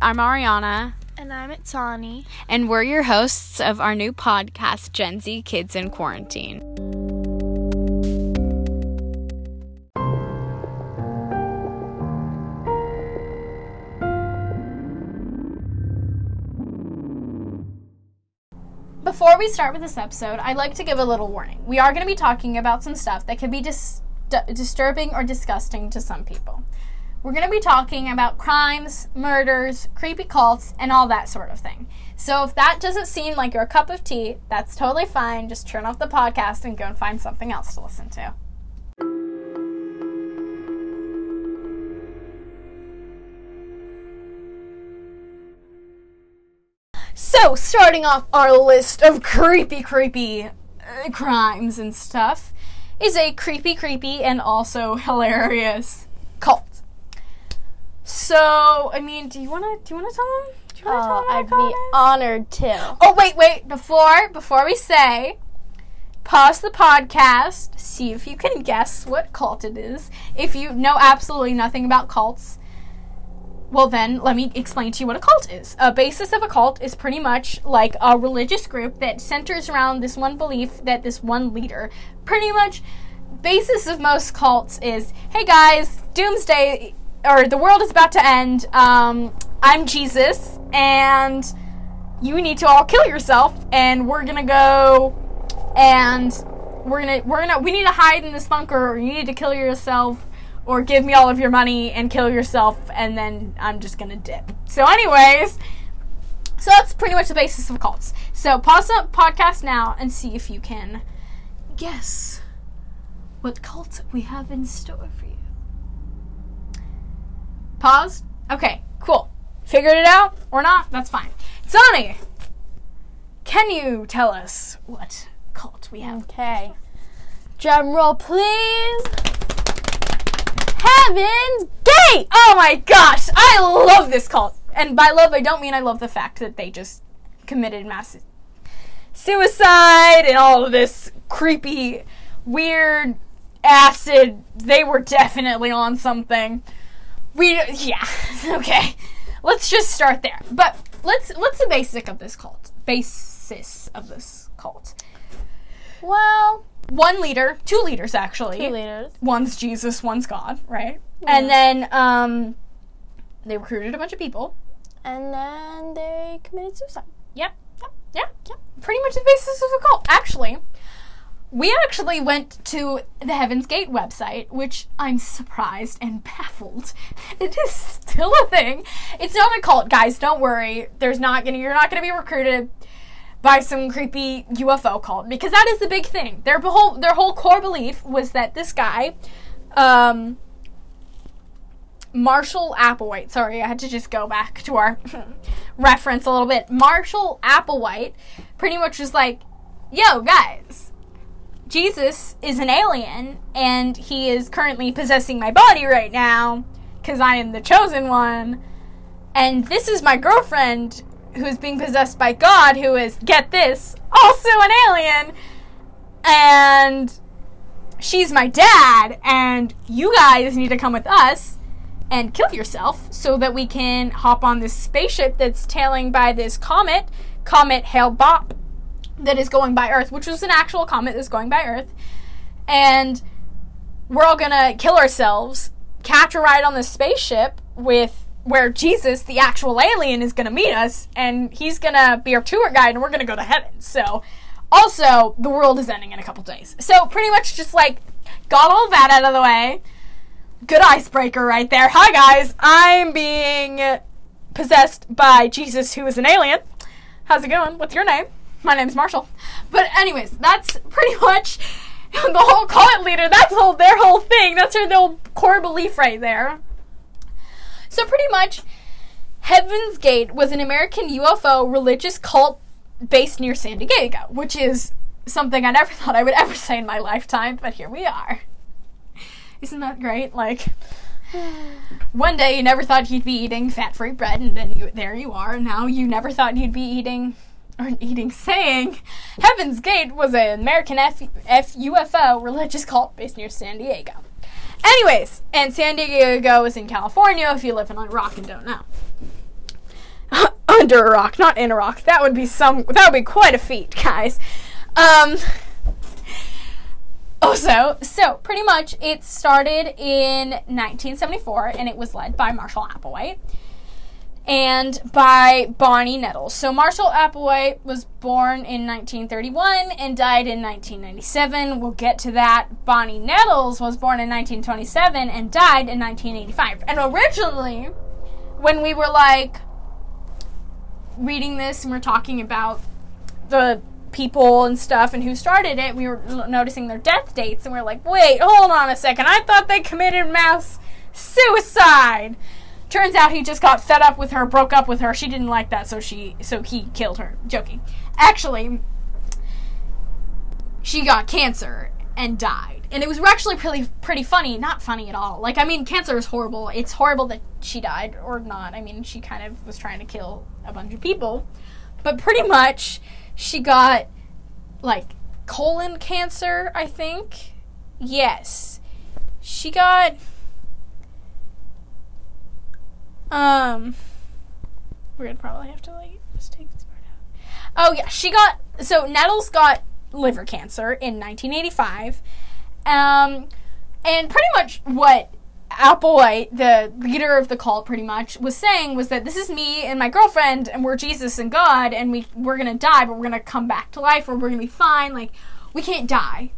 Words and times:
I'm 0.00 0.16
Arianna, 0.16 0.94
And 1.16 1.32
I'm 1.32 1.50
at 1.50 1.64
Tani. 1.64 2.24
and 2.48 2.68
we're 2.68 2.82
your 2.84 3.02
hosts 3.04 3.60
of 3.60 3.80
our 3.80 3.94
new 3.94 4.12
podcast, 4.12 4.92
Gen 4.92 5.20
Z 5.20 5.42
Kids 5.42 5.74
in 5.74 5.90
Quarantine. 5.90 6.62
Before 19.04 19.38
we 19.38 19.48
start 19.48 19.72
with 19.72 19.82
this 19.82 19.96
episode, 19.96 20.38
I'd 20.40 20.56
like 20.56 20.74
to 20.74 20.84
give 20.84 20.98
a 20.98 21.04
little 21.04 21.28
warning. 21.28 21.64
We 21.66 21.78
are 21.78 21.92
going 21.92 22.02
to 22.02 22.06
be 22.06 22.14
talking 22.14 22.58
about 22.58 22.82
some 22.82 22.94
stuff 22.94 23.26
that 23.26 23.38
could 23.38 23.50
be 23.50 23.60
dis- 23.60 24.02
disturbing 24.52 25.14
or 25.14 25.24
disgusting 25.24 25.88
to 25.90 26.00
some 26.00 26.24
people. 26.24 26.62
We're 27.28 27.34
going 27.34 27.44
to 27.44 27.50
be 27.50 27.60
talking 27.60 28.10
about 28.10 28.38
crimes, 28.38 29.08
murders, 29.14 29.88
creepy 29.94 30.24
cults, 30.24 30.72
and 30.78 30.90
all 30.90 31.06
that 31.08 31.28
sort 31.28 31.50
of 31.50 31.60
thing. 31.60 31.86
So 32.16 32.42
if 32.42 32.54
that 32.54 32.78
doesn't 32.80 33.04
seem 33.04 33.36
like 33.36 33.52
your 33.52 33.66
cup 33.66 33.90
of 33.90 34.02
tea, 34.02 34.38
that's 34.48 34.74
totally 34.74 35.04
fine. 35.04 35.46
Just 35.46 35.68
turn 35.68 35.84
off 35.84 35.98
the 35.98 36.06
podcast 36.06 36.64
and 36.64 36.74
go 36.74 36.86
and 36.86 36.96
find 36.96 37.20
something 37.20 37.52
else 37.52 37.74
to 37.74 37.82
listen 37.82 38.08
to. 38.08 38.32
So, 47.12 47.54
starting 47.54 48.06
off 48.06 48.24
our 48.32 48.56
list 48.56 49.02
of 49.02 49.22
creepy, 49.22 49.82
creepy 49.82 50.44
uh, 50.44 51.10
crimes 51.12 51.78
and 51.78 51.94
stuff 51.94 52.54
is 52.98 53.18
a 53.18 53.32
creepy, 53.32 53.74
creepy, 53.74 54.24
and 54.24 54.40
also 54.40 54.94
hilarious 54.94 56.08
cult. 56.40 56.67
So, 58.08 58.90
I 58.94 59.00
mean, 59.00 59.28
do 59.28 59.38
you 59.38 59.50
wanna 59.50 59.76
do 59.84 59.94
you 59.94 60.00
wanna 60.00 60.14
tell 60.14 60.24
them? 60.26 60.54
Do 60.74 60.80
you 60.80 60.86
wanna 60.86 61.02
tell 61.04 61.24
Oh, 61.28 61.28
them 61.28 61.36
I'd 61.36 61.70
be 61.70 61.74
honored 61.92 62.50
to. 62.52 62.96
Oh 63.02 63.12
wait, 63.12 63.36
wait. 63.36 63.68
Before 63.68 64.30
before 64.32 64.64
we 64.64 64.74
say, 64.74 65.38
pause 66.24 66.60
the 66.60 66.70
podcast. 66.70 67.78
See 67.78 68.12
if 68.12 68.26
you 68.26 68.34
can 68.38 68.62
guess 68.62 69.06
what 69.06 69.34
cult 69.34 69.62
it 69.62 69.76
is. 69.76 70.10
If 70.34 70.54
you 70.56 70.72
know 70.72 70.96
absolutely 70.98 71.52
nothing 71.52 71.84
about 71.84 72.08
cults, 72.08 72.58
well 73.70 73.88
then 73.88 74.20
let 74.22 74.36
me 74.36 74.52
explain 74.54 74.90
to 74.92 75.00
you 75.00 75.06
what 75.06 75.16
a 75.16 75.20
cult 75.20 75.52
is. 75.52 75.76
A 75.78 75.92
basis 75.92 76.32
of 76.32 76.42
a 76.42 76.48
cult 76.48 76.80
is 76.80 76.94
pretty 76.94 77.20
much 77.20 77.62
like 77.62 77.94
a 78.00 78.16
religious 78.16 78.66
group 78.66 79.00
that 79.00 79.20
centers 79.20 79.68
around 79.68 80.00
this 80.00 80.16
one 80.16 80.38
belief 80.38 80.82
that 80.82 81.02
this 81.02 81.22
one 81.22 81.52
leader. 81.52 81.90
Pretty 82.24 82.52
much, 82.52 82.82
basis 83.42 83.86
of 83.86 84.00
most 84.00 84.32
cults 84.32 84.78
is, 84.78 85.12
hey 85.28 85.44
guys, 85.44 86.00
doomsday 86.14 86.94
or 87.28 87.46
the 87.46 87.58
world 87.58 87.82
is 87.82 87.90
about 87.90 88.12
to 88.12 88.26
end. 88.26 88.66
Um, 88.72 89.34
I'm 89.62 89.86
Jesus 89.86 90.58
and 90.72 91.44
you 92.22 92.40
need 92.40 92.58
to 92.58 92.66
all 92.66 92.84
kill 92.84 93.06
yourself 93.06 93.66
and 93.70 94.08
we're 94.08 94.24
gonna 94.24 94.44
go 94.44 95.14
and 95.76 96.32
we're 96.84 97.00
gonna 97.00 97.22
we're 97.24 97.46
gonna 97.46 97.58
we 97.60 97.70
need 97.70 97.84
to 97.84 97.92
hide 97.92 98.24
in 98.24 98.32
this 98.32 98.48
bunker 98.48 98.88
or 98.88 98.98
you 98.98 99.12
need 99.12 99.26
to 99.26 99.34
kill 99.34 99.52
yourself 99.52 100.24
or 100.64 100.82
give 100.82 101.04
me 101.04 101.12
all 101.12 101.28
of 101.28 101.38
your 101.38 101.50
money 101.50 101.92
and 101.92 102.10
kill 102.10 102.28
yourself 102.28 102.78
and 102.92 103.16
then 103.16 103.54
i'm 103.60 103.78
just 103.78 103.98
gonna 103.98 104.16
dip. 104.16 104.50
So 104.64 104.84
anyways 104.84 105.58
so 106.58 106.70
that's 106.76 106.92
pretty 106.92 107.14
much 107.14 107.28
the 107.28 107.34
basis 107.34 107.70
of 107.70 107.78
cults. 107.78 108.12
So 108.32 108.58
pause 108.58 108.88
the 108.88 109.06
podcast 109.12 109.62
now 109.62 109.94
and 109.98 110.12
see 110.12 110.34
if 110.34 110.50
you 110.50 110.60
can 110.60 111.02
guess 111.76 112.40
what 113.42 113.62
cult 113.62 114.02
we 114.12 114.22
have 114.22 114.50
in 114.50 114.64
store 114.64 115.08
for 115.16 115.26
you 115.26 115.37
pause 117.78 118.22
okay 118.50 118.82
cool 119.00 119.30
figured 119.64 119.96
it 119.96 120.06
out 120.06 120.36
or 120.50 120.62
not 120.62 120.90
that's 120.90 121.10
fine 121.10 121.30
Sonny, 121.68 122.16
can 123.44 123.70
you 123.70 124.06
tell 124.06 124.30
us 124.30 124.78
what 124.86 125.28
cult 125.52 125.90
we 125.92 126.00
have? 126.00 126.22
Okay. 126.22 126.72
Drum 127.58 127.88
roll, 127.90 128.14
please. 128.14 129.02
Heaven's 130.78 131.70
Gate! 131.84 132.26
Oh 132.32 132.54
my 132.56 132.82
gosh, 132.86 133.28
I 133.36 133.60
love 133.60 134.10
this 134.10 134.28
cult. 134.28 134.56
And 134.74 134.96
by 134.96 135.10
love, 135.10 135.34
I 135.34 135.42
don't 135.42 135.60
mean 135.60 135.74
I 135.74 135.80
love 135.80 136.00
the 136.00 136.08
fact 136.08 136.38
that 136.38 136.56
they 136.56 136.70
just 136.70 137.02
committed 137.44 137.84
mass 137.84 138.16
suicide 139.12 140.24
and 140.24 140.38
all 140.38 140.64
of 140.64 140.72
this 140.72 141.12
creepy, 141.28 142.04
weird 142.46 143.16
acid. 143.62 144.42
They 144.56 144.84
were 144.84 145.00
definitely 145.00 145.70
on 145.70 145.96
something. 145.96 146.62
We 147.38 147.60
yeah, 147.72 148.04
okay. 148.56 148.96
Let's 149.42 149.70
just 149.70 149.90
start 149.92 150.22
there. 150.22 150.40
But 150.50 150.76
let's 151.04 151.30
what's 151.36 151.58
the 151.58 151.66
basic 151.68 152.08
of 152.08 152.18
this 152.18 152.34
cult? 152.36 152.72
Basis 152.84 153.88
of 153.94 154.08
this 154.08 154.50
cult. 154.56 154.94
Well, 156.02 156.64
One 156.90 157.20
leader, 157.20 157.58
two 157.64 157.80
leaders 157.84 158.14
actually. 158.14 158.58
two 158.58 158.70
leaders. 158.70 159.12
one's 159.20 159.56
Jesus, 159.56 160.02
one's 160.02 160.26
God, 160.26 160.60
right? 160.68 161.00
And 161.26 161.48
then 161.50 161.88
um, 161.92 162.54
they 163.44 163.56
recruited 163.58 163.94
a 163.94 163.98
bunch 163.98 164.12
of 164.12 164.18
people. 164.18 164.54
And 165.04 165.32
then 165.32 165.94
they 165.94 166.40
committed 166.44 166.76
suicide. 166.76 167.04
Yep, 167.34 167.52
yep, 167.80 167.90
yeah, 168.14 168.22
yep. 168.48 168.58
Pretty 168.80 169.00
much 169.02 169.14
the 169.14 169.22
basis 169.26 169.62
of 169.62 169.70
the 169.80 169.86
cult. 169.88 170.06
Actually, 170.08 170.58
we 171.50 171.74
actually 171.84 172.20
went 172.20 172.62
to 172.66 173.00
the 173.20 173.34
Heaven's 173.34 173.66
Gate 173.66 173.90
website, 173.90 174.50
which 174.50 174.86
I'm 174.98 175.18
surprised 175.18 175.98
and 176.00 176.22
baffled. 176.22 176.92
It 177.40 177.56
is 177.66 177.70
still 177.70 178.32
a 178.42 178.46
thing. 178.48 178.84
It's 179.20 179.34
not 179.34 179.56
a 179.56 179.60
cult, 179.60 179.88
guys. 179.88 180.18
Don't 180.18 180.40
worry. 180.40 180.88
There's 180.98 181.20
not 181.20 181.44
gonna. 181.44 181.58
You're 181.58 181.72
not 181.72 181.88
gonna 181.88 182.02
be 182.02 182.10
recruited 182.10 182.68
by 183.42 183.60
some 183.60 183.90
creepy 183.90 184.44
UFO 184.54 185.00
cult 185.00 185.28
because 185.28 185.52
that 185.52 185.66
is 185.70 185.78
the 185.78 185.86
big 185.88 186.04
thing. 186.06 186.42
Their 186.44 186.58
whole 186.58 186.94
their 186.98 187.14
whole 187.14 187.32
core 187.32 187.60
belief 187.60 188.04
was 188.04 188.32
that 188.32 188.54
this 188.54 188.72
guy, 188.72 189.14
um, 189.76 190.36
Marshall 192.12 192.74
Applewhite. 192.78 193.30
Sorry, 193.30 193.62
I 193.62 193.68
had 193.68 193.78
to 193.80 193.88
just 193.88 194.10
go 194.10 194.26
back 194.26 194.62
to 194.62 194.76
our 194.76 194.98
reference 195.78 196.26
a 196.26 196.30
little 196.30 196.48
bit. 196.48 196.68
Marshall 196.70 197.38
Applewhite 197.42 198.14
pretty 198.56 198.78
much 198.78 198.98
was 198.98 199.14
like, 199.14 199.40
"Yo, 199.92 200.20
guys, 200.22 200.87
Jesus 201.68 202.36
is 202.42 202.58
an 202.58 202.70
alien, 202.70 203.38
and 203.54 203.96
he 203.96 204.30
is 204.30 204.48
currently 204.48 204.90
possessing 204.90 205.38
my 205.38 205.50
body 205.50 205.84
right 205.84 206.10
now 206.10 206.64
because 207.00 207.20
I 207.20 207.36
am 207.36 207.52
the 207.52 207.60
chosen 207.60 208.08
one, 208.08 208.62
and 209.34 209.66
this 209.66 209.86
is 209.88 210.02
my 210.02 210.16
girlfriend." 210.16 211.02
Who's 211.34 211.58
being 211.58 211.78
possessed 211.78 212.18
by 212.18 212.32
God, 212.32 212.76
who 212.78 212.96
is, 212.96 213.16
get 213.24 213.50
this, 213.52 213.94
also 214.10 214.48
an 214.48 214.70
alien, 214.88 215.34
and 216.24 217.12
she's 218.00 218.32
my 218.32 218.48
dad, 218.48 219.20
and 219.22 219.72
you 219.86 220.12
guys 220.16 220.56
need 220.56 220.70
to 220.70 220.76
come 220.76 220.94
with 220.94 221.06
us 221.06 221.58
and 222.10 222.34
kill 222.34 222.52
yourself 222.52 223.12
so 223.12 223.36
that 223.36 223.54
we 223.54 223.66
can 223.66 224.10
hop 224.10 224.42
on 224.42 224.58
this 224.58 224.72
spaceship 224.72 225.36
that's 225.36 225.66
tailing 225.66 226.10
by 226.10 226.32
this 226.32 226.56
comet, 226.56 227.04
Comet 227.44 227.84
Hale 227.84 228.10
Bopp, 228.10 228.52
that 229.20 229.38
is 229.38 229.48
going 229.48 229.74
by 229.74 229.90
Earth, 229.90 230.12
which 230.12 230.26
was 230.26 230.42
an 230.42 230.50
actual 230.50 230.86
comet 230.86 231.14
that's 231.14 231.28
going 231.28 231.48
by 231.48 231.64
Earth. 231.64 231.92
And 232.66 233.22
we're 234.08 234.24
all 234.24 234.36
gonna 234.36 234.74
kill 234.74 234.96
ourselves, 234.96 235.70
catch 236.02 236.34
a 236.34 236.40
ride 236.40 236.64
on 236.64 236.74
this 236.74 236.88
spaceship 236.88 237.60
with 237.74 238.26
where 238.44 238.70
Jesus, 238.70 239.22
the 239.22 239.38
actual 239.38 239.80
alien, 239.80 240.22
is 240.22 240.32
gonna 240.32 240.50
meet 240.50 240.72
us, 240.72 241.08
and 241.14 241.52
he's 241.52 241.78
gonna 241.78 242.20
be 242.24 242.34
our 242.34 242.42
tour 242.42 242.70
guide, 242.70 242.90
and 242.90 243.02
we're 243.02 243.10
gonna 243.10 243.24
go 243.24 243.36
to 243.36 243.42
heaven. 243.42 243.80
So, 243.80 244.22
also, 244.70 245.34
the 245.38 245.48
world 245.48 245.78
is 245.78 245.88
ending 245.88 246.12
in 246.12 246.18
a 246.18 246.22
couple 246.22 246.42
days. 246.42 246.76
So, 246.78 247.06
pretty 247.06 247.30
much 247.30 247.56
just 247.56 247.74
like 247.74 247.98
got 248.48 248.70
all 248.70 248.88
that 248.90 249.10
out 249.10 249.24
of 249.24 249.34
the 249.34 249.42
way 249.42 249.82
good 250.66 250.80
icebreaker 250.80 251.44
right 251.44 251.70
there. 251.70 251.88
Hi 251.88 252.12
guys, 252.12 252.54
I'm 252.58 253.12
being 253.12 254.00
possessed 254.54 255.06
by 255.14 255.48
Jesus, 255.48 255.94
who 255.94 256.06
is 256.06 256.18
an 256.18 256.26
alien. 256.26 256.60
How's 257.24 257.44
it 257.44 257.48
going? 257.48 257.78
What's 257.78 257.94
your 257.94 258.04
name? 258.04 258.26
My 258.62 258.74
name's 258.74 258.94
Marshall. 258.94 259.28
But 259.70 259.86
anyways, 259.96 260.32
that's 260.32 260.78
pretty 260.88 261.16
much 261.20 261.58
the 262.12 262.32
whole 262.34 262.66
cult 262.66 263.04
leader. 263.04 263.28
That's 263.28 263.54
whole 263.54 263.74
their 263.74 263.96
whole 263.96 264.20
thing. 264.20 264.54
That's 264.54 264.74
their 264.74 264.88
whole 264.88 265.20
core 265.34 265.60
belief 265.60 265.98
right 265.98 266.20
there. 266.20 266.60
So 267.88 268.04
pretty 268.04 268.28
much, 268.30 268.62
Heaven's 269.40 269.98
Gate 269.98 270.34
was 270.34 270.52
an 270.52 270.60
American 270.60 271.08
UFO 271.08 271.70
religious 271.70 272.18
cult 272.18 272.60
based 273.06 273.40
near 273.40 273.54
San 273.54 273.78
Diego, 273.78 274.18
which 274.28 274.56
is 274.56 274.92
something 275.26 275.64
I 275.64 275.70
never 275.70 275.92
thought 275.94 276.16
I 276.16 276.22
would 276.22 276.34
ever 276.34 276.54
say 276.54 276.78
in 276.78 276.86
my 276.86 276.98
lifetime, 276.98 277.58
but 277.60 277.74
here 277.74 277.88
we 277.88 278.04
are. 278.06 278.40
Isn't 279.60 279.80
that 279.80 280.00
great? 280.00 280.34
Like, 280.34 280.66
one 282.12 282.36
day 282.36 282.56
you 282.56 282.62
never 282.62 282.82
thought 282.82 283.10
you'd 283.10 283.24
be 283.24 283.32
eating 283.32 283.70
fat-free 283.70 284.12
bread, 284.12 284.40
and 284.40 284.56
then 284.56 284.72
you, 284.72 284.90
there 284.92 285.14
you 285.14 285.32
are. 285.32 285.58
Now 285.58 285.86
you 285.86 286.06
never 286.06 286.30
thought 286.30 286.56
you'd 286.56 286.72
be 286.72 286.80
eating, 286.80 287.34
or 287.78 287.90
eating, 288.00 288.30
saying, 288.30 288.98
Heaven's 289.40 289.80
Gate 289.80 290.14
was 290.14 290.34
an 290.34 290.60
American 290.60 290.98
F, 290.98 291.22
F 291.46 291.74
UFO 291.74 292.42
religious 292.42 292.84
cult 292.84 293.16
based 293.16 293.36
near 293.36 293.48
San 293.48 293.78
Diego. 293.78 294.12
Anyways, 294.84 295.42
and 295.52 295.72
San 295.72 295.96
Diego 295.96 296.64
is 296.64 296.76
in 296.76 296.86
California. 296.86 297.50
If 297.54 297.64
you 297.64 297.74
live 297.74 297.90
in 297.90 297.96
a 297.96 298.06
rock 298.06 298.36
and 298.36 298.46
don't 298.46 298.64
know. 298.64 298.80
under 300.68 301.04
a 301.04 301.10
rock, 301.10 301.38
not 301.38 301.58
in 301.58 301.70
a 301.70 301.74
rock. 301.74 302.02
That 302.02 302.22
would 302.22 302.34
be 302.34 302.46
some. 302.46 302.84
That 302.88 303.10
would 303.10 303.18
be 303.18 303.24
quite 303.24 303.54
a 303.54 303.58
feat, 303.58 303.94
guys. 304.02 304.38
Um. 304.96 305.36
Also, 307.40 307.96
so 308.02 308.34
pretty 308.42 308.64
much 308.64 308.96
it 309.00 309.22
started 309.22 309.94
in 309.96 310.50
1974 310.50 311.68
and 311.78 311.88
it 311.88 311.96
was 311.96 312.12
led 312.12 312.36
by 312.36 312.50
Marshall 312.50 312.88
Applewhite 312.90 313.38
and 314.48 314.98
by 315.12 315.74
Bonnie 315.76 316.16
Nettles. 316.16 316.54
So 316.54 316.72
Marshall 316.72 317.10
Applewhite 317.10 317.84
was 317.84 318.06
born 318.06 318.60
in 318.64 318.86
1931 318.86 319.90
and 319.92 320.16
died 320.16 320.46
in 320.46 320.62
1997. 320.62 321.78
We'll 321.78 321.90
get 321.90 322.18
to 322.20 322.32
that. 322.32 322.86
Bonnie 322.86 323.18
Nettles 323.18 323.78
was 323.78 323.98
born 323.98 324.20
in 324.20 324.30
1927 324.30 325.28
and 325.28 325.52
died 325.52 325.90
in 325.90 326.00
1985. 326.00 326.82
And 326.88 326.98
originally, 326.98 327.90
when 328.56 328.82
we 328.82 328.94
were 328.94 329.08
like 329.08 329.58
reading 331.18 331.58
this 331.58 331.84
and 331.84 331.92
we're 331.92 332.00
talking 332.00 332.40
about 332.40 332.80
the 333.50 333.82
people 334.12 334.64
and 334.64 334.78
stuff 334.78 335.12
and 335.12 335.22
who 335.24 335.36
started 335.36 335.78
it, 335.78 335.94
we 335.94 336.08
were 336.08 336.22
noticing 336.48 336.88
their 336.88 336.96
death 336.96 337.34
dates 337.34 337.66
and 337.66 337.72
we 337.74 337.78
are 337.78 337.84
like, 337.84 338.02
wait, 338.06 338.40
hold 338.40 338.70
on 338.70 338.88
a 338.88 338.96
second. 338.96 339.26
I 339.28 339.40
thought 339.40 339.68
they 339.68 339.80
committed 339.80 340.32
mass 340.32 340.78
suicide. 341.12 342.36
Turns 342.88 343.14
out 343.14 343.32
he 343.32 343.42
just 343.42 343.60
got 343.60 343.82
fed 343.82 344.00
up 344.00 344.16
with 344.16 344.30
her, 344.30 344.46
broke 344.46 344.72
up 344.72 344.88
with 344.88 345.00
her. 345.00 345.12
She 345.12 345.28
didn't 345.28 345.48
like 345.48 345.70
that, 345.70 345.86
so 345.86 346.00
she 346.00 346.36
so 346.40 346.62
he 346.62 346.84
killed 346.94 347.18
her. 347.18 347.36
Joking. 347.46 347.82
Actually, 348.16 348.80
she 350.82 351.04
got 351.04 351.26
cancer 351.26 351.90
and 352.16 352.38
died. 352.38 352.86
And 352.90 353.02
it 353.02 353.08
was 353.08 353.18
actually 353.18 353.56
pretty 353.56 353.88
pretty 354.00 354.22
funny, 354.22 354.56
not 354.56 354.80
funny 354.80 355.10
at 355.10 355.14
all. 355.14 355.40
Like 355.40 355.58
I 355.58 355.64
mean, 355.64 355.84
cancer 355.84 356.16
is 356.16 356.26
horrible. 356.26 356.70
It's 356.70 356.92
horrible 356.92 357.26
that 357.26 357.40
she 357.60 357.80
died 357.80 358.16
or 358.24 358.40
not. 358.40 358.72
I 358.72 358.80
mean, 358.80 359.02
she 359.02 359.20
kind 359.20 359.44
of 359.44 359.66
was 359.66 359.76
trying 359.76 359.98
to 359.98 360.06
kill 360.06 360.46
a 360.64 360.72
bunch 360.72 360.94
of 360.94 361.00
people. 361.00 361.46
But 362.02 362.16
pretty 362.16 362.42
much 362.42 363.00
she 363.34 363.60
got 363.60 364.06
like 364.80 365.10
colon 365.44 365.98
cancer, 365.98 366.70
I 366.74 366.86
think. 366.86 367.52
Yes. 367.98 368.80
She 369.40 369.70
got 369.70 370.16
um, 373.30 373.94
we're 375.16 375.26
gonna 375.26 375.38
probably 375.38 375.68
have 375.68 375.82
to 375.82 375.92
like 375.92 376.20
just 376.36 376.52
take 376.52 376.72
this 376.72 376.84
part 376.84 377.00
out. 377.04 377.90
Oh 377.90 377.92
yeah, 377.92 378.08
she 378.08 378.30
got 378.30 378.60
so 378.80 379.06
Nettles 379.06 379.50
got 379.50 379.82
liver 380.12 380.44
cancer 380.44 380.92
in 380.92 381.18
1985, 381.18 382.22
um, 382.86 383.48
and 384.04 384.30
pretty 384.30 384.48
much 384.54 384.80
what 384.84 385.34
Applewhite, 385.70 386.56
the 386.56 386.92
leader 386.98 387.36
of 387.36 387.48
the 387.48 387.56
cult, 387.56 387.86
pretty 387.86 388.02
much 388.02 388.38
was 388.38 388.56
saying 388.56 388.96
was 388.96 389.08
that 389.08 389.24
this 389.24 389.36
is 389.36 389.50
me 389.50 389.82
and 389.82 389.98
my 389.98 390.08
girlfriend, 390.08 390.68
and 390.68 390.84
we're 390.84 390.96
Jesus 390.96 391.38
and 391.38 391.50
God, 391.50 391.92
and 391.92 392.10
we 392.10 392.26
we're 392.34 392.56
gonna 392.56 392.74
die, 392.74 393.04
but 393.04 393.14
we're 393.14 393.24
gonna 393.24 393.40
come 393.40 393.68
back 393.68 393.90
to 393.92 394.00
life, 394.00 394.28
or 394.28 394.36
we're 394.36 394.48
gonna 394.48 394.60
be 394.60 394.66
fine. 394.66 395.12
Like 395.12 395.32
we 395.74 395.82
can't 395.82 396.08
die. 396.08 396.52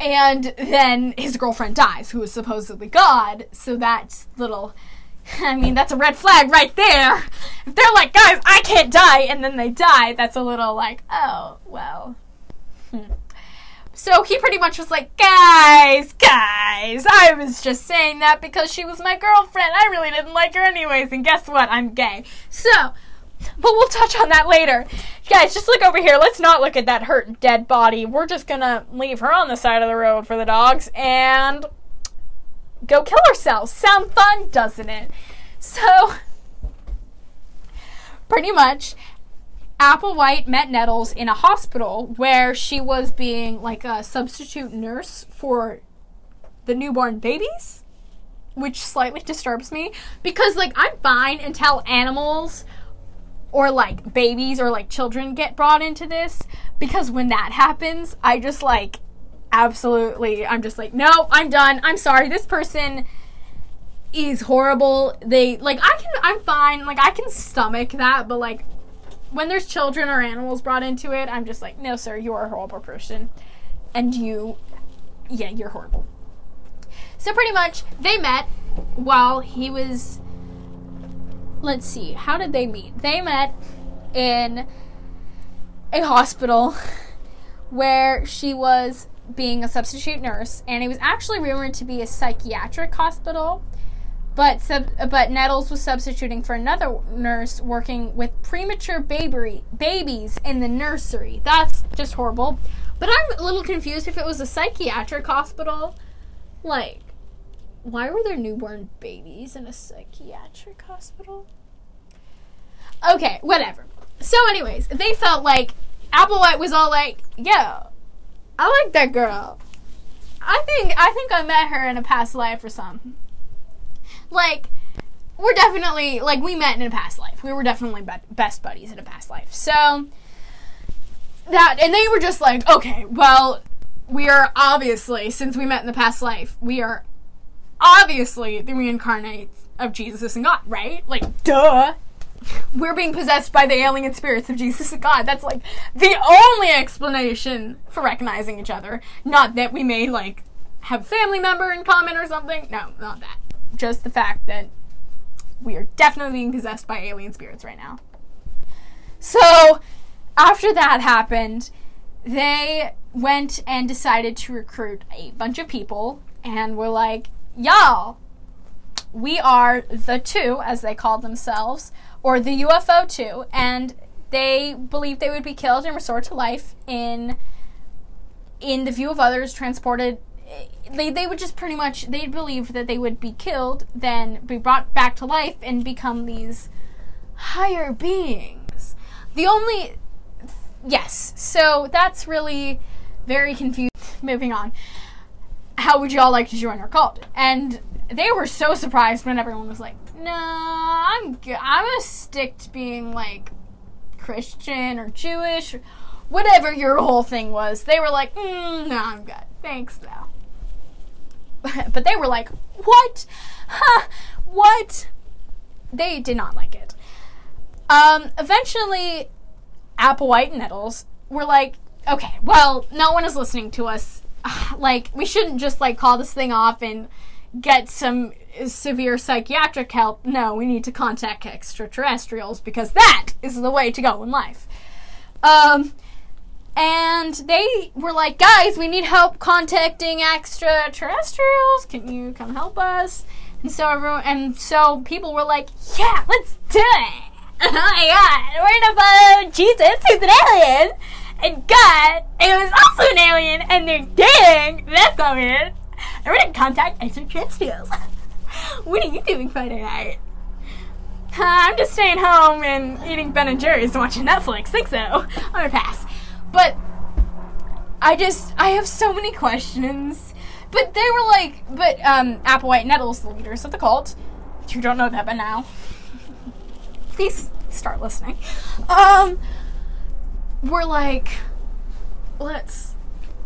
And 0.00 0.54
then 0.58 1.14
his 1.16 1.36
girlfriend 1.36 1.76
dies, 1.76 2.10
who 2.10 2.22
is 2.22 2.32
supposedly 2.32 2.88
God. 2.88 3.46
So 3.52 3.76
that's 3.76 4.28
little 4.36 4.74
I 5.40 5.56
mean, 5.56 5.74
that's 5.74 5.92
a 5.92 5.96
red 5.96 6.16
flag 6.16 6.50
right 6.50 6.74
there. 6.76 7.24
If 7.66 7.74
they're 7.74 7.92
like, 7.94 8.12
guys, 8.12 8.40
I 8.44 8.60
can't 8.62 8.92
die, 8.92 9.20
and 9.20 9.42
then 9.42 9.56
they 9.56 9.70
die, 9.70 10.12
that's 10.12 10.36
a 10.36 10.42
little 10.42 10.74
like, 10.74 11.02
oh, 11.10 11.58
well. 11.64 12.16
Hmm. 12.90 13.12
So 13.94 14.22
he 14.22 14.38
pretty 14.38 14.58
much 14.58 14.78
was 14.78 14.90
like, 14.90 15.16
guys, 15.16 16.12
guys, 16.14 17.06
I 17.08 17.32
was 17.38 17.62
just 17.62 17.86
saying 17.86 18.18
that 18.18 18.42
because 18.42 18.72
she 18.72 18.84
was 18.84 18.98
my 18.98 19.16
girlfriend. 19.16 19.72
I 19.74 19.86
really 19.90 20.10
didn't 20.10 20.34
like 20.34 20.54
her 20.54 20.62
anyways, 20.62 21.10
and 21.12 21.24
guess 21.24 21.46
what? 21.46 21.70
I'm 21.70 21.94
gay. 21.94 22.24
So, 22.50 22.70
but 23.40 23.62
we'll 23.72 23.88
touch 23.88 24.16
on 24.16 24.28
that 24.30 24.48
later. 24.48 24.84
Guys, 25.28 25.54
just 25.54 25.68
look 25.68 25.82
over 25.82 25.98
here. 25.98 26.18
Let's 26.20 26.40
not 26.40 26.60
look 26.60 26.76
at 26.76 26.86
that 26.86 27.04
hurt 27.04 27.40
dead 27.40 27.66
body. 27.66 28.04
We're 28.04 28.26
just 28.26 28.46
gonna 28.46 28.84
leave 28.92 29.20
her 29.20 29.32
on 29.32 29.48
the 29.48 29.56
side 29.56 29.80
of 29.80 29.88
the 29.88 29.96
road 29.96 30.26
for 30.26 30.36
the 30.36 30.44
dogs, 30.44 30.90
and 30.94 31.64
go 32.86 33.02
kill 33.02 33.18
ourselves. 33.28 33.72
Sound 33.72 34.12
fun, 34.12 34.48
doesn't 34.50 34.88
it? 34.88 35.10
So, 35.58 36.14
pretty 38.28 38.52
much, 38.52 38.94
Applewhite 39.80 40.46
met 40.46 40.70
Nettles 40.70 41.12
in 41.12 41.28
a 41.28 41.34
hospital 41.34 42.12
where 42.16 42.54
she 42.54 42.80
was 42.80 43.12
being 43.12 43.60
like 43.60 43.84
a 43.84 44.02
substitute 44.02 44.72
nurse 44.72 45.26
for 45.30 45.80
the 46.66 46.74
newborn 46.74 47.18
babies, 47.18 47.84
which 48.54 48.80
slightly 48.80 49.20
disturbs 49.20 49.72
me 49.72 49.92
because, 50.22 50.56
like, 50.56 50.72
I'm 50.76 50.96
fine 51.02 51.40
until 51.40 51.82
animals 51.86 52.64
or 53.54 53.70
like 53.70 54.12
babies 54.12 54.58
or 54.58 54.68
like 54.68 54.88
children 54.88 55.32
get 55.32 55.54
brought 55.54 55.80
into 55.80 56.08
this 56.08 56.42
because 56.80 57.08
when 57.10 57.28
that 57.28 57.52
happens, 57.52 58.16
I 58.22 58.40
just 58.40 58.64
like 58.64 58.98
absolutely 59.54 60.44
i'm 60.44 60.62
just 60.62 60.78
like 60.78 60.92
no 60.92 61.28
i'm 61.30 61.48
done. 61.48 61.80
I'm 61.84 61.96
sorry. 61.96 62.28
This 62.28 62.44
person 62.44 63.06
is 64.12 64.42
horrible. 64.42 65.16
They 65.24 65.56
like 65.56 65.78
i 65.80 65.96
can 65.96 66.10
i'm 66.22 66.40
fine. 66.40 66.84
Like 66.84 66.98
i 66.98 67.10
can 67.10 67.30
stomach 67.30 67.90
that 67.90 68.26
but 68.28 68.38
like 68.38 68.64
when 69.30 69.48
there's 69.48 69.66
children 69.66 70.08
or 70.08 70.20
animals 70.20 70.62
brought 70.62 70.82
into 70.82 71.10
it 71.10 71.28
i'm 71.28 71.44
just 71.44 71.60
like 71.60 71.78
no 71.78 71.96
sir 71.96 72.16
you're 72.16 72.42
a 72.42 72.48
horrible 72.48 72.80
person. 72.80 73.30
And 73.94 74.14
you 74.14 74.56
yeah 75.30 75.50
you're 75.50 75.70
horrible. 75.70 76.04
So 77.16 77.32
pretty 77.32 77.52
much 77.52 77.84
they 78.00 78.18
met 78.18 78.46
while 78.96 79.38
he 79.38 79.70
was 79.70 80.20
let's 81.62 81.86
see 81.86 82.12
how 82.12 82.38
did 82.38 82.52
they 82.52 82.66
meet? 82.66 82.98
They 82.98 83.20
met 83.20 83.54
in 84.12 84.66
a 85.92 86.02
hospital 86.02 86.74
where 87.70 88.26
she 88.26 88.52
was 88.52 89.06
being 89.34 89.64
a 89.64 89.68
substitute 89.68 90.20
nurse, 90.20 90.62
and 90.68 90.82
it 90.82 90.88
was 90.88 90.98
actually 91.00 91.40
rumored 91.40 91.74
to 91.74 91.84
be 91.84 92.02
a 92.02 92.06
psychiatric 92.06 92.94
hospital. 92.94 93.62
But 94.34 94.60
sub- 94.60 94.90
but 95.10 95.30
Nettles 95.30 95.70
was 95.70 95.80
substituting 95.80 96.42
for 96.42 96.54
another 96.54 96.98
nurse 97.12 97.60
working 97.60 98.16
with 98.16 98.30
premature 98.42 98.98
baby 99.00 99.62
babies 99.76 100.38
in 100.44 100.58
the 100.60 100.68
nursery. 100.68 101.40
That's 101.44 101.84
just 101.94 102.14
horrible. 102.14 102.58
But 102.98 103.10
I'm 103.10 103.38
a 103.38 103.44
little 103.44 103.62
confused 103.62 104.08
if 104.08 104.18
it 104.18 104.26
was 104.26 104.40
a 104.40 104.46
psychiatric 104.46 105.26
hospital. 105.26 105.94
Like, 106.64 107.00
why 107.84 108.10
were 108.10 108.22
there 108.24 108.36
newborn 108.36 108.88
babies 108.98 109.54
in 109.54 109.66
a 109.66 109.72
psychiatric 109.72 110.82
hospital? 110.82 111.46
Okay, 113.08 113.38
whatever. 113.42 113.84
So, 114.20 114.36
anyways, 114.48 114.88
they 114.88 115.12
felt 115.14 115.44
like 115.44 115.72
Applewhite 116.12 116.58
was 116.58 116.72
all 116.72 116.90
like, 116.90 117.22
"Yeah, 117.36 117.84
I 118.58 118.82
like 118.84 118.92
that 118.92 119.12
girl. 119.12 119.58
I 120.40 120.62
think 120.66 120.94
I 120.96 121.10
think 121.12 121.32
I 121.32 121.42
met 121.42 121.68
her 121.68 121.88
in 121.88 121.96
a 121.96 122.02
past 122.02 122.34
life 122.34 122.62
or 122.62 122.68
something. 122.68 123.14
Like, 124.30 124.68
we're 125.38 125.54
definitely 125.54 126.20
like 126.20 126.42
we 126.42 126.54
met 126.54 126.76
in 126.76 126.82
a 126.82 126.90
past 126.90 127.18
life. 127.18 127.42
We 127.42 127.52
were 127.52 127.62
definitely 127.62 128.02
be- 128.02 128.12
best 128.30 128.62
buddies 128.62 128.92
in 128.92 128.98
a 128.98 129.02
past 129.02 129.30
life. 129.30 129.52
So 129.52 130.06
that 131.50 131.78
and 131.80 131.92
they 131.92 132.06
were 132.10 132.20
just 132.20 132.40
like, 132.40 132.68
okay, 132.68 133.04
well, 133.06 133.62
we 134.08 134.28
are 134.28 134.52
obviously 134.54 135.30
since 135.30 135.56
we 135.56 135.64
met 135.64 135.80
in 135.80 135.86
the 135.86 135.92
past 135.92 136.22
life, 136.22 136.56
we 136.60 136.82
are 136.82 137.04
obviously 137.80 138.60
the 138.60 138.74
reincarnate 138.74 139.48
of 139.78 139.92
Jesus 139.92 140.36
and 140.36 140.44
God, 140.44 140.60
right? 140.66 141.02
Like, 141.08 141.42
duh 141.42 141.94
we're 142.74 142.94
being 142.94 143.12
possessed 143.12 143.52
by 143.52 143.66
the 143.66 143.74
alien 143.74 144.12
spirits 144.14 144.50
of 144.50 144.56
Jesus 144.56 144.92
and 144.92 145.02
God. 145.02 145.24
That's 145.24 145.44
like 145.44 145.62
the 145.94 146.16
only 146.26 146.68
explanation 146.68 147.78
for 147.88 148.02
recognizing 148.02 148.58
each 148.58 148.70
other. 148.70 149.00
Not 149.24 149.54
that 149.54 149.72
we 149.72 149.82
may 149.82 150.08
like 150.08 150.44
have 150.80 151.02
a 151.02 151.04
family 151.04 151.38
member 151.38 151.72
in 151.72 151.84
common 151.84 152.16
or 152.16 152.26
something. 152.26 152.68
No, 152.70 152.92
not 153.00 153.20
that. 153.20 153.38
Just 153.76 154.04
the 154.04 154.10
fact 154.10 154.46
that 154.46 154.68
we 155.60 155.76
are 155.76 155.84
definitely 155.96 156.32
being 156.34 156.52
possessed 156.52 156.86
by 156.86 156.98
alien 156.98 157.32
spirits 157.32 157.64
right 157.64 157.76
now. 157.76 157.98
So, 159.18 159.80
after 160.36 160.74
that 160.74 161.00
happened, 161.00 161.70
they 162.24 162.94
went 163.14 163.62
and 163.66 163.88
decided 163.88 164.36
to 164.36 164.52
recruit 164.52 165.04
a 165.16 165.30
bunch 165.32 165.58
of 165.58 165.68
people 165.68 166.20
and 166.42 166.76
were 166.76 166.88
like, 166.88 167.28
y'all, 167.56 168.18
we 169.12 169.38
are 169.38 169.82
the 169.82 170.18
two, 170.18 170.60
as 170.64 170.80
they 170.82 170.94
called 170.94 171.22
themselves, 171.22 171.92
or 172.24 172.40
the 172.40 172.62
UFO 172.62 173.06
too, 173.06 173.44
and 173.52 173.94
they 174.30 174.74
believed 174.74 175.20
they 175.20 175.30
would 175.30 175.44
be 175.44 175.54
killed 175.54 175.84
and 175.84 175.94
restored 175.94 176.24
to 176.24 176.34
life 176.34 176.74
in 176.88 177.36
in 178.60 178.84
the 178.84 178.90
view 178.90 179.10
of 179.10 179.20
others 179.20 179.52
transported 179.52 180.18
eh, 180.48 180.66
they, 180.90 181.10
they 181.10 181.26
would 181.26 181.38
just 181.38 181.54
pretty 181.54 181.74
much 181.74 182.06
they 182.06 182.26
believed 182.26 182.72
that 182.72 182.86
they 182.86 182.96
would 182.96 183.20
be 183.20 183.32
killed 183.32 183.86
then 183.94 184.40
be 184.44 184.56
brought 184.56 184.92
back 184.94 185.14
to 185.14 185.26
life 185.26 185.56
and 185.62 185.84
become 185.84 186.24
these 186.24 186.68
higher 187.34 187.92
beings. 187.92 188.96
The 189.34 189.46
only 189.46 189.96
yes 190.86 191.32
so 191.36 191.88
that's 191.92 192.26
really 192.26 192.80
very 193.26 193.54
confused 193.54 193.90
moving 194.22 194.52
on. 194.52 194.72
How 195.76 196.00
would 196.00 196.12
you 196.12 196.20
all 196.20 196.32
like 196.32 196.48
to 196.50 196.56
join 196.56 196.80
our 196.80 196.88
cult? 196.88 197.26
And 197.34 197.80
they 198.10 198.32
were 198.32 198.46
so 198.46 198.74
surprised 198.74 199.26
when 199.26 199.38
everyone 199.38 199.68
was 199.68 199.80
like, 199.80 199.96
"No, 200.16 200.32
I'm 200.32 201.34
good. 201.34 201.58
I'm 201.60 201.84
gonna 201.84 202.00
stick 202.00 202.58
to 202.58 202.70
being 202.70 203.12
like 203.12 203.50
Christian 204.18 204.98
or 204.98 205.08
Jewish, 205.10 205.74
or 205.74 205.80
whatever 206.28 206.72
your 206.72 206.98
whole 206.98 207.22
thing 207.22 207.52
was." 207.52 207.84
They 207.84 208.00
were 208.00 208.10
like, 208.10 208.34
mm, 208.34 208.88
"No, 208.88 208.98
I'm 208.98 209.24
good. 209.24 209.44
Thanks, 209.62 209.96
though." 209.98 210.28
but 211.92 212.04
they 212.04 212.16
were 212.16 212.26
like, 212.26 212.48
"What? 212.84 213.26
Huh? 213.68 214.08
What?" 214.44 215.08
They 215.92 216.20
did 216.20 216.36
not 216.36 216.56
like 216.56 216.74
it. 216.74 216.94
Um, 217.88 218.30
eventually, 218.38 219.28
Applewhite 219.98 220.50
and 220.50 220.58
Nettles 220.58 221.06
were 221.28 221.44
like, 221.44 221.74
"Okay, 222.08 222.38
well, 222.42 222.86
no 222.90 223.12
one 223.12 223.24
is 223.24 223.36
listening 223.36 223.70
to 223.72 223.86
us. 223.86 224.22
Like, 224.76 225.10
we 225.14 225.24
shouldn't 225.24 225.60
just 225.60 225.80
like 225.80 225.96
call 225.98 226.18
this 226.18 226.32
thing 226.32 226.52
off 226.52 226.82
and." 226.82 227.08
Get 227.60 227.88
some 227.88 228.32
severe 228.66 229.18
psychiatric 229.18 229.92
help. 229.92 230.24
No, 230.24 230.54
we 230.54 230.66
need 230.66 230.84
to 230.84 230.92
contact 230.92 231.46
extraterrestrials 231.46 232.60
because 232.60 232.92
that 232.92 233.32
is 233.42 233.60
the 233.60 233.70
way 233.70 233.90
to 233.90 234.02
go 234.02 234.22
in 234.22 234.30
life. 234.30 234.66
Um, 235.42 235.92
and 236.76 237.34
they 237.34 237.92
were 237.94 238.12
like, 238.12 238.38
guys, 238.38 238.76
we 238.76 238.88
need 238.88 239.04
help 239.04 239.38
contacting 239.38 240.22
extraterrestrials. 240.22 241.86
Can 241.88 242.12
you 242.12 242.32
come 242.32 242.54
help 242.54 242.78
us? 242.78 243.24
And 243.62 243.70
so 243.70 243.88
everyone, 243.88 244.22
and 244.24 244.56
so 244.56 245.02
people 245.04 245.32
were 245.32 245.44
like, 245.44 245.68
yeah, 245.98 246.24
let's 246.28 246.58
do 246.70 246.80
it. 246.80 247.22
Oh 247.66 247.70
my 247.70 248.08
god, 248.08 248.60
we're 248.60 248.80
gonna 248.80 249.00
follow 249.00 249.50
Jesus, 249.50 249.96
who's 250.06 250.20
an 250.20 250.28
alien, 250.28 250.90
and 251.42 251.66
God, 251.66 252.24
it 252.40 252.58
was 252.58 252.72
also 252.72 253.10
an 253.10 253.18
alien, 253.18 253.62
and 253.62 253.88
they're 253.88 254.00
dating. 254.00 254.86
That's 254.86 255.16
not 255.16 255.36
weird. 255.36 255.72
We're 256.24 256.36
gonna 256.36 256.52
contact 256.52 257.02
extraterrestrials. 257.02 257.88
what 258.84 259.04
are 259.04 259.08
you 259.08 259.22
doing 259.22 259.48
Friday 259.48 259.82
night? 259.82 260.18
I'm 261.36 261.76
just 261.76 261.92
staying 261.92 262.18
home 262.18 262.62
and 262.62 263.04
eating 263.10 263.32
Ben 263.32 263.48
and 263.48 263.58
Jerry's 263.58 263.90
and 263.90 264.00
watching 264.00 264.24
Netflix. 264.24 264.68
Think 264.68 264.88
so? 264.88 264.96
I'm 264.96 265.52
gonna 265.52 265.68
pass. 265.68 266.06
But 266.52 266.76
I 268.00 268.16
just 268.16 268.54
I 268.56 268.70
have 268.70 268.86
so 268.86 269.12
many 269.12 269.32
questions. 269.32 270.34
But 270.70 270.92
they 270.92 271.04
were 271.12 271.26
like, 271.28 271.62
but 271.70 272.00
um, 272.04 272.40
Applewhite 272.40 272.84
Nettles, 272.84 273.20
the 273.20 273.30
leaders 273.30 273.64
of 273.64 273.70
the 273.70 273.78
cult, 273.78 274.16
you 274.68 274.80
don't 274.80 274.96
know 274.96 275.08
that 275.08 275.24
by 275.24 275.32
now. 275.32 275.66
Please 277.10 277.50
start 277.70 278.00
listening. 278.00 278.36
Um, 278.88 279.38
we're 280.62 280.84
like, 280.84 281.28
let's 282.40 282.94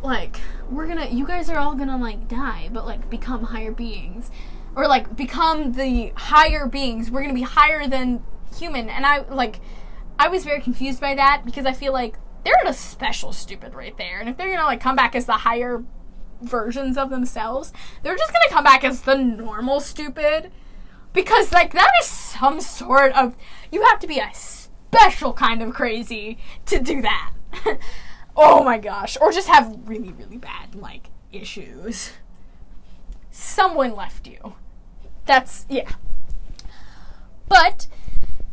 like 0.03 0.41
we're 0.71 0.87
gonna 0.87 1.07
you 1.07 1.27
guys 1.27 1.49
are 1.49 1.59
all 1.59 1.75
gonna 1.75 1.99
like 1.99 2.29
die 2.29 2.69
but 2.73 2.87
like 2.87 3.09
become 3.11 3.45
higher 3.45 3.73
beings. 3.73 4.31
Or 4.77 4.87
like 4.87 5.17
become 5.17 5.73
the 5.73 6.13
higher 6.15 6.67
beings. 6.67 7.11
We're 7.11 7.23
gonna 7.23 7.35
be 7.35 7.43
higher 7.43 7.87
than 7.87 8.23
human. 8.57 8.89
And 8.89 9.05
i 9.07 9.19
like 9.29 9.61
i 10.19 10.29
was 10.29 10.45
very 10.45 10.61
confused 10.61 11.01
by 11.01 11.15
that 11.15 11.43
because 11.45 11.67
i 11.67 11.73
feel 11.73 11.93
like 11.93 12.17
they're 12.45 12.57
at 12.65 12.69
a 12.69 12.75
special 12.75 13.33
stupid 13.33 13.75
right 13.75 13.97
there. 13.97 14.21
And 14.21 14.29
if 14.29 14.37
they're 14.37 14.51
gonna 14.51 14.65
like 14.65 14.81
come 14.81 14.97
back 14.97 15.15
as 15.15 15.27
the 15.27 15.33
higher 15.33 15.85
versions 16.41 16.97
of 16.97 17.11
themselves 17.11 17.73
they're 18.03 18.17
just 18.17 18.33
gonna 18.33 18.49
come 18.51 18.65
back 18.65 18.85
as 18.85 19.03
the 19.03 19.17
normal 19.17 19.81
stupid. 19.81 20.53
Because 21.13 21.53
like 21.53 21.73
that 21.73 21.91
is 22.01 22.07
some 22.07 22.61
sort 22.61 23.13
of 23.13 23.37
you 23.73 23.83
have 23.85 23.99
to 24.01 24.07
be 24.07 24.19
a 24.19 24.31
special 24.33 25.33
kind 25.33 25.63
of 25.63 25.75
crazy 25.75 26.39
to 26.67 26.79
do 26.79 27.03
that 27.03 27.33
Oh 28.41 28.63
my 28.63 28.79
gosh. 28.79 29.19
Or 29.21 29.33
just 29.33 29.49
have 29.49 29.77
really, 29.85 30.13
really 30.13 30.37
bad, 30.37 30.77
like, 30.77 31.11
issues. 31.33 32.13
Someone 33.33 33.97
left 33.97 34.29
you. 34.29 34.55
That's, 35.27 35.67
yeah. 35.69 35.91
But, 37.49 37.89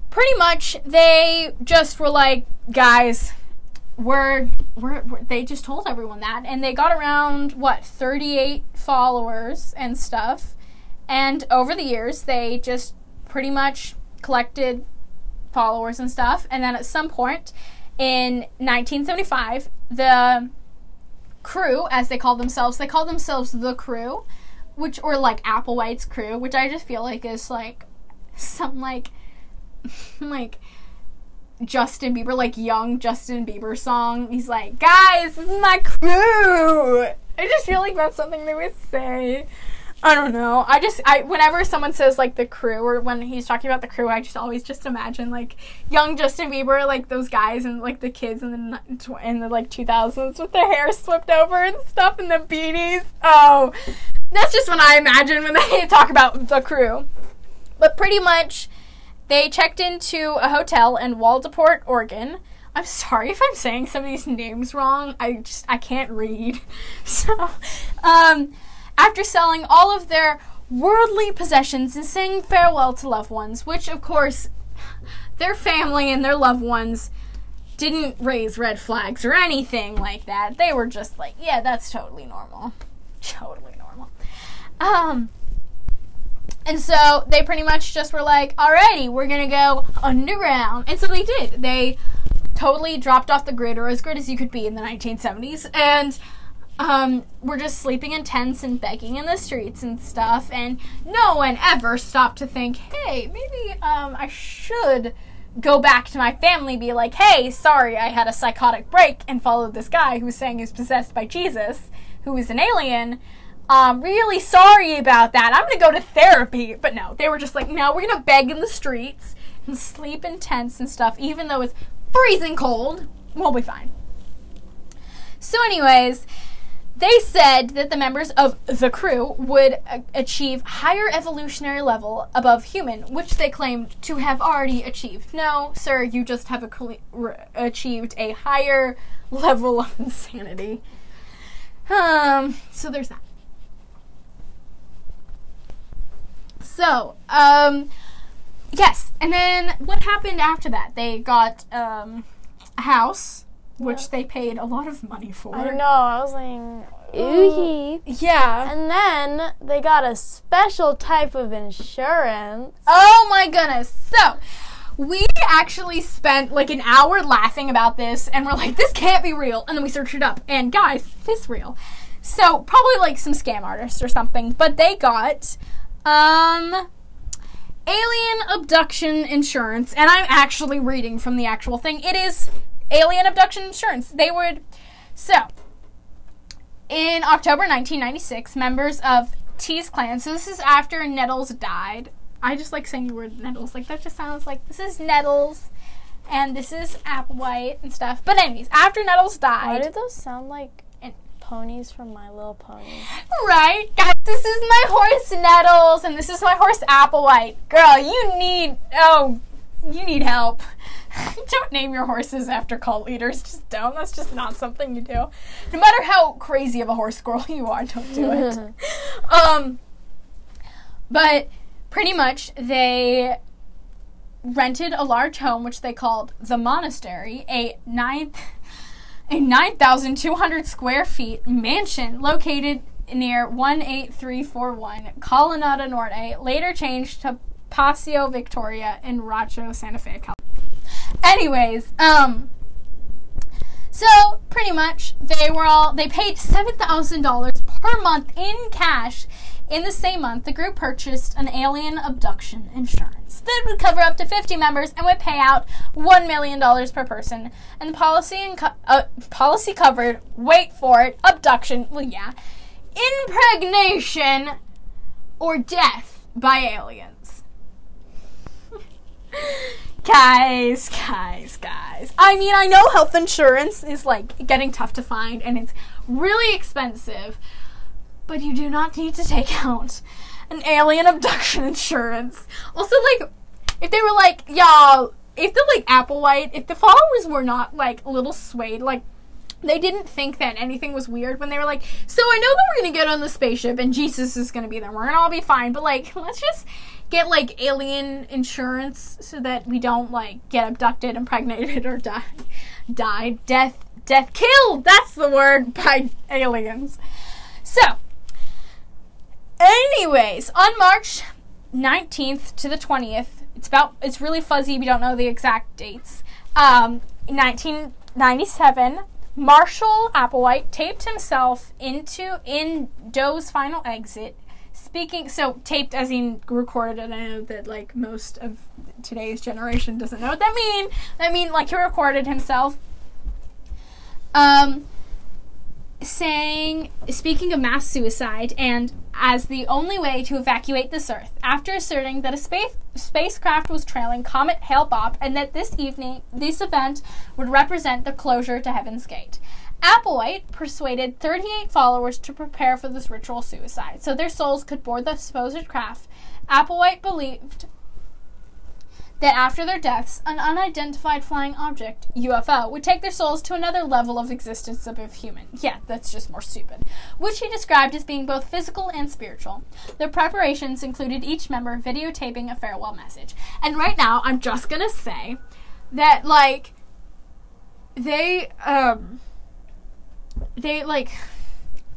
pretty 0.10 0.36
much, 0.38 0.78
they 0.84 1.54
just 1.64 2.00
were 2.00 2.10
like, 2.10 2.48
guys, 2.72 3.34
we're, 3.96 4.50
we're, 4.76 5.04
we're, 5.04 5.22
they 5.22 5.46
just 5.46 5.64
told 5.66 5.88
everyone 5.88 6.20
that. 6.22 6.42
And 6.48 6.64
they 6.64 6.74
got 6.74 6.92
around, 6.92 7.54
what, 7.54 7.86
38 7.86 8.64
followers 8.74 9.76
and 9.78 9.96
stuff. 10.00 10.56
And 11.08 11.46
over 11.52 11.76
the 11.76 11.84
years, 11.84 12.24
they 12.24 12.58
just 12.58 12.96
pretty 13.30 13.52
much 13.52 13.94
collected 14.24 14.84
followers 15.54 16.00
and 16.00 16.10
stuff. 16.10 16.48
And 16.50 16.64
then 16.64 16.76
at 16.76 16.88
some 16.88 17.08
point, 17.08 17.54
in 17.98 18.40
1975, 18.58 19.70
the 19.90 20.50
crew, 21.44 21.88
as 21.92 22.10
they 22.10 22.18
call 22.18 22.36
themselves, 22.36 22.78
they 22.78 22.88
call 22.88 23.06
themselves 23.06 23.52
the 23.52 23.76
crew, 23.76 24.26
which 24.76 25.00
or 25.04 25.18
like 25.18 25.42
Applewhite's 25.44 26.06
crew, 26.06 26.38
which 26.38 26.56
I 26.56 26.70
just 26.70 26.86
feel 26.88 27.04
like 27.04 27.24
is 27.24 27.50
like 27.50 27.86
some 28.36 28.82
like 28.82 29.12
like 30.20 30.60
Justin 31.64 32.14
Bieber, 32.14 32.36
like 32.36 32.58
young 32.58 33.00
Justin 33.00 33.46
Bieber 33.46 33.78
song. 33.78 34.30
He's 34.30 34.50
like, 34.50 34.80
guys, 34.80 35.36
this 35.36 35.50
is 35.50 35.62
my 35.62 35.80
crew. 35.84 37.04
I 37.38 37.48
just 37.48 37.66
feel 37.66 37.80
like 37.80 37.96
that's 37.96 38.16
something 38.16 38.46
they 38.46 38.54
would 38.54 38.76
say. 38.90 39.48
I 40.06 40.14
don't 40.14 40.34
know. 40.34 40.64
I 40.68 40.80
just 40.80 41.02
I 41.04 41.24
whenever 41.24 41.64
someone 41.64 41.92
says 41.92 42.20
like 42.20 42.36
the 42.36 42.46
crew 42.46 42.86
or 42.86 43.02
when 43.02 43.24
he's 43.24 43.48
talking 43.48 43.72
about 43.72 43.82
the 43.82 43.88
crew, 43.88 44.08
I 44.08 44.22
just 44.22 44.38
always 44.38 44.62
just 44.62 44.86
imagine 44.86 45.32
like 45.32 45.56
young 45.90 46.16
Justin 46.16 46.52
Bieber, 46.52 46.86
like 46.86 47.10
those 47.10 47.28
guys 47.28 47.66
and 47.66 47.82
like 47.82 48.02
the 48.02 48.12
kids 48.12 48.44
in 48.44 48.70
the 48.70 48.80
in 49.24 49.40
the 49.40 49.50
like 49.50 49.72
2000s 49.72 50.38
with 50.40 50.52
their 50.52 50.72
hair 50.72 50.92
swept 50.92 51.32
over 51.32 51.56
and 51.56 51.78
stuff 51.88 52.20
and 52.20 52.30
the 52.30 52.36
beanies. 52.36 53.04
Oh, 53.24 53.74
that's 54.32 54.54
just 54.54 54.70
what 54.70 54.80
I 54.80 55.00
imagine 55.00 55.44
when 55.44 55.54
they 55.72 55.88
talk 55.88 56.12
about 56.12 56.50
the 56.50 56.62
crew. 56.62 57.08
But 57.80 57.98
pretty 57.98 58.20
much, 58.20 58.70
they 59.28 59.50
checked 59.50 59.80
into 59.80 60.36
a 60.40 60.50
hotel 60.50 60.98
in 60.98 61.16
Waldport, 61.16 61.82
Oregon. 61.88 62.38
I'm 62.76 62.86
sorry 62.86 63.32
if 63.32 63.42
I'm 63.42 63.56
saying 63.56 63.88
some 63.88 64.04
of 64.04 64.10
these 64.12 64.28
names 64.28 64.76
wrong. 64.76 65.16
I 65.20 65.34
just 65.38 65.66
I 65.68 65.78
can't 65.78 66.12
read. 66.12 66.62
So, 67.06 67.50
um 68.04 68.54
after 68.98 69.24
selling 69.24 69.66
all 69.70 69.96
of 69.96 70.08
their 70.08 70.40
worldly 70.70 71.32
possessions 71.32 71.96
and 71.96 72.06
saying 72.06 72.42
farewell 72.42 72.94
to 72.94 73.10
loved 73.10 73.30
ones, 73.30 73.66
which, 73.66 73.88
of 73.88 74.02
course, 74.02 74.50
their 75.38 75.56
family 75.56 76.12
and 76.12 76.24
their 76.24 76.36
loved 76.36 76.62
ones 76.62 77.12
didn't 77.78 78.16
raise 78.20 78.58
red 78.58 78.80
flags 78.80 79.26
or 79.26 79.34
anything 79.34 79.96
like 79.96 80.26
that. 80.26 80.58
They 80.58 80.72
were 80.74 80.88
just 80.88 81.20
like, 81.20 81.36
yeah, 81.40 81.62
that's 81.62 81.92
totally 81.92 82.26
normal. 82.26 82.74
Totally 83.22 83.74
normal. 83.78 84.10
Um, 84.80 85.30
and 86.66 86.80
so 86.80 87.26
they 87.28 87.44
pretty 87.44 87.64
much 87.64 87.94
just 87.94 88.14
were 88.14 88.22
like, 88.22 88.56
alrighty, 88.56 89.10
we're 89.10 89.28
gonna 89.28 89.48
go 89.48 89.86
underground. 90.02 90.86
And 90.88 91.00
so 91.00 91.08
they 91.08 91.24
did. 91.24 91.62
They 91.62 91.98
totally 92.56 92.98
dropped 92.98 93.30
off 93.30 93.46
the 93.46 93.52
grid, 93.52 93.78
or 93.78 93.88
as 93.88 94.02
grid 94.02 94.18
as 94.18 94.30
you 94.30 94.38
could 94.38 94.52
be 94.52 94.66
in 94.66 94.76
the 94.76 94.82
1970s, 94.82 95.70
and 95.74 96.18
um, 96.78 97.24
were 97.42 97.58
just 97.58 97.80
sleeping 97.80 98.12
in 98.12 98.24
tents 98.24 98.64
and 98.64 98.80
begging 98.80 99.16
in 99.16 99.26
the 99.26 99.38
streets 99.38 99.84
and 99.84 100.00
stuff, 100.00 100.50
and 100.52 100.80
no 101.06 101.36
one 101.36 101.58
ever 101.62 101.98
stopped 101.98 102.38
to 102.40 102.48
think, 102.48 102.78
hey, 102.78 103.28
maybe 103.28 103.80
um, 103.82 104.16
I 104.18 104.28
should 104.28 105.14
go 105.60 105.80
back 105.80 106.06
to 106.10 106.18
my 106.18 106.34
family, 106.34 106.76
be 106.76 106.92
like, 106.92 107.14
hey, 107.14 107.50
sorry, 107.50 107.98
I 107.98 108.10
had 108.10 108.28
a 108.28 108.34
psychotic 108.34 108.90
break 108.92 109.22
and 109.28 109.42
followed 109.42 109.74
this 109.74 109.88
guy 109.88 110.20
who 110.20 110.26
was 110.26 110.36
saying 110.36 110.58
he 110.58 110.64
was 110.64 110.74
possessed 110.74 111.14
by 111.14 111.26
Jesus, 111.26 111.90
who 112.24 112.36
is 112.38 112.50
an 112.50 112.60
alien. 112.60 113.20
Um, 113.70 114.02
really 114.02 114.40
sorry 114.40 114.98
about 114.98 115.34
that. 115.34 115.52
I'm 115.54 115.68
gonna 115.68 115.80
go 115.80 115.98
to 115.98 116.06
therapy. 116.06 116.76
But 116.76 116.94
no, 116.94 117.16
they 117.18 117.30
were 117.30 117.38
just 117.38 117.56
like, 117.56 117.70
no, 117.70 117.96
we're 117.96 118.08
gonna 118.08 118.22
beg 118.22 118.52
in 118.52 118.60
the 118.60 118.68
streets 118.68 119.36
and 119.66 119.78
sleep 119.78 120.26
in 120.26 120.40
tents 120.40 120.80
and 120.80 120.90
stuff, 120.90 121.18
even 121.18 121.48
though 121.48 121.62
it's 121.62 121.74
freezing 122.12 122.56
cold. 122.56 123.08
We'll 123.34 123.52
be 123.52 123.62
fine. 123.62 123.92
So, 125.40 125.58
anyways, 125.64 126.28
they 126.96 127.20
said 127.20 127.72
that 127.72 127.90
the 127.90 127.98
members 127.98 128.32
of 128.32 128.58
the 128.66 128.90
crew 128.90 129.36
would 129.38 129.80
uh, 129.90 130.00
achieve 130.14 130.62
higher 130.62 131.10
evolutionary 131.12 131.82
level 131.82 132.30
above 132.34 132.66
human, 132.66 133.02
which 133.14 133.36
they 133.36 133.50
claimed 133.50 134.02
to 134.04 134.18
have 134.18 134.40
already 134.40 134.82
achieved. 134.82 135.34
No, 135.34 135.74
sir, 135.76 136.04
you 136.04 136.24
just 136.24 136.48
have 136.48 136.64
a, 136.64 136.98
re- 137.12 137.36
achieved 137.54 138.14
a 138.18 138.32
higher 138.32 138.96
level 139.32 139.82
of 139.82 140.00
insanity. 140.00 140.82
Um, 141.90 142.56
so 142.72 142.90
there's 142.90 143.10
that. 143.10 143.22
So, 146.62 147.16
um, 147.30 147.90
yes, 148.72 149.12
and 149.22 149.32
then 149.32 149.76
what 149.80 150.04
happened 150.04 150.42
after 150.42 150.70
that? 150.70 150.92
They 150.96 151.20
got 151.20 151.66
um, 151.74 152.24
a 152.78 152.82
house 152.82 153.45
which 153.78 154.02
yeah. 154.04 154.08
they 154.12 154.24
paid 154.24 154.58
a 154.58 154.66
lot 154.66 154.88
of 154.88 155.08
money 155.08 155.32
for. 155.32 155.56
I 155.56 155.70
know. 155.76 155.84
I 155.84 156.22
was 156.22 156.34
like, 156.34 157.20
ooh. 157.20 158.02
Yeah. 158.06 158.72
And 158.72 158.90
then 158.90 159.54
they 159.62 159.82
got 159.82 160.04
a 160.04 160.16
special 160.16 160.96
type 160.96 161.36
of 161.36 161.52
insurance. 161.52 162.78
Oh 162.88 163.28
my 163.30 163.48
goodness. 163.48 163.90
So, 163.90 164.38
we 164.98 165.26
actually 165.48 166.02
spent 166.02 166.52
like 166.52 166.70
an 166.70 166.82
hour 166.82 167.22
laughing 167.22 167.70
about 167.70 167.98
this 167.98 168.28
and 168.30 168.46
we're 168.46 168.54
like, 168.54 168.78
this 168.78 168.92
can't 168.94 169.24
be 169.24 169.34
real. 169.34 169.66
And 169.68 169.78
then 169.78 169.84
we 169.84 169.90
searched 169.90 170.16
it 170.16 170.24
up. 170.24 170.42
And 170.48 170.72
guys, 170.72 171.08
it 171.28 171.32
is 171.32 171.50
real. 171.50 171.78
So, 172.22 172.60
probably 172.60 172.98
like 173.00 173.18
some 173.18 173.34
scam 173.34 173.64
artists 173.64 174.02
or 174.02 174.08
something. 174.08 174.52
But 174.52 174.78
they 174.78 174.96
got 174.96 175.58
Um, 176.06 176.88
alien 177.88 178.38
abduction 178.54 179.26
insurance, 179.26 179.92
and 179.94 180.08
I'm 180.08 180.26
actually 180.30 180.80
reading 180.80 181.18
from 181.18 181.36
the 181.36 181.48
actual 181.48 181.80
thing. 181.80 182.02
It 182.02 182.16
is 182.16 182.52
alien 182.92 183.26
abduction 183.26 183.64
insurance. 183.64 184.10
They 184.10 184.32
would. 184.32 184.62
So, 185.14 185.34
in 186.90 187.24
October 187.24 187.62
1996, 187.62 188.56
members 188.56 189.00
of 189.02 189.34
T's 189.58 189.90
clan, 189.90 190.20
so 190.20 190.34
this 190.34 190.48
is 190.48 190.60
after 190.60 191.06
Nettles 191.08 191.50
died. 191.50 192.10
I 192.44 192.56
just 192.56 192.72
like 192.72 192.86
saying 192.86 193.08
the 193.08 193.14
word 193.14 193.40
Nettles. 193.40 193.74
Like, 193.74 193.88
that 193.88 194.02
just 194.02 194.16
sounds 194.16 194.46
like 194.46 194.66
this 194.68 194.80
is 194.80 195.00
Nettles. 195.00 195.70
And 196.28 196.58
this 196.58 196.72
is 196.72 196.98
Applewhite 197.06 197.78
and 197.84 197.94
stuff. 197.94 198.24
But 198.26 198.40
anyways, 198.40 198.68
after 198.72 199.04
Nettles 199.04 199.38
died. 199.38 199.68
Why 199.68 199.78
died, 199.78 199.84
do 199.84 199.92
those 199.92 200.14
sound 200.14 200.50
like 200.50 200.84
ponies 201.46 201.92
from 201.92 202.12
My 202.12 202.30
Little 202.32 202.56
Pony? 202.56 203.02
Right? 203.48 203.86
Guys, 203.96 204.14
this 204.26 204.44
is 204.44 204.62
my 204.68 204.84
horse 204.88 205.32
Nettles 205.32 206.04
and 206.04 206.18
this 206.18 206.30
is 206.30 206.42
my 206.42 206.56
horse 206.56 206.80
Applewhite. 206.90 207.58
Girl, 207.70 208.00
you 208.00 208.40
need 208.40 208.78
oh 208.96 209.40
you 209.92 210.06
need 210.06 210.24
help. 210.24 210.62
don't 211.50 211.72
name 211.72 211.94
your 211.94 212.06
horses 212.06 212.50
after 212.50 212.78
cult 212.78 213.06
leaders. 213.06 213.42
Just 213.42 213.70
don't. 213.70 213.96
That's 213.96 214.12
just 214.12 214.34
not 214.34 214.56
something 214.56 214.96
you 214.96 215.02
do. 215.02 215.30
No 215.74 215.80
matter 215.80 216.04
how 216.04 216.34
crazy 216.34 216.82
of 216.82 216.90
a 216.90 216.96
horse 216.96 217.22
girl 217.22 217.46
you 217.50 217.68
are, 217.68 217.86
don't 217.86 218.14
do 218.14 218.32
it. 218.32 218.58
um 219.32 219.80
but 221.10 221.50
pretty 221.90 222.14
much 222.14 222.54
they 222.56 223.38
rented 224.44 224.94
a 224.94 225.04
large 225.04 225.38
home 225.38 225.64
which 225.64 225.82
they 225.82 225.94
called 225.94 226.34
the 226.40 226.58
monastery, 226.58 227.46
a 227.50 227.78
ninth 227.86 228.40
a 229.30 229.40
9,200 229.40 230.68
square 230.68 231.04
feet 231.04 231.48
mansion 231.48 232.22
located 232.22 232.82
near 233.12 233.48
18341 233.48 235.14
Colonnada 235.20 235.88
Norte, 235.88 236.42
later 236.42 236.74
changed 236.74 237.22
to 237.24 237.38
Paseo 237.76 238.30
Victoria 238.30 239.02
in 239.04 239.20
Rancho 239.20 239.74
Santa 239.74 240.00
Fe, 240.00 240.22
California. 240.22 240.82
Anyways, 241.22 241.92
um, 242.00 242.50
so 243.92 244.40
pretty 244.50 244.72
much 244.72 245.14
they 245.20 245.52
were 245.52 245.66
all 245.66 245.92
they 245.92 246.08
paid 246.08 246.38
seven 246.38 246.78
thousand 246.78 247.22
dollars 247.22 247.62
per 247.82 248.00
month 248.02 248.32
in 248.38 248.56
cash. 248.72 249.28
In 249.70 249.84
the 249.84 249.92
same 249.92 250.22
month, 250.22 250.46
the 250.46 250.54
group 250.54 250.78
purchased 250.78 251.36
an 251.36 251.50
alien 251.50 251.98
abduction 251.98 252.70
insurance 252.74 253.42
that 253.42 253.64
would 253.66 253.80
cover 253.80 254.00
up 254.00 254.16
to 254.18 254.26
50 254.26 254.56
members 254.56 254.94
and 254.96 255.06
would 255.06 255.20
pay 255.20 255.40
out 255.40 255.68
$1 255.96 256.28
million 256.28 256.62
per 256.94 257.04
person. 257.04 257.50
And 257.80 257.90
the 257.90 257.98
policy, 257.98 258.38
and 258.38 258.60
uh, 258.86 259.04
policy 259.32 259.74
covered, 259.74 260.22
wait 260.38 260.72
for 260.72 261.02
it, 261.02 261.20
abduction, 261.24 261.88
well, 261.90 262.04
yeah, 262.04 262.34
impregnation 263.28 264.52
or 265.40 265.58
death 265.58 266.28
by 266.36 266.60
aliens. 266.60 267.15
Guys, 270.04 270.90
guys, 270.90 271.58
guys. 271.58 272.14
I 272.18 272.36
mean, 272.36 272.54
I 272.54 272.68
know 272.68 272.90
health 272.90 273.16
insurance 273.16 273.84
is 273.84 274.06
like 274.06 274.46
getting 274.46 274.72
tough 274.72 274.94
to 274.94 275.04
find 275.04 275.42
and 275.42 275.58
it's 275.58 275.74
really 276.08 276.56
expensive, 276.56 277.38
but 278.28 278.42
you 278.42 278.56
do 278.56 278.70
not 278.70 278.96
need 278.98 279.16
to 279.16 279.24
take 279.24 279.66
out 279.66 280.02
an 280.50 280.64
alien 280.66 281.08
abduction 281.08 281.64
insurance. 281.64 282.48
Also, 282.76 282.96
like, 283.20 283.32
if 283.82 283.92
they 283.92 284.02
were 284.02 284.14
like, 284.14 284.44
y'all, 284.48 285.14
if 285.36 285.54
the 285.54 285.66
like 285.76 285.86
Applewhite, 285.88 286.52
if 286.54 286.68
the 286.68 286.76
followers 286.76 287.28
were 287.28 287.44
not 287.44 287.76
like 287.76 288.06
little 288.06 288.34
swayed, 288.34 288.82
like 288.82 289.04
they 289.62 289.80
didn't 289.80 290.08
think 290.08 290.38
that 290.38 290.56
anything 290.58 290.94
was 290.94 291.10
weird 291.10 291.40
when 291.40 291.50
they 291.50 291.58
were 291.58 291.66
like, 291.66 291.82
so 292.08 292.22
I 292.22 292.40
know 292.40 292.48
that 292.56 292.64
we're 292.70 292.84
gonna 292.84 292.94
get 292.94 293.08
on 293.08 293.20
the 293.20 293.30
spaceship 293.30 293.80
and 293.80 293.94
Jesus 293.94 294.38
is 294.38 294.52
gonna 294.52 294.68
be 294.68 294.80
there. 294.80 294.92
We're 294.92 295.06
gonna 295.06 295.18
all 295.18 295.30
be 295.30 295.42
fine, 295.42 295.72
but 295.72 295.84
like, 295.84 296.16
let's 296.16 296.40
just 296.40 296.68
get 297.10 297.28
like 297.28 297.62
alien 297.62 298.26
insurance 298.30 299.18
so 299.22 299.40
that 299.40 299.68
we 299.68 299.80
don't 299.80 300.12
like 300.12 300.48
get 300.50 300.68
abducted, 300.68 301.16
impregnated, 301.16 301.86
or 301.86 301.98
die, 301.98 302.24
die, 302.94 303.38
death, 303.46 303.78
death, 304.06 304.34
killed. 304.34 304.84
That's 304.84 305.14
the 305.14 305.30
word 305.30 305.74
by 305.74 306.10
aliens. 306.30 306.98
So, 307.64 307.82
anyways, 309.60 310.50
on 310.56 310.78
March 310.78 311.24
19th 311.74 312.56
to 312.56 312.70
the 312.70 312.78
20th, 312.78 313.28
it's 313.56 313.68
about 313.68 313.96
it's 314.02 314.22
really 314.22 314.42
fuzzy. 314.42 314.78
We 314.78 314.86
don't 314.86 315.02
know 315.02 315.16
the 315.16 315.28
exact 315.28 315.78
dates. 315.78 316.24
Um, 316.56 317.02
1997, 317.28 319.00
Marshall 319.36 320.12
Applewhite 320.14 320.72
taped 320.72 321.04
himself 321.04 321.74
into 321.80 322.40
in 322.46 322.90
Do's 323.12 323.52
final 323.52 323.82
exit. 323.84 324.38
Speaking 324.96 325.28
so 325.28 325.60
taped 325.66 325.94
as 325.94 326.10
in 326.10 326.40
recorded, 326.48 327.00
and 327.00 327.14
I 327.14 327.28
know 327.28 327.42
that 327.42 327.68
like 327.68 327.98
most 327.98 328.38
of 328.38 328.60
today's 329.04 329.42
generation 329.42 329.98
doesn't 329.98 330.22
know 330.22 330.30
what 330.30 330.40
that 330.40 330.54
mean. 330.56 330.88
I 331.20 331.30
mean 331.30 331.52
like 331.52 331.68
he 331.68 331.76
recorded 331.76 332.26
himself. 332.26 332.78
Um, 334.34 334.86
saying, 336.00 336.92
speaking 337.10 337.52
of 337.52 337.60
mass 337.60 337.86
suicide, 337.86 338.54
and 338.58 338.94
as 339.14 339.48
the 339.48 339.68
only 339.68 340.00
way 340.00 340.24
to 340.24 340.38
evacuate 340.38 340.92
this 340.92 341.10
Earth, 341.10 341.34
after 341.44 341.74
asserting 341.74 342.22
that 342.22 342.34
a 342.34 342.38
space 342.38 342.78
spacecraft 342.96 343.70
was 343.70 343.84
trailing 343.84 344.24
Comet 344.24 344.64
Hale 344.64 344.88
Bopp, 344.88 345.16
and 345.20 345.36
that 345.36 345.52
this 345.52 345.76
evening, 345.78 346.22
this 346.32 346.62
event 346.62 347.02
would 347.36 347.50
represent 347.50 348.06
the 348.06 348.14
closure 348.14 348.62
to 348.62 348.72
Heaven's 348.72 349.06
Gate. 349.06 349.40
Applewhite 349.82 350.52
persuaded 350.52 351.20
38 351.20 351.72
followers 351.72 352.18
to 352.20 352.34
prepare 352.34 352.78
for 352.78 352.90
this 352.90 353.10
ritual 353.10 353.42
suicide, 353.42 354.02
so 354.04 354.14
their 354.14 354.30
souls 354.30 354.64
could 354.64 354.84
board 354.84 355.06
the 355.06 355.16
supposed 355.16 355.68
craft. 355.68 356.08
Applewhite 356.50 357.02
believed 357.02 357.66
that 359.22 359.36
after 359.36 359.66
their 359.66 359.80
deaths, 359.80 360.22
an 360.26 360.40
unidentified 360.40 361.24
flying 361.24 361.56
object, 361.56 362.08
UFO, 362.16 362.70
would 362.70 362.84
take 362.84 363.02
their 363.02 363.12
souls 363.12 363.42
to 363.44 363.54
another 363.54 363.84
level 363.84 364.20
of 364.20 364.30
existence 364.30 364.86
above 364.86 365.14
human. 365.16 365.48
Yeah, 365.54 365.78
that's 365.88 366.12
just 366.12 366.30
more 366.30 366.42
stupid. 366.42 366.84
Which 367.18 367.40
he 367.40 367.50
described 367.50 367.96
as 367.96 368.04
being 368.04 368.26
both 368.26 368.50
physical 368.50 368.92
and 368.94 369.10
spiritual. 369.10 369.64
Their 369.98 370.10
preparations 370.10 370.84
included 370.84 371.24
each 371.24 371.50
member 371.50 371.78
videotaping 371.78 372.52
a 372.52 372.56
farewell 372.56 372.94
message. 372.94 373.36
And 373.64 373.78
right 373.78 373.98
now, 373.98 374.22
I'm 374.26 374.40
just 374.40 374.70
gonna 374.70 374.90
say 374.90 375.38
that, 375.92 376.26
like, 376.26 376.74
they, 377.96 378.50
um, 378.66 379.22
they, 380.56 380.84
like, 380.84 381.12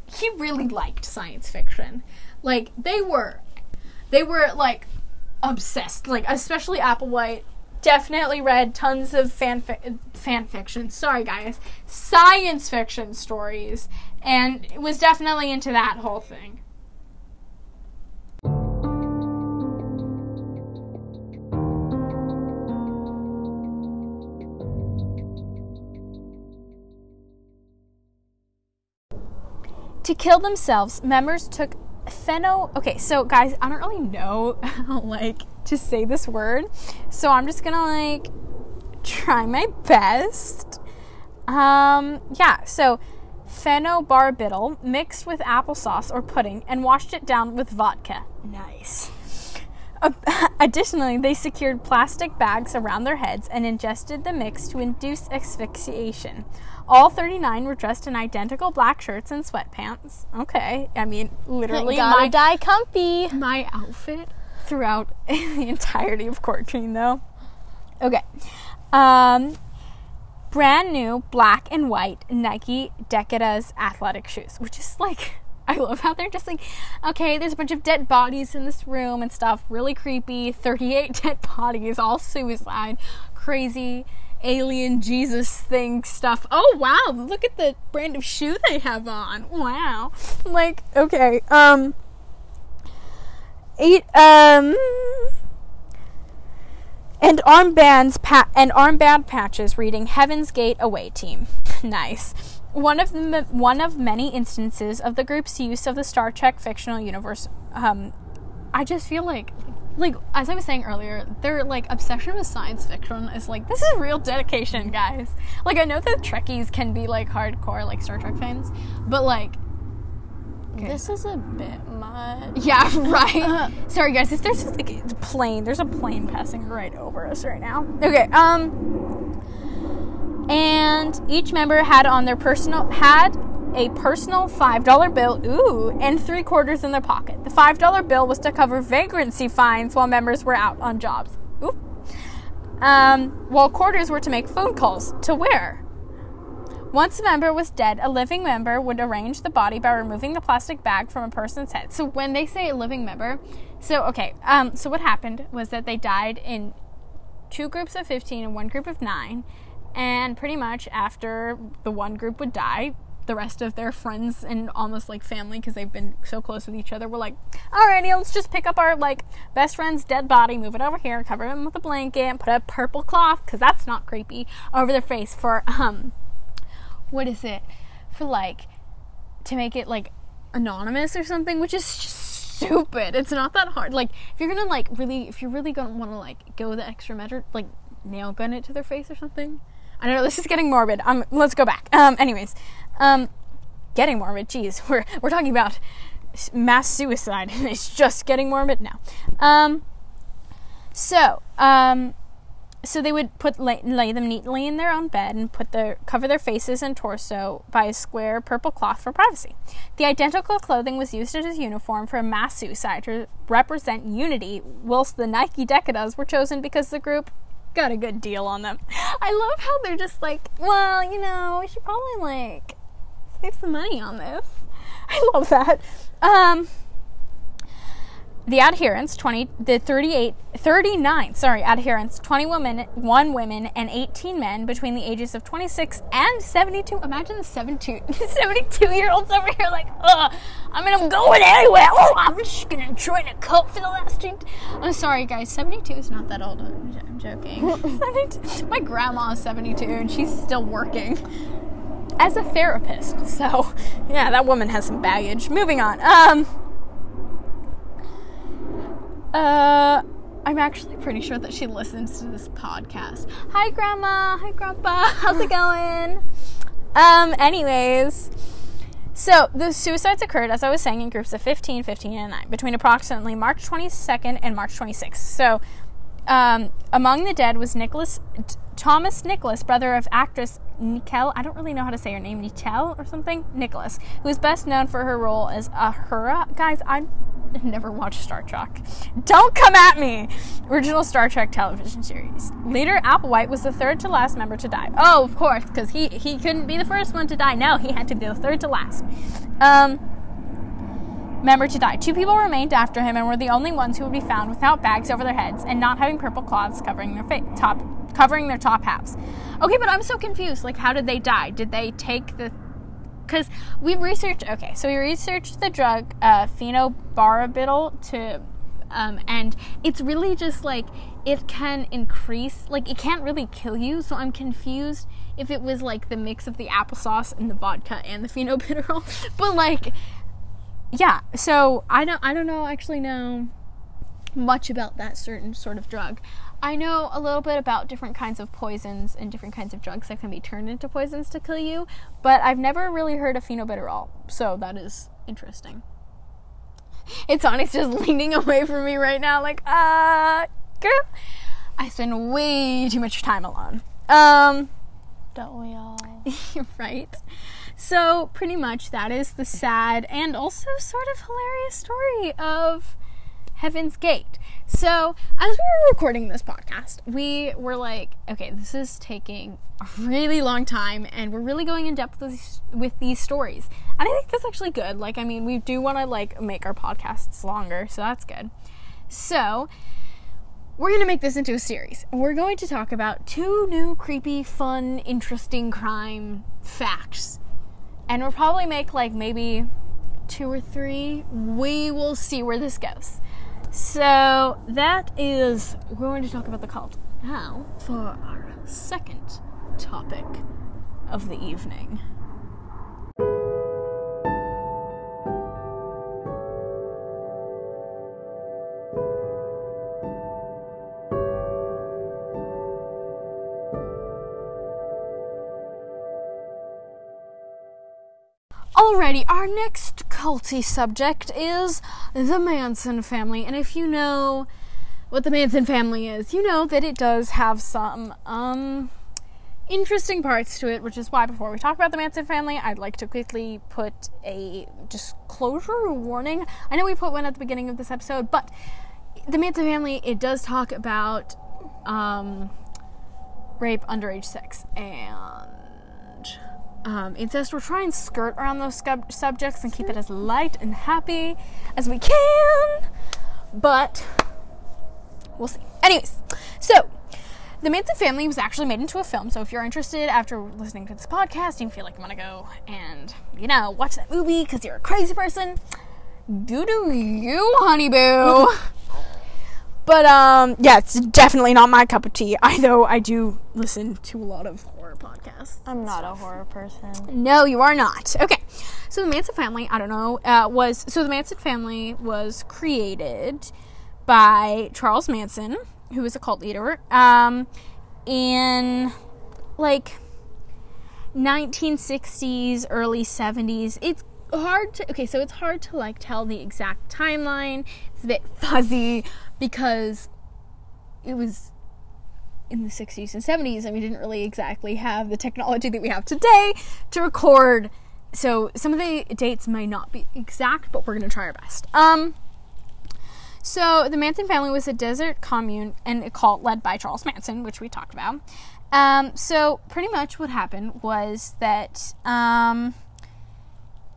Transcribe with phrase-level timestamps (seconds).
[0.06, 2.02] he really liked science fiction.
[2.42, 3.40] Like, they were,
[4.10, 4.86] they were, like,
[5.42, 6.06] obsessed.
[6.06, 7.42] Like especially Applewhite.
[7.80, 9.78] Definitely read tons of fan fi-
[10.12, 10.90] fan fiction.
[10.90, 13.88] Sorry guys, science fiction stories,
[14.20, 16.60] and was definitely into that whole thing.
[30.08, 31.74] To kill themselves, members took
[32.06, 36.64] pheno okay so guys i don't really know how like to say this word.
[37.10, 38.28] So i'm just gonna like
[39.04, 40.80] try my best.
[41.46, 42.98] Um yeah so
[43.46, 48.24] phenobarbital mixed with applesauce or pudding and washed it down with vodka.
[48.42, 49.10] Nice.
[50.60, 56.46] Additionally, they secured plastic bags around their heads and ingested the mix to induce asphyxiation.
[56.88, 60.24] All 39 were dressed in identical black shirts and sweatpants.
[60.34, 63.28] Okay, I mean, literally Gotta my, die comfy.
[63.28, 64.30] my outfit
[64.64, 67.20] throughout the entirety of Courtine, though.
[68.00, 68.22] Okay.
[68.90, 69.58] Um,
[70.50, 75.34] brand new black and white Nike Decades athletic shoes, which is like,
[75.68, 76.60] I love how they're just like,
[77.04, 80.52] okay, there's a bunch of dead bodies in this room and stuff, really creepy.
[80.52, 82.96] 38 dead bodies, all suicide,
[83.34, 84.06] crazy
[84.42, 86.46] alien Jesus thing stuff.
[86.50, 89.48] Oh wow, look at the brand of shoe they have on.
[89.50, 90.12] Wow.
[90.44, 91.94] Like, okay, um
[93.78, 94.74] eight um
[97.20, 101.46] and armbands pa- and armband patches reading Heaven's Gate away team.
[101.82, 102.60] nice.
[102.72, 106.60] One of the one of many instances of the group's use of the Star Trek
[106.60, 107.48] fictional universe.
[107.72, 108.12] Um,
[108.72, 109.52] I just feel like,
[109.98, 113.82] like as I was saying earlier, their like obsession with science fiction is like this
[113.82, 115.30] is real dedication, guys.
[115.64, 118.70] Like I know that Trekkies can be like hardcore like Star Trek fans,
[119.06, 119.54] but like
[120.76, 122.56] This is a bit much.
[122.64, 123.72] yeah, right.
[123.88, 124.30] Sorry, guys.
[124.32, 127.84] If there's like a plane, there's a plane passing right over us right now.
[128.02, 128.28] Okay.
[128.32, 128.84] Um.
[130.48, 133.36] And each member had on their personal had
[133.74, 137.42] a personal five dollar bill, ooh, and three quarters in their pocket.
[137.44, 141.36] The five dollar bill was to cover vagrancy fines while members were out on jobs.
[141.62, 141.76] Ooh.
[142.80, 145.14] Um, while quarters were to make phone calls.
[145.22, 145.84] To where?
[146.92, 150.40] Once a member was dead, a living member would arrange the body by removing the
[150.40, 151.92] plastic bag from a person's head.
[151.92, 153.38] So when they say a living member,
[153.78, 156.72] so okay, um, so what happened was that they died in
[157.50, 159.44] two groups of 15 and one group of nine,
[159.94, 162.94] and pretty much after the one group would die,
[163.28, 166.74] the rest of their friends and almost like family, because they've been so close with
[166.74, 167.36] each other, were like,
[167.72, 171.22] "Alrighty, let's just pick up our like best friend's dead body, move it over here,
[171.22, 175.00] cover him with a blanket, put a purple cloth, because that's not creepy, over their
[175.00, 176.12] face for um."
[177.10, 177.62] what is it?
[178.10, 178.62] For like
[179.44, 180.12] to make it like
[180.54, 183.14] anonymous or something which is just stupid.
[183.14, 183.94] It's not that hard.
[183.94, 186.86] Like if you're gonna like really if you're really gonna want to like go the
[186.86, 187.66] extra measure like
[188.04, 189.60] nail gun it to their face or something.
[190.00, 191.00] I don't know this is getting morbid.
[191.04, 191.88] Um let's go back.
[191.92, 192.54] Um anyways
[192.98, 193.28] um
[193.94, 195.78] getting morbid jeez we're we're talking about
[196.52, 199.00] mass suicide it's just getting morbid now
[199.40, 199.82] um
[200.92, 202.14] so um
[202.84, 205.98] so they would put lay, lay them neatly in their own bed and put their
[206.06, 209.54] cover their faces and torso by a square purple cloth for privacy.
[209.96, 214.62] The identical clothing was used as a uniform for a mass suicide to represent unity,
[214.64, 217.30] whilst the Nike Decades were chosen because the group
[217.74, 218.78] got a good deal on them.
[219.20, 222.77] I love how they're just like, well, you know, we should probably like
[223.40, 224.46] save some money on this.
[225.08, 225.80] I love that.
[226.20, 226.68] Um,
[228.48, 234.64] the adherents 20 the 38 39 sorry adherents 20 women 1 women and 18 men
[234.64, 239.68] between the ages of 26 and 72 imagine the 72 72 year olds over here
[239.70, 240.30] like uh
[240.72, 241.88] i mean i'm going anywhere.
[241.92, 244.38] Oh i'm just gonna join a cult for the last two
[244.80, 246.60] i'm sorry guys 72 is not that old.
[246.62, 247.68] I'm, joking.
[247.98, 251.18] 72 my grandma is 72 and she's still working
[252.18, 253.72] as a therapist so
[254.10, 256.46] yeah that woman has some baggage moving on um
[259.34, 260.02] uh,
[260.46, 263.30] I'm actually pretty sure that she listens to this podcast.
[263.52, 264.38] Hi, Grandma.
[264.38, 265.04] Hi, Grandpa.
[265.08, 266.22] How's it going?
[266.94, 268.30] Um, anyways,
[269.12, 272.48] so the suicides occurred, as I was saying, in groups of 15, 15, and 9
[272.48, 275.16] between approximately March 22nd and March 26th.
[275.16, 275.60] So,
[276.28, 278.20] um, among the dead was Nicholas
[278.78, 281.32] Thomas Nicholas, brother of actress Nikel.
[281.34, 283.44] I don't really know how to say her name, Nikel or something.
[283.52, 286.46] Nicholas, who is best known for her role as Ahura.
[286.54, 287.02] Guys, I
[287.64, 288.80] never watched Star Trek.
[289.24, 290.28] Don't come at me.
[290.70, 292.52] Original Star Trek television series.
[292.64, 294.90] Leader Applewhite was the third to last member to die.
[294.96, 297.56] Oh, of course, because he he couldn't be the first one to die.
[297.56, 299.04] No, he had to be the third to last.
[299.60, 299.98] Um
[301.42, 301.96] member to die.
[301.96, 304.82] Two people remained after him and were the only ones who would be found without
[304.82, 307.80] bags over their heads and not having purple cloths covering their fa- top
[308.14, 309.16] covering their top halves.
[309.62, 310.64] Okay, but I'm so confused.
[310.64, 311.50] Like, how did they die?
[311.50, 312.52] Did they take the?
[313.26, 313.48] Because
[313.80, 314.48] we researched.
[314.48, 318.40] Okay, so we researched the drug uh, phenobarbital to,
[318.90, 320.86] um, and it's really just like
[321.24, 322.64] it can increase.
[322.68, 324.02] Like, it can't really kill you.
[324.02, 327.96] So I'm confused if it was like the mix of the applesauce and the vodka
[328.04, 329.30] and the phenobarbital.
[329.36, 329.92] but like
[330.90, 333.48] yeah so i don't i don't know actually know
[334.34, 336.20] much about that certain sort of drug
[336.62, 340.08] i know a little bit about different kinds of poisons and different kinds of drugs
[340.08, 341.86] that can be turned into poisons to kill you
[342.22, 345.82] but i've never really heard of phenobarbital so that is interesting
[347.28, 350.46] it's honest just leaning away from me right now like uh
[350.80, 351.08] girl
[351.78, 354.68] i spend way too much time alone um
[355.34, 355.98] Don't we all?
[356.78, 357.14] right?
[357.80, 362.96] So, pretty much that is the sad and also sort of hilarious story of
[363.54, 364.40] Heaven's Gate.
[364.66, 369.86] So, as we were recording this podcast, we were like, okay, this is taking a
[369.96, 373.70] really long time and we're really going in depth with these, with these stories.
[373.96, 374.98] And I think that's actually good.
[374.98, 378.50] Like, I mean, we do want to like make our podcasts longer, so that's good.
[379.08, 379.68] So,
[380.76, 382.06] we're going to make this into a series.
[382.12, 387.38] We're going to talk about two new creepy, fun, interesting crime facts.
[388.08, 389.66] And we'll probably make like maybe
[390.28, 391.24] two or three.
[391.30, 393.20] We will see where this goes.
[393.70, 399.40] So that is we're going to talk about the cult now for our second
[399.78, 400.24] topic
[401.10, 402.00] of the evening.
[418.88, 421.82] Alrighty, our next culty subject is
[422.14, 423.44] the Manson family.
[423.44, 424.46] And if you know
[425.10, 428.88] what the Manson family is, you know that it does have some um
[429.68, 432.78] interesting parts to it, which is why before we talk about the Manson family, I'd
[432.78, 436.46] like to quickly put a disclosure warning.
[436.70, 438.50] I know we put one at the beginning of this episode, but
[439.28, 441.36] the Manson family it does talk about
[441.84, 442.48] um
[443.60, 445.47] rape underage sex and
[446.88, 447.52] um, incest.
[447.52, 451.36] We're trying to skirt around those subjects and keep it as light and happy
[451.76, 452.82] as we can,
[453.52, 454.04] but
[455.36, 455.60] we'll see.
[455.82, 456.16] Anyways,
[456.58, 456.88] so
[457.60, 459.28] the Manson family was actually made into a film.
[459.28, 462.16] So if you're interested after listening to this podcast you feel like you want to
[462.16, 465.58] go and you know watch that movie because you're a crazy person,
[466.26, 468.48] do do you, honey boo.
[469.88, 472.36] But um, yeah, it's definitely not my cup of tea.
[472.42, 475.60] I though I do listen to a lot of horror podcasts.
[475.66, 476.92] I'm not a horror person.
[477.10, 478.14] No, you are not.
[478.20, 478.42] Okay,
[478.90, 483.50] so the Manson family, I don't know, uh, was so the Manson family was created
[484.04, 485.56] by Charles Manson,
[485.94, 487.46] who was a cult leader, um,
[488.04, 488.92] in
[489.56, 489.92] like
[491.16, 493.78] 1960s, early 70s.
[493.80, 497.64] It's hard to okay, so it's hard to like tell the exact timeline.
[497.94, 499.02] It's a bit fuzzy
[499.38, 500.08] because
[501.04, 501.52] it was
[502.50, 505.88] in the 60s and 70s and we didn't really exactly have the technology that we
[505.88, 506.54] have today
[506.90, 507.70] to record.
[508.12, 511.32] So some of the dates may not be exact but we're going to try our
[511.34, 511.66] best.
[511.74, 512.14] Um
[513.42, 517.42] so the manson family was a desert commune and a cult led by charles manson
[517.42, 518.20] which we talked about.
[518.70, 522.74] Um, so pretty much what happened was that um,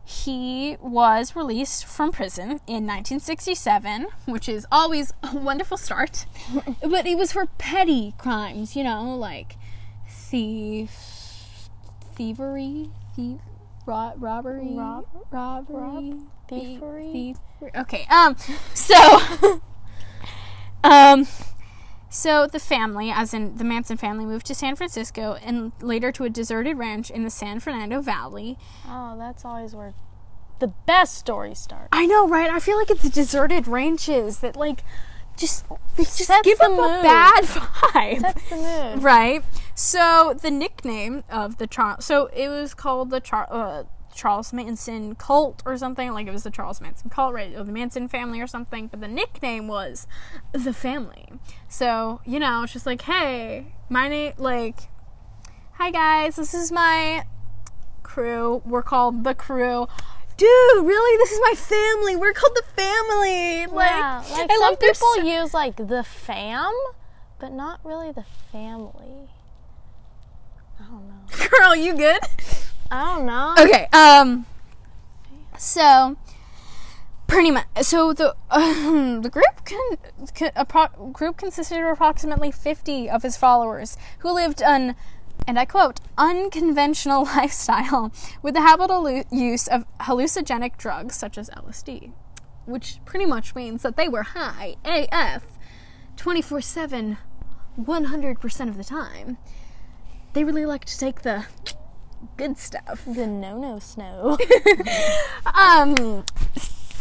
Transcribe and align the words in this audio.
he 0.04 0.76
was 0.80 1.36
released 1.36 1.84
from 1.84 2.10
prison 2.12 2.60
in 2.66 2.86
1967, 2.86 4.06
which 4.26 4.48
is 4.48 4.66
always 4.72 5.12
a 5.22 5.36
wonderful 5.36 5.76
start. 5.76 6.26
but 6.82 7.06
it 7.06 7.16
was 7.16 7.32
for 7.32 7.46
petty 7.58 8.14
crimes, 8.18 8.74
you 8.74 8.84
know, 8.84 9.16
like 9.16 9.56
thief, 10.08 11.68
thievery, 12.14 12.90
thief, 13.14 13.40
ro- 13.86 14.14
robbery, 14.16 14.74
Rob- 14.74 15.06
robbery, 15.30 15.76
rob- 15.80 16.20
thievery? 16.48 17.12
thievery. 17.12 17.70
Okay, 17.76 18.06
um, 18.10 18.36
so, 18.74 19.60
um, 20.84 21.26
so 22.12 22.46
the 22.46 22.58
family, 22.60 23.10
as 23.10 23.32
in 23.32 23.56
the 23.56 23.64
Manson 23.64 23.96
family, 23.96 24.26
moved 24.26 24.44
to 24.46 24.54
San 24.54 24.76
Francisco 24.76 25.38
and 25.42 25.72
later 25.80 26.12
to 26.12 26.24
a 26.24 26.30
deserted 26.30 26.76
ranch 26.76 27.10
in 27.10 27.24
the 27.24 27.30
San 27.30 27.58
Fernando 27.58 28.00
Valley. 28.02 28.58
Oh, 28.86 29.16
that's 29.18 29.44
always 29.44 29.74
where 29.74 29.94
the 30.58 30.68
best 30.86 31.14
stories 31.16 31.58
start. 31.58 31.88
I 31.90 32.06
know, 32.06 32.28
right? 32.28 32.50
I 32.50 32.60
feel 32.60 32.76
like 32.76 32.90
it's 32.90 33.02
the 33.02 33.08
deserted 33.10 33.66
ranches 33.66 34.40
that 34.40 34.56
like 34.56 34.84
just 35.36 35.64
they 35.96 36.04
just 36.04 36.18
Sets 36.26 36.42
give 36.42 36.58
the 36.58 36.66
up 36.66 36.72
a 36.72 37.02
bad 37.02 37.44
vibe. 37.44 38.20
That's 38.20 38.48
the 38.50 38.56
mood. 38.56 39.02
right. 39.02 39.42
So 39.74 40.38
the 40.40 40.50
nickname 40.50 41.24
of 41.30 41.56
the 41.56 41.66
Charles, 41.66 42.04
so 42.04 42.26
it 42.26 42.48
was 42.48 42.74
called 42.74 43.08
the 43.10 43.20
Char- 43.20 43.48
uh, 43.50 43.84
Charles 44.14 44.52
Manson 44.52 45.14
cult 45.14 45.62
or 45.64 45.76
something. 45.76 46.12
Like 46.12 46.26
it 46.26 46.32
was 46.32 46.42
the 46.42 46.50
Charles 46.50 46.80
Manson 46.80 47.10
cult, 47.10 47.34
right? 47.34 47.54
Or 47.56 47.64
the 47.64 47.72
Manson 47.72 48.08
family 48.08 48.40
or 48.40 48.46
something. 48.46 48.86
But 48.88 49.00
the 49.00 49.08
nickname 49.08 49.68
was 49.68 50.06
the 50.52 50.72
family. 50.72 51.28
So 51.68 52.20
you 52.24 52.38
know, 52.38 52.62
it's 52.62 52.72
just 52.72 52.86
like, 52.86 53.02
hey, 53.02 53.74
my 53.88 54.08
name, 54.08 54.34
like, 54.38 54.88
hi 55.72 55.90
guys, 55.90 56.36
this 56.36 56.54
is 56.54 56.70
my 56.70 57.24
crew. 58.02 58.62
We're 58.64 58.82
called 58.82 59.24
the 59.24 59.34
crew. 59.34 59.86
Dude, 60.36 60.48
really? 60.84 61.18
This 61.18 61.32
is 61.32 61.40
my 61.40 61.54
family. 61.54 62.16
We're 62.16 62.32
called 62.32 62.56
the 62.56 62.64
family. 62.74 63.66
Like, 63.66 63.90
yeah, 63.90 64.24
like 64.32 64.50
I 64.50 64.54
some 64.54 64.60
love 64.60 64.80
people 64.80 65.24
use 65.24 65.54
like 65.54 65.76
the 65.76 66.02
fam, 66.02 66.72
but 67.38 67.52
not 67.52 67.80
really 67.84 68.12
the 68.12 68.24
family. 68.50 69.28
I 70.80 70.84
don't 70.84 71.08
know. 71.08 71.48
Girl, 71.58 71.76
you 71.76 71.96
good? 71.96 72.20
I 72.92 73.16
don't 73.16 73.24
know. 73.24 73.54
Okay. 73.58 73.88
Um. 73.94 74.44
So, 75.56 76.16
pretty 77.26 77.50
much. 77.50 77.64
So 77.80 78.12
the 78.12 78.36
the 78.50 79.30
group 79.30 79.64
con, 79.64 80.58
con, 80.68 81.12
group 81.12 81.38
consisted 81.38 81.78
of 81.78 81.86
approximately 81.86 82.52
fifty 82.52 83.08
of 83.08 83.22
his 83.22 83.38
followers 83.38 83.96
who 84.18 84.34
lived 84.34 84.60
an, 84.60 84.94
and 85.48 85.58
I 85.58 85.64
quote, 85.64 86.00
unconventional 86.18 87.24
lifestyle 87.36 88.12
with 88.42 88.52
the 88.52 88.62
habitual 88.62 89.22
use 89.30 89.68
of 89.68 89.86
hallucinogenic 90.00 90.76
drugs 90.76 91.16
such 91.16 91.38
as 91.38 91.48
LSD, 91.48 92.12
which 92.66 92.98
pretty 93.06 93.24
much 93.24 93.54
means 93.54 93.80
that 93.82 93.96
they 93.96 94.06
were 94.06 94.22
high 94.22 94.76
AF, 94.84 95.44
twenty 96.18 96.42
four 96.42 96.60
seven, 96.60 97.16
one 97.74 98.04
hundred 98.04 98.38
percent 98.38 98.68
of 98.68 98.76
the 98.76 98.84
time. 98.84 99.38
They 100.34 100.44
really 100.44 100.66
like 100.66 100.84
to 100.84 100.98
take 100.98 101.22
the 101.22 101.46
good 102.36 102.58
stuff. 102.58 103.04
The 103.06 103.26
no 103.26 103.58
no 103.58 103.78
snow. 103.78 104.38
um 105.54 106.24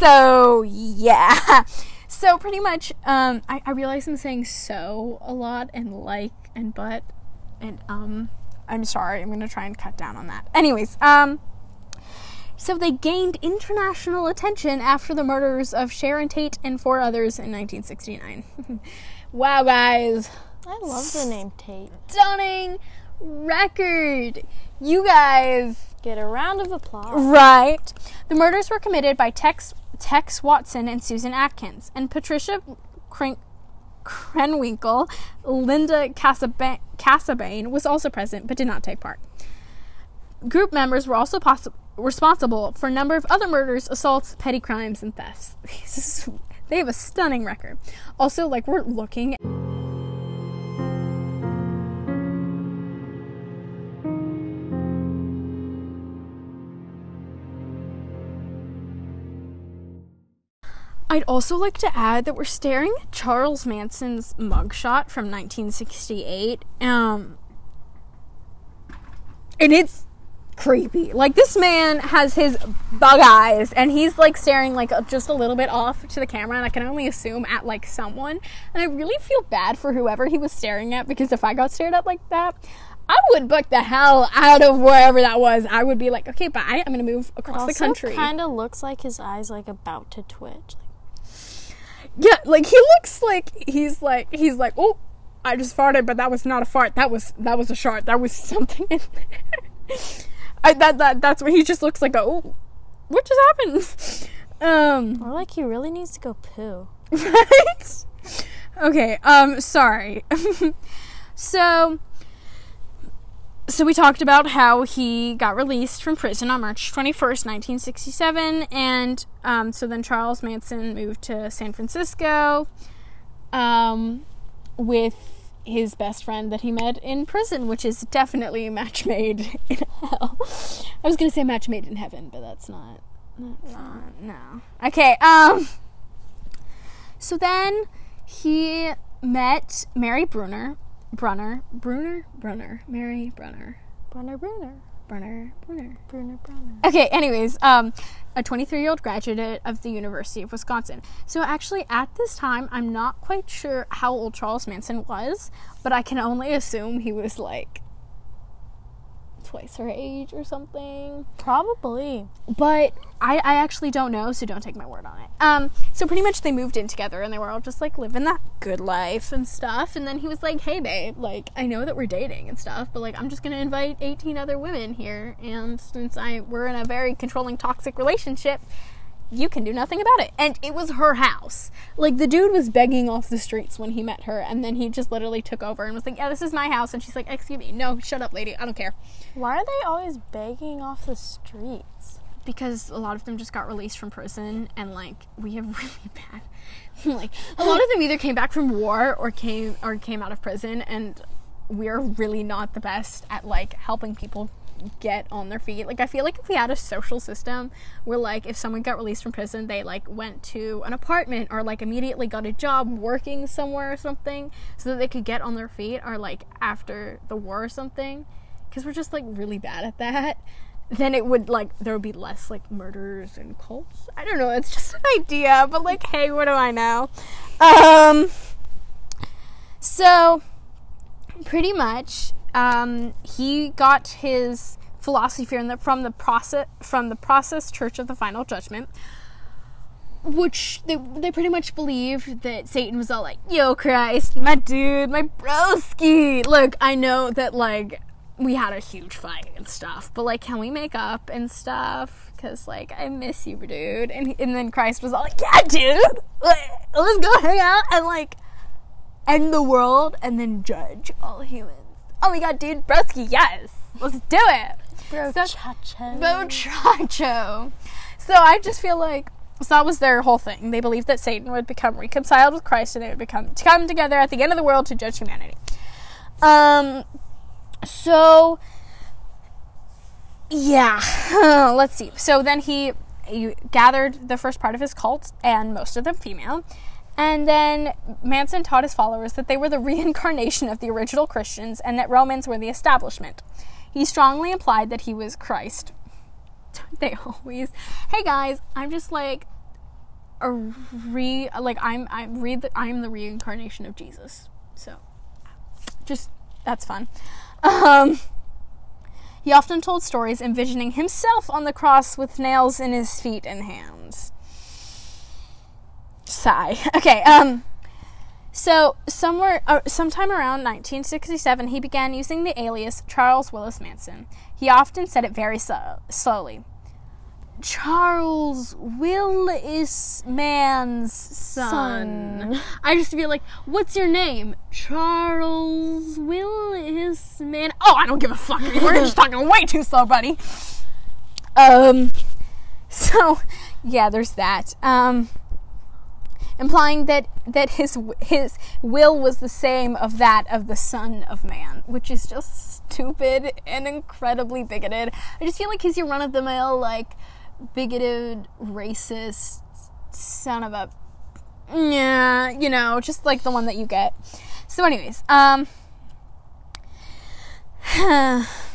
so 0.01 0.63
yeah 0.63 1.63
so 2.07 2.37
pretty 2.37 2.59
much 2.59 2.91
um 3.05 3.41
I, 3.47 3.61
I 3.65 3.71
realize 3.71 4.07
i'm 4.07 4.17
saying 4.17 4.45
so 4.45 5.19
a 5.21 5.31
lot 5.33 5.69
and 5.75 5.93
like 5.93 6.31
and 6.55 6.73
but 6.73 7.03
and 7.59 7.77
um 7.87 8.29
i'm 8.67 8.83
sorry 8.83 9.21
i'm 9.21 9.29
gonna 9.29 9.47
try 9.47 9.65
and 9.65 9.77
cut 9.77 9.97
down 9.97 10.17
on 10.17 10.25
that 10.27 10.47
anyways 10.55 10.97
um 11.01 11.39
so 12.57 12.77
they 12.77 12.91
gained 12.91 13.37
international 13.43 14.25
attention 14.27 14.81
after 14.81 15.13
the 15.13 15.23
murders 15.23 15.71
of 15.71 15.91
sharon 15.91 16.27
tate 16.27 16.57
and 16.63 16.81
four 16.81 16.99
others 16.99 17.37
in 17.37 17.51
1969 17.51 18.79
wow 19.31 19.63
guys 19.63 20.31
I 20.67 20.77
love 20.83 21.11
the 21.13 21.25
name 21.25 21.51
Tate. 21.57 21.89
stunning 22.07 22.77
record 23.21 24.43
you 24.79 25.05
guys 25.05 25.91
Get 26.01 26.17
a 26.17 26.25
round 26.25 26.61
of 26.61 26.71
applause. 26.71 27.21
Right. 27.23 27.93
The 28.27 28.33
murders 28.33 28.71
were 28.71 28.79
committed 28.79 29.15
by 29.17 29.29
Tex, 29.29 29.75
Tex 29.99 30.41
Watson 30.41 30.87
and 30.87 31.03
Susan 31.03 31.31
Atkins, 31.31 31.91
and 31.93 32.09
Patricia 32.09 32.59
Kren- 33.11 33.37
Krenwinkel, 34.03 35.07
Linda 35.43 36.09
Casaba- 36.09 36.79
Casabane 36.97 37.67
was 37.69 37.85
also 37.85 38.09
present 38.09 38.47
but 38.47 38.57
did 38.57 38.65
not 38.65 38.81
take 38.81 38.99
part. 38.99 39.19
Group 40.47 40.73
members 40.73 41.07
were 41.07 41.15
also 41.15 41.39
possi- 41.39 41.71
responsible 41.97 42.71
for 42.71 42.87
a 42.87 42.91
number 42.91 43.15
of 43.15 43.23
other 43.29 43.47
murders, 43.47 43.87
assaults, 43.91 44.35
petty 44.39 44.59
crimes, 44.59 45.03
and 45.03 45.15
thefts. 45.15 45.55
They 46.69 46.77
have 46.77 46.87
a 46.87 46.93
stunning 46.93 47.43
record. 47.43 47.77
Also, 48.17 48.47
like 48.47 48.65
we're 48.65 48.83
looking 48.83 49.35
I'd 61.11 61.25
also 61.27 61.57
like 61.57 61.77
to 61.79 61.91
add 61.93 62.23
that 62.23 62.37
we're 62.37 62.45
staring 62.45 62.95
at 63.01 63.11
Charles 63.11 63.65
Manson's 63.65 64.33
mugshot 64.35 65.09
from 65.09 65.25
1968. 65.25 66.63
Um, 66.79 67.37
and 69.59 69.73
it's 69.73 70.07
creepy. 70.55 71.11
Like 71.11 71.35
this 71.35 71.57
man 71.57 71.99
has 71.99 72.35
his 72.35 72.57
bug 72.93 73.19
eyes 73.21 73.73
and 73.73 73.91
he's 73.91 74.17
like 74.17 74.37
staring 74.37 74.73
like 74.73 74.91
just 75.09 75.27
a 75.27 75.33
little 75.33 75.57
bit 75.57 75.67
off 75.67 76.07
to 76.07 76.21
the 76.21 76.25
camera 76.25 76.55
and 76.55 76.65
I 76.65 76.69
can 76.69 76.83
only 76.83 77.09
assume 77.09 77.45
at 77.49 77.65
like 77.65 77.85
someone. 77.85 78.39
And 78.73 78.81
I 78.81 78.85
really 78.85 79.21
feel 79.21 79.41
bad 79.41 79.77
for 79.77 79.91
whoever 79.91 80.27
he 80.27 80.37
was 80.37 80.53
staring 80.53 80.93
at 80.93 81.09
because 81.09 81.33
if 81.33 81.43
I 81.43 81.53
got 81.53 81.71
stared 81.71 81.93
at 81.93 82.05
like 82.05 82.21
that, 82.29 82.55
I 83.09 83.17
would 83.31 83.49
book 83.49 83.69
the 83.69 83.83
hell 83.83 84.29
out 84.33 84.61
of 84.61 84.79
wherever 84.79 85.19
that 85.19 85.41
was. 85.41 85.65
I 85.69 85.83
would 85.83 85.97
be 85.97 86.09
like, 86.09 86.29
okay, 86.29 86.47
bye. 86.47 86.83
I'm 86.87 86.93
gonna 86.93 87.03
move 87.03 87.33
across 87.35 87.63
also 87.63 87.73
the 87.73 87.77
country. 87.77 88.11
He 88.11 88.15
kind 88.15 88.39
of 88.39 88.51
looks 88.51 88.81
like 88.81 89.01
his 89.01 89.19
eyes 89.19 89.49
like 89.49 89.67
about 89.67 90.09
to 90.11 90.21
twitch. 90.21 90.75
Yeah, 92.17 92.37
like 92.45 92.65
he 92.65 92.77
looks 92.77 93.21
like 93.21 93.51
he's 93.67 94.01
like 94.01 94.27
he's 94.31 94.55
like, 94.57 94.73
oh, 94.77 94.97
I 95.43 95.55
just 95.55 95.75
farted, 95.75 96.05
but 96.05 96.17
that 96.17 96.29
was 96.29 96.45
not 96.45 96.61
a 96.61 96.65
fart. 96.65 96.95
That 96.95 97.09
was 97.09 97.33
that 97.39 97.57
was 97.57 97.71
a 97.71 97.75
shart. 97.75 98.05
That 98.05 98.19
was 98.19 98.31
something 98.51 98.85
in 98.89 98.99
there. 99.13 99.97
I, 100.63 100.73
that 100.73 100.97
that 100.99 101.21
that's 101.21 101.41
where 101.41 101.51
he 101.51 101.63
just 101.63 101.81
looks 101.81 102.01
like, 102.01 102.15
oh, 102.15 102.55
what 103.07 103.25
just 103.25 103.39
happened? 103.49 104.29
Um, 104.61 105.23
Or 105.23 105.31
like 105.33 105.49
he 105.49 105.63
really 105.63 105.89
needs 105.89 106.11
to 106.11 106.19
go 106.19 106.35
poo. 106.35 106.87
right? 107.11 108.05
Okay. 108.79 109.17
Um, 109.23 109.59
sorry. 109.59 110.23
so. 111.33 111.97
So 113.67 113.85
we 113.85 113.93
talked 113.93 114.21
about 114.21 114.47
how 114.47 114.83
he 114.83 115.35
got 115.35 115.55
released 115.55 116.03
from 116.03 116.15
prison 116.15 116.49
on 116.49 116.61
March 116.61 116.91
21st, 116.91 117.45
1967, 117.45 118.63
and 118.71 119.25
um, 119.43 119.71
so 119.71 119.87
then 119.87 120.03
Charles 120.03 120.43
Manson 120.43 120.93
moved 120.93 121.21
to 121.23 121.49
San 121.49 121.71
Francisco 121.71 122.67
um, 123.53 124.25
with 124.77 125.51
his 125.63 125.95
best 125.95 126.23
friend 126.23 126.51
that 126.51 126.61
he 126.61 126.71
met 126.71 126.97
in 127.03 127.25
prison, 127.25 127.67
which 127.67 127.85
is 127.85 128.01
definitely 128.11 128.65
a 128.65 128.71
match 128.71 129.05
made 129.05 129.57
in 129.69 129.77
hell. 130.01 130.37
I 130.41 131.07
was 131.07 131.15
gonna 131.15 131.31
say 131.31 131.43
match 131.43 131.69
made 131.69 131.87
in 131.87 131.95
heaven, 131.95 132.29
but 132.31 132.41
that's 132.41 132.67
not. 132.67 132.99
That's 133.37 133.73
not. 133.73 134.21
No. 134.21 134.61
Okay. 134.83 135.15
Um. 135.21 135.67
So 137.19 137.37
then 137.37 137.83
he 138.25 138.91
met 139.21 139.85
Mary 139.95 140.25
Brunner, 140.25 140.75
Brunner, 141.13 141.61
Brunner, 141.73 142.25
Brunner, 142.39 142.83
Mary 142.87 143.31
Brunner, 143.35 143.77
Brunner, 144.09 144.37
Brunner, 144.37 144.81
Brunner, 145.07 145.53
Brunner. 145.65 145.97
Brunner, 146.07 146.39
Brunner. 146.41 146.79
Okay, 146.85 147.07
anyways, 147.07 147.57
um, 147.61 147.91
a 148.35 148.41
23 148.41 148.79
year 148.79 148.89
old 148.89 149.01
graduate 149.03 149.61
of 149.65 149.81
the 149.81 149.89
University 149.89 150.41
of 150.41 150.53
Wisconsin. 150.53 151.01
So, 151.25 151.43
actually, 151.43 151.85
at 151.89 152.15
this 152.15 152.37
time, 152.37 152.69
I'm 152.71 152.93
not 152.93 153.19
quite 153.19 153.49
sure 153.49 153.87
how 153.89 154.13
old 154.13 154.33
Charles 154.33 154.67
Manson 154.67 155.03
was, 155.05 155.51
but 155.83 155.91
I 155.91 156.01
can 156.01 156.17
only 156.17 156.53
assume 156.53 156.99
he 156.99 157.11
was 157.11 157.37
like 157.37 157.80
twice 159.51 159.75
her 159.75 159.89
age 159.89 160.31
or 160.31 160.45
something. 160.45 161.25
Probably. 161.37 162.27
But 162.47 162.93
I, 163.19 163.37
I 163.43 163.55
actually 163.55 163.91
don't 163.91 164.11
know, 164.11 164.31
so 164.31 164.45
don't 164.45 164.61
take 164.61 164.77
my 164.77 164.85
word 164.85 165.05
on 165.05 165.19
it. 165.19 165.29
Um, 165.41 165.71
so 165.91 166.07
pretty 166.07 166.21
much 166.21 166.41
they 166.41 166.53
moved 166.53 166.77
in 166.77 166.87
together 166.87 167.21
and 167.21 167.33
they 167.33 167.37
were 167.37 167.49
all 167.49 167.59
just 167.59 167.81
like 167.81 167.97
living 167.97 168.23
that 168.23 168.39
good 168.61 168.79
life 168.79 169.33
and 169.33 169.45
stuff. 169.45 169.97
And 169.97 170.07
then 170.07 170.19
he 170.19 170.27
was 170.29 170.41
like, 170.41 170.61
"Hey, 170.61 170.79
babe, 170.79 171.17
like 171.17 171.49
I 171.55 171.67
know 171.67 171.83
that 171.83 171.97
we're 171.97 172.07
dating 172.07 172.47
and 172.47 172.57
stuff, 172.57 172.87
but 172.93 173.01
like 173.01 173.19
I'm 173.19 173.27
just 173.27 173.43
gonna 173.43 173.57
invite 173.57 173.97
18 173.99 174.37
other 174.37 174.57
women 174.57 174.93
here, 174.93 175.35
and 175.43 175.79
since 175.81 176.15
I 176.15 176.39
we're 176.39 176.67
in 176.67 176.75
a 176.75 176.85
very 176.85 177.13
controlling, 177.13 177.57
toxic 177.57 177.97
relationship." 177.97 178.61
You 179.31 179.47
can 179.47 179.63
do 179.63 179.71
nothing 179.71 180.01
about 180.01 180.19
it. 180.19 180.31
And 180.37 180.59
it 180.61 180.73
was 180.73 180.91
her 180.91 181.15
house. 181.15 181.71
Like, 181.95 182.17
the 182.17 182.27
dude 182.27 182.51
was 182.51 182.69
begging 182.69 183.09
off 183.09 183.29
the 183.29 183.37
streets 183.37 183.79
when 183.79 183.91
he 183.91 184.03
met 184.03 184.23
her, 184.23 184.39
and 184.39 184.63
then 184.63 184.75
he 184.75 184.89
just 184.89 185.11
literally 185.11 185.41
took 185.41 185.63
over 185.63 185.85
and 185.85 185.93
was 185.93 186.05
like, 186.05 186.17
Yeah, 186.17 186.29
this 186.29 186.41
is 186.41 186.51
my 186.51 186.69
house. 186.69 186.93
And 186.93 187.01
she's 187.01 187.15
like, 187.15 187.29
Excuse 187.29 187.59
me. 187.59 187.71
No, 187.71 187.97
shut 187.99 188.21
up, 188.21 188.33
lady. 188.33 188.57
I 188.57 188.65
don't 188.65 188.75
care. 188.75 188.93
Why 189.33 189.57
are 189.57 189.65
they 189.65 189.85
always 189.85 190.17
begging 190.17 190.81
off 190.81 191.05
the 191.05 191.15
streets? 191.15 192.19
because 192.45 192.89
a 192.89 192.97
lot 192.97 193.15
of 193.15 193.25
them 193.25 193.37
just 193.37 193.53
got 193.53 193.67
released 193.67 193.97
from 193.97 194.09
prison 194.09 194.69
and 194.75 194.93
like 194.93 195.27
we 195.37 195.55
have 195.55 195.77
really 195.77 196.11
bad 196.15 196.41
like 197.05 197.31
a 197.57 197.63
lot 197.63 197.81
of 197.81 197.89
them 197.89 198.01
either 198.01 198.17
came 198.17 198.35
back 198.35 198.51
from 198.51 198.69
war 198.69 199.15
or 199.15 199.31
came 199.31 199.75
or 199.83 199.95
came 199.95 200.21
out 200.21 200.31
of 200.31 200.41
prison 200.41 200.81
and 200.81 201.21
we're 201.67 201.99
really 201.99 202.43
not 202.43 202.73
the 202.73 202.79
best 202.79 203.25
at 203.29 203.45
like 203.45 203.73
helping 203.73 204.15
people 204.15 204.49
get 204.99 205.25
on 205.31 205.49
their 205.49 205.59
feet 205.59 205.85
like 205.85 205.99
i 205.99 206.05
feel 206.05 206.23
like 206.23 206.39
if 206.39 206.47
we 206.49 206.55
had 206.55 206.71
a 206.71 206.75
social 206.75 207.19
system 207.19 207.71
where 208.03 208.17
like 208.17 208.45
if 208.45 208.55
someone 208.55 208.81
got 208.81 208.97
released 208.97 209.23
from 209.23 209.31
prison 209.31 209.67
they 209.67 209.83
like 209.83 210.09
went 210.09 210.41
to 210.41 210.81
an 210.85 210.93
apartment 210.93 211.47
or 211.51 211.63
like 211.63 211.81
immediately 211.81 212.27
got 212.27 212.45
a 212.45 212.51
job 212.51 212.89
working 212.89 213.47
somewhere 213.47 213.91
or 213.91 213.97
something 213.97 214.51
so 214.77 214.89
that 214.89 214.99
they 214.99 215.07
could 215.07 215.23
get 215.23 215.41
on 215.41 215.55
their 215.55 215.67
feet 215.69 216.01
or 216.05 216.17
like 216.17 216.43
after 216.61 217.19
the 217.27 217.35
war 217.35 217.63
or 217.63 217.69
something 217.69 218.25
because 218.69 218.85
we're 218.85 218.93
just 218.93 219.13
like 219.13 219.23
really 219.27 219.57
bad 219.57 219.83
at 219.83 219.97
that 219.97 220.37
then 220.91 221.15
it 221.15 221.25
would 221.25 221.47
like 221.47 221.77
there 221.79 221.93
would 221.93 222.01
be 222.01 222.11
less 222.11 222.51
like 222.51 222.69
murders 222.69 223.37
and 223.37 223.57
cults. 223.57 224.09
I 224.17 224.25
don't 224.25 224.37
know. 224.37 224.49
It's 224.49 224.73
just 224.73 224.93
an 224.93 225.01
idea, 225.17 225.65
but 225.71 225.83
like, 225.83 226.03
hey, 226.07 226.31
what 226.31 226.45
do 226.45 226.51
I 226.51 226.71
know? 226.71 227.09
Um. 227.59 228.29
So, 229.79 230.43
pretty 231.43 231.73
much, 231.73 232.33
um, 232.53 233.13
he 233.23 233.69
got 233.69 234.07
his 234.07 234.77
philosophy 234.99 235.45
from 235.45 235.67
the 235.67 235.77
from 235.77 236.03
the 236.03 236.11
process 236.11 236.67
from 236.81 237.09
the 237.09 237.15
process 237.15 237.71
Church 237.71 237.99
of 237.99 238.07
the 238.07 238.15
Final 238.15 238.43
Judgment, 238.45 238.89
which 240.23 240.81
they 240.85 240.95
they 240.95 241.31
pretty 241.31 241.49
much 241.49 241.75
believe 241.75 242.41
that 242.41 242.67
Satan 242.67 242.97
was 242.97 243.09
all 243.09 243.23
like, 243.23 243.37
"Yo, 243.49 243.75
Christ, 243.75 244.35
my 244.35 244.55
dude, 244.55 245.09
my 245.09 245.23
broski." 245.23 246.45
Look, 246.45 246.75
I 246.79 246.95
know 246.95 247.31
that 247.31 247.53
like 247.53 248.01
we 248.37 248.55
had 248.55 248.73
a 248.73 248.79
huge 248.79 249.15
fight 249.15 249.49
and 249.55 249.67
stuff, 249.67 250.11
but 250.13 250.23
like, 250.23 250.41
can 250.41 250.57
we 250.57 250.71
make 250.71 250.95
up 250.95 251.29
and 251.31 251.49
stuff? 251.49 252.31
Cause 252.37 252.67
like, 252.67 252.91
I 252.97 253.07
miss 253.07 253.45
you, 253.45 253.55
dude. 253.55 254.11
And 254.11 254.35
and 254.39 254.55
then 254.55 254.71
Christ 254.71 255.03
was 255.03 255.13
all 255.13 255.21
like, 255.21 255.39
yeah, 255.39 255.61
dude, 255.67 256.19
let's 256.41 257.17
go 257.19 257.39
hang 257.41 257.59
out 257.59 257.83
and 257.91 258.05
like 258.05 258.35
end 259.27 259.53
the 259.53 259.61
world 259.61 260.15
and 260.21 260.39
then 260.39 260.63
judge 260.63 261.11
all 261.21 261.41
humans. 261.41 261.80
Oh 262.23 262.29
my 262.29 262.39
god, 262.39 262.59
dude, 262.59 262.85
broski, 262.87 263.27
yes, 263.29 263.69
let's 263.99 264.19
do 264.29 264.37
it. 264.39 264.75
Bro, 265.09 265.31
So- 265.31 265.45
cha-cha. 265.45 266.15
Bochacho. 266.17 267.71
So 268.17 268.33
I 268.35 268.59
just 268.59 268.79
feel 268.81 268.97
like 268.97 269.29
so 269.61 269.75
that 269.75 269.85
was 269.85 269.99
their 269.99 270.21
whole 270.23 270.37
thing. 270.39 270.71
They 270.71 270.79
believed 270.79 271.05
that 271.07 271.19
Satan 271.19 271.51
would 271.51 271.67
become 271.67 271.97
reconciled 271.97 272.53
with 272.53 272.63
Christ 272.63 272.95
and 272.95 273.03
they 273.03 273.09
would 273.09 273.17
become 273.19 273.53
to 273.53 273.63
come 273.63 273.87
together 273.87 274.17
at 274.17 274.29
the 274.31 274.41
end 274.41 274.51
of 274.51 274.57
the 274.57 274.63
world 274.63 274.85
to 274.87 274.95
judge 274.95 275.19
humanity. 275.19 275.53
Um 276.41 277.03
so 277.85 278.59
yeah, 280.49 281.01
let's 281.75 281.95
see. 281.95 282.11
So 282.15 282.43
then 282.43 282.59
he, 282.59 282.91
he 283.25 283.55
gathered 283.71 284.27
the 284.27 284.37
first 284.37 284.59
part 284.59 284.75
of 284.75 284.81
his 284.81 284.93
cult 284.93 285.31
and 285.43 285.73
most 285.73 285.95
of 285.95 286.03
them 286.03 286.15
female. 286.15 286.63
And 287.21 287.47
then 287.47 287.93
Manson 288.23 288.63
taught 288.63 288.83
his 288.83 288.95
followers 288.95 289.33
that 289.33 289.47
they 289.47 289.55
were 289.55 289.69
the 289.69 289.77
reincarnation 289.77 290.67
of 290.69 290.79
the 290.79 290.89
original 290.89 291.27
Christians 291.27 291.79
and 291.81 291.99
that 291.99 292.09
Romans 292.09 292.47
were 292.47 292.57
the 292.57 292.67
establishment. 292.67 293.43
He 293.93 294.05
strongly 294.05 294.51
implied 294.51 294.89
that 294.89 295.01
he 295.01 295.13
was 295.13 295.35
Christ. 295.35 295.93
They 296.99 297.17
always, 297.25 297.71
hey 298.09 298.23
guys, 298.23 298.59
I'm 298.75 298.91
just 298.91 299.11
like 299.11 299.45
a 300.39 300.51
re 300.51 301.49
like 301.59 301.77
I'm 301.81 302.07
I'm 302.11 302.41
re 302.41 302.59
I'm 302.75 303.01
the 303.01 303.09
reincarnation 303.09 303.85
of 303.85 303.95
Jesus. 303.95 304.49
So 304.75 304.97
just 306.05 306.29
that's 306.65 306.85
fun. 306.85 307.07
Um, 307.63 308.19
he 309.43 309.51
often 309.51 309.81
told 309.81 310.03
stories 310.03 310.41
envisioning 310.41 310.91
himself 310.91 311.49
on 311.49 311.65
the 311.65 311.73
cross 311.73 312.17
with 312.17 312.39
nails 312.39 312.79
in 312.79 312.93
his 312.93 313.19
feet 313.19 313.45
and 313.45 313.63
hands. 313.63 314.31
Sigh. 316.31 316.77
Okay. 316.95 317.21
Um. 317.23 317.63
So 318.53 318.97
somewhere, 319.07 319.61
uh, 319.65 319.79
sometime 319.87 320.29
around 320.29 320.63
1967, 320.63 321.69
he 321.69 321.79
began 321.79 322.13
using 322.13 322.43
the 322.43 322.59
alias 322.61 323.01
Charles 323.07 323.53
Willis 323.53 323.79
Manson. 323.79 324.27
He 324.53 324.67
often 324.69 325.07
said 325.07 325.23
it 325.23 325.31
very 325.31 325.57
so- 325.57 326.01
slowly. 326.09 326.63
Charles 327.61 328.75
Willis 328.77 330.23
Man's 330.25 331.13
son. 331.13 332.59
I 332.83 332.95
just 332.95 333.11
feel 333.11 333.29
like, 333.29 333.43
what's 333.65 333.95
your 333.95 334.07
name? 334.07 334.55
Charles 334.71 336.17
Willis 336.19 337.39
Man. 337.39 337.71
Oh, 337.79 337.95
I 337.97 338.05
don't 338.07 338.19
give 338.19 338.31
a 338.31 338.35
fuck 338.35 338.61
anymore. 338.63 338.93
You're 338.93 339.03
just 339.03 339.15
talking 339.21 339.47
way 339.47 339.63
too 339.65 339.83
slow, 339.83 340.05
buddy. 340.05 340.37
Um. 341.55 342.11
So, 342.93 343.39
yeah, 343.85 344.09
there's 344.09 344.31
that. 344.31 344.75
Um 344.83 345.29
implying 346.61 347.05
that 347.05 347.27
that 347.45 347.71
his 347.71 347.97
his 348.21 348.57
will 348.81 349.19
was 349.19 349.39
the 349.39 349.49
same 349.49 349.95
of 349.97 350.19
that 350.19 350.45
of 350.49 350.67
the 350.67 350.75
Son 350.75 351.23
of 351.23 351.43
Man, 351.43 351.83
which 351.87 352.09
is 352.11 352.27
just 352.27 352.85
stupid 352.87 353.51
and 353.65 353.87
incredibly 353.87 354.63
bigoted. 354.63 355.11
I 355.41 355.45
just 355.45 355.57
feel 355.57 355.67
like 355.67 355.81
he's 355.81 355.97
your 355.97 356.07
run 356.07 356.21
of 356.21 356.31
the 356.31 356.41
mill 356.41 356.79
like 356.79 357.13
bigoted, 357.75 358.47
racist 358.61 359.61
son 360.11 360.63
of 360.63 360.73
a 360.73 360.89
yeah, 361.73 362.49
you 362.51 362.69
know, 362.69 363.01
just 363.01 363.25
like 363.25 363.43
the 363.43 363.51
one 363.51 363.65
that 363.65 363.75
you 363.75 363.85
get. 363.85 364.13
So, 364.67 364.85
anyways, 364.85 365.23
um, 365.27 365.67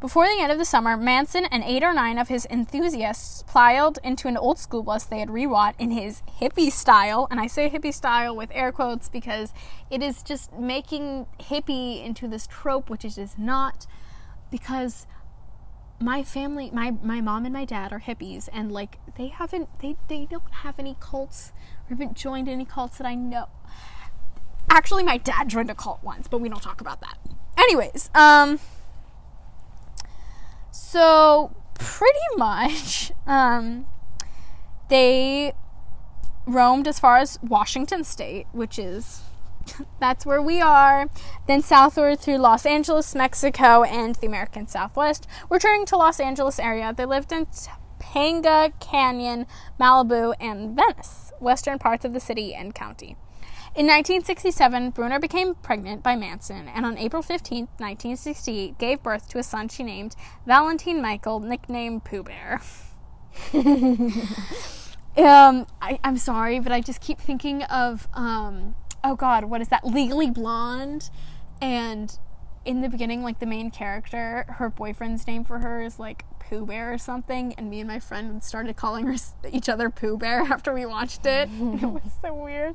before 0.00 0.26
the 0.26 0.40
end 0.40 0.52
of 0.52 0.58
the 0.58 0.64
summer, 0.64 0.96
Manson 0.96 1.46
and 1.46 1.62
eight 1.64 1.82
or 1.82 1.94
nine 1.94 2.18
of 2.18 2.28
his 2.28 2.46
enthusiasts 2.50 3.42
piled 3.46 3.98
into 4.04 4.28
an 4.28 4.36
old 4.36 4.58
school 4.58 4.82
bus 4.82 5.04
they 5.04 5.18
had 5.18 5.28
rewrought 5.28 5.74
in 5.78 5.90
his 5.90 6.22
hippie 6.40 6.70
style. 6.70 7.26
And 7.30 7.40
I 7.40 7.46
say 7.46 7.70
hippie 7.70 7.94
style 7.94 8.36
with 8.36 8.50
air 8.52 8.72
quotes 8.72 9.08
because 9.08 9.52
it 9.90 10.02
is 10.02 10.22
just 10.22 10.52
making 10.52 11.26
hippie 11.40 12.04
into 12.04 12.28
this 12.28 12.46
trope, 12.46 12.90
which 12.90 13.04
it 13.04 13.16
is 13.16 13.36
not. 13.38 13.86
Because 14.50 15.06
my 15.98 16.22
family, 16.22 16.70
my, 16.72 16.92
my 17.02 17.20
mom 17.20 17.44
and 17.44 17.54
my 17.54 17.64
dad 17.64 17.92
are 17.92 18.00
hippies, 18.00 18.48
and 18.52 18.70
like 18.70 18.98
they 19.16 19.28
haven't, 19.28 19.78
they, 19.80 19.96
they 20.08 20.26
don't 20.26 20.52
have 20.62 20.78
any 20.78 20.96
cults 21.00 21.52
or 21.86 21.96
haven't 21.96 22.14
joined 22.16 22.48
any 22.48 22.64
cults 22.64 22.98
that 22.98 23.06
I 23.06 23.14
know. 23.14 23.48
Actually, 24.68 25.04
my 25.04 25.16
dad 25.16 25.48
joined 25.48 25.70
a 25.70 25.74
cult 25.74 26.02
once, 26.02 26.28
but 26.28 26.40
we 26.40 26.48
don't 26.48 26.62
talk 26.62 26.80
about 26.80 27.00
that. 27.00 27.18
Anyways, 27.56 28.10
um, 28.14 28.60
so 30.76 31.54
pretty 31.74 32.18
much, 32.36 33.12
um, 33.26 33.86
they 34.88 35.52
roamed 36.46 36.86
as 36.86 36.98
far 36.98 37.18
as 37.18 37.38
Washington 37.42 38.04
State, 38.04 38.46
which 38.52 38.78
is 38.78 39.22
that's 40.00 40.24
where 40.24 40.42
we 40.42 40.60
are. 40.60 41.08
Then 41.46 41.62
southward 41.62 42.20
through 42.20 42.38
Los 42.38 42.66
Angeles, 42.66 43.14
Mexico, 43.14 43.82
and 43.82 44.14
the 44.16 44.26
American 44.26 44.68
Southwest. 44.68 45.26
Returning 45.50 45.86
to 45.86 45.96
Los 45.96 46.20
Angeles 46.20 46.58
area, 46.58 46.94
they 46.96 47.04
lived 47.04 47.32
in 47.32 47.46
Topanga 47.46 48.72
Canyon, 48.80 49.46
Malibu, 49.80 50.34
and 50.38 50.76
Venice, 50.76 51.32
western 51.40 51.78
parts 51.78 52.04
of 52.04 52.12
the 52.12 52.20
city 52.20 52.54
and 52.54 52.74
county. 52.74 53.16
In 53.76 53.84
1967, 53.84 54.92
Brunner 54.92 55.20
became 55.20 55.54
pregnant 55.54 56.02
by 56.02 56.16
Manson, 56.16 56.66
and 56.66 56.86
on 56.86 56.96
April 56.96 57.20
15, 57.20 57.64
1968, 57.76 58.78
gave 58.78 59.02
birth 59.02 59.28
to 59.28 59.38
a 59.38 59.42
son 59.42 59.68
she 59.68 59.82
named 59.82 60.16
Valentine 60.46 61.02
Michael, 61.02 61.40
nicknamed 61.40 62.02
Pooh 62.02 62.22
Bear. 62.22 62.62
um, 65.18 65.66
I, 65.82 66.00
I'm 66.02 66.16
sorry, 66.16 66.58
but 66.58 66.72
I 66.72 66.80
just 66.80 67.02
keep 67.02 67.20
thinking 67.20 67.64
of, 67.64 68.08
um, 68.14 68.76
oh 69.04 69.14
God, 69.14 69.44
what 69.44 69.60
is 69.60 69.68
that? 69.68 69.84
Legally 69.84 70.30
Blonde, 70.30 71.10
and 71.60 72.18
in 72.64 72.80
the 72.80 72.88
beginning, 72.88 73.22
like 73.22 73.40
the 73.40 73.46
main 73.46 73.70
character, 73.70 74.46
her 74.56 74.70
boyfriend's 74.70 75.26
name 75.26 75.44
for 75.44 75.58
her 75.58 75.82
is 75.82 75.98
like 75.98 76.24
Pooh 76.38 76.64
Bear 76.64 76.94
or 76.94 76.98
something, 76.98 77.52
and 77.58 77.68
me 77.68 77.80
and 77.80 77.88
my 77.88 77.98
friend 77.98 78.42
started 78.42 78.76
calling 78.76 79.06
her 79.06 79.16
each 79.52 79.68
other 79.68 79.90
Pooh 79.90 80.16
Bear 80.16 80.40
after 80.50 80.72
we 80.72 80.86
watched 80.86 81.26
it. 81.26 81.50
it 81.60 81.84
was 81.84 82.10
so 82.22 82.32
weird. 82.32 82.74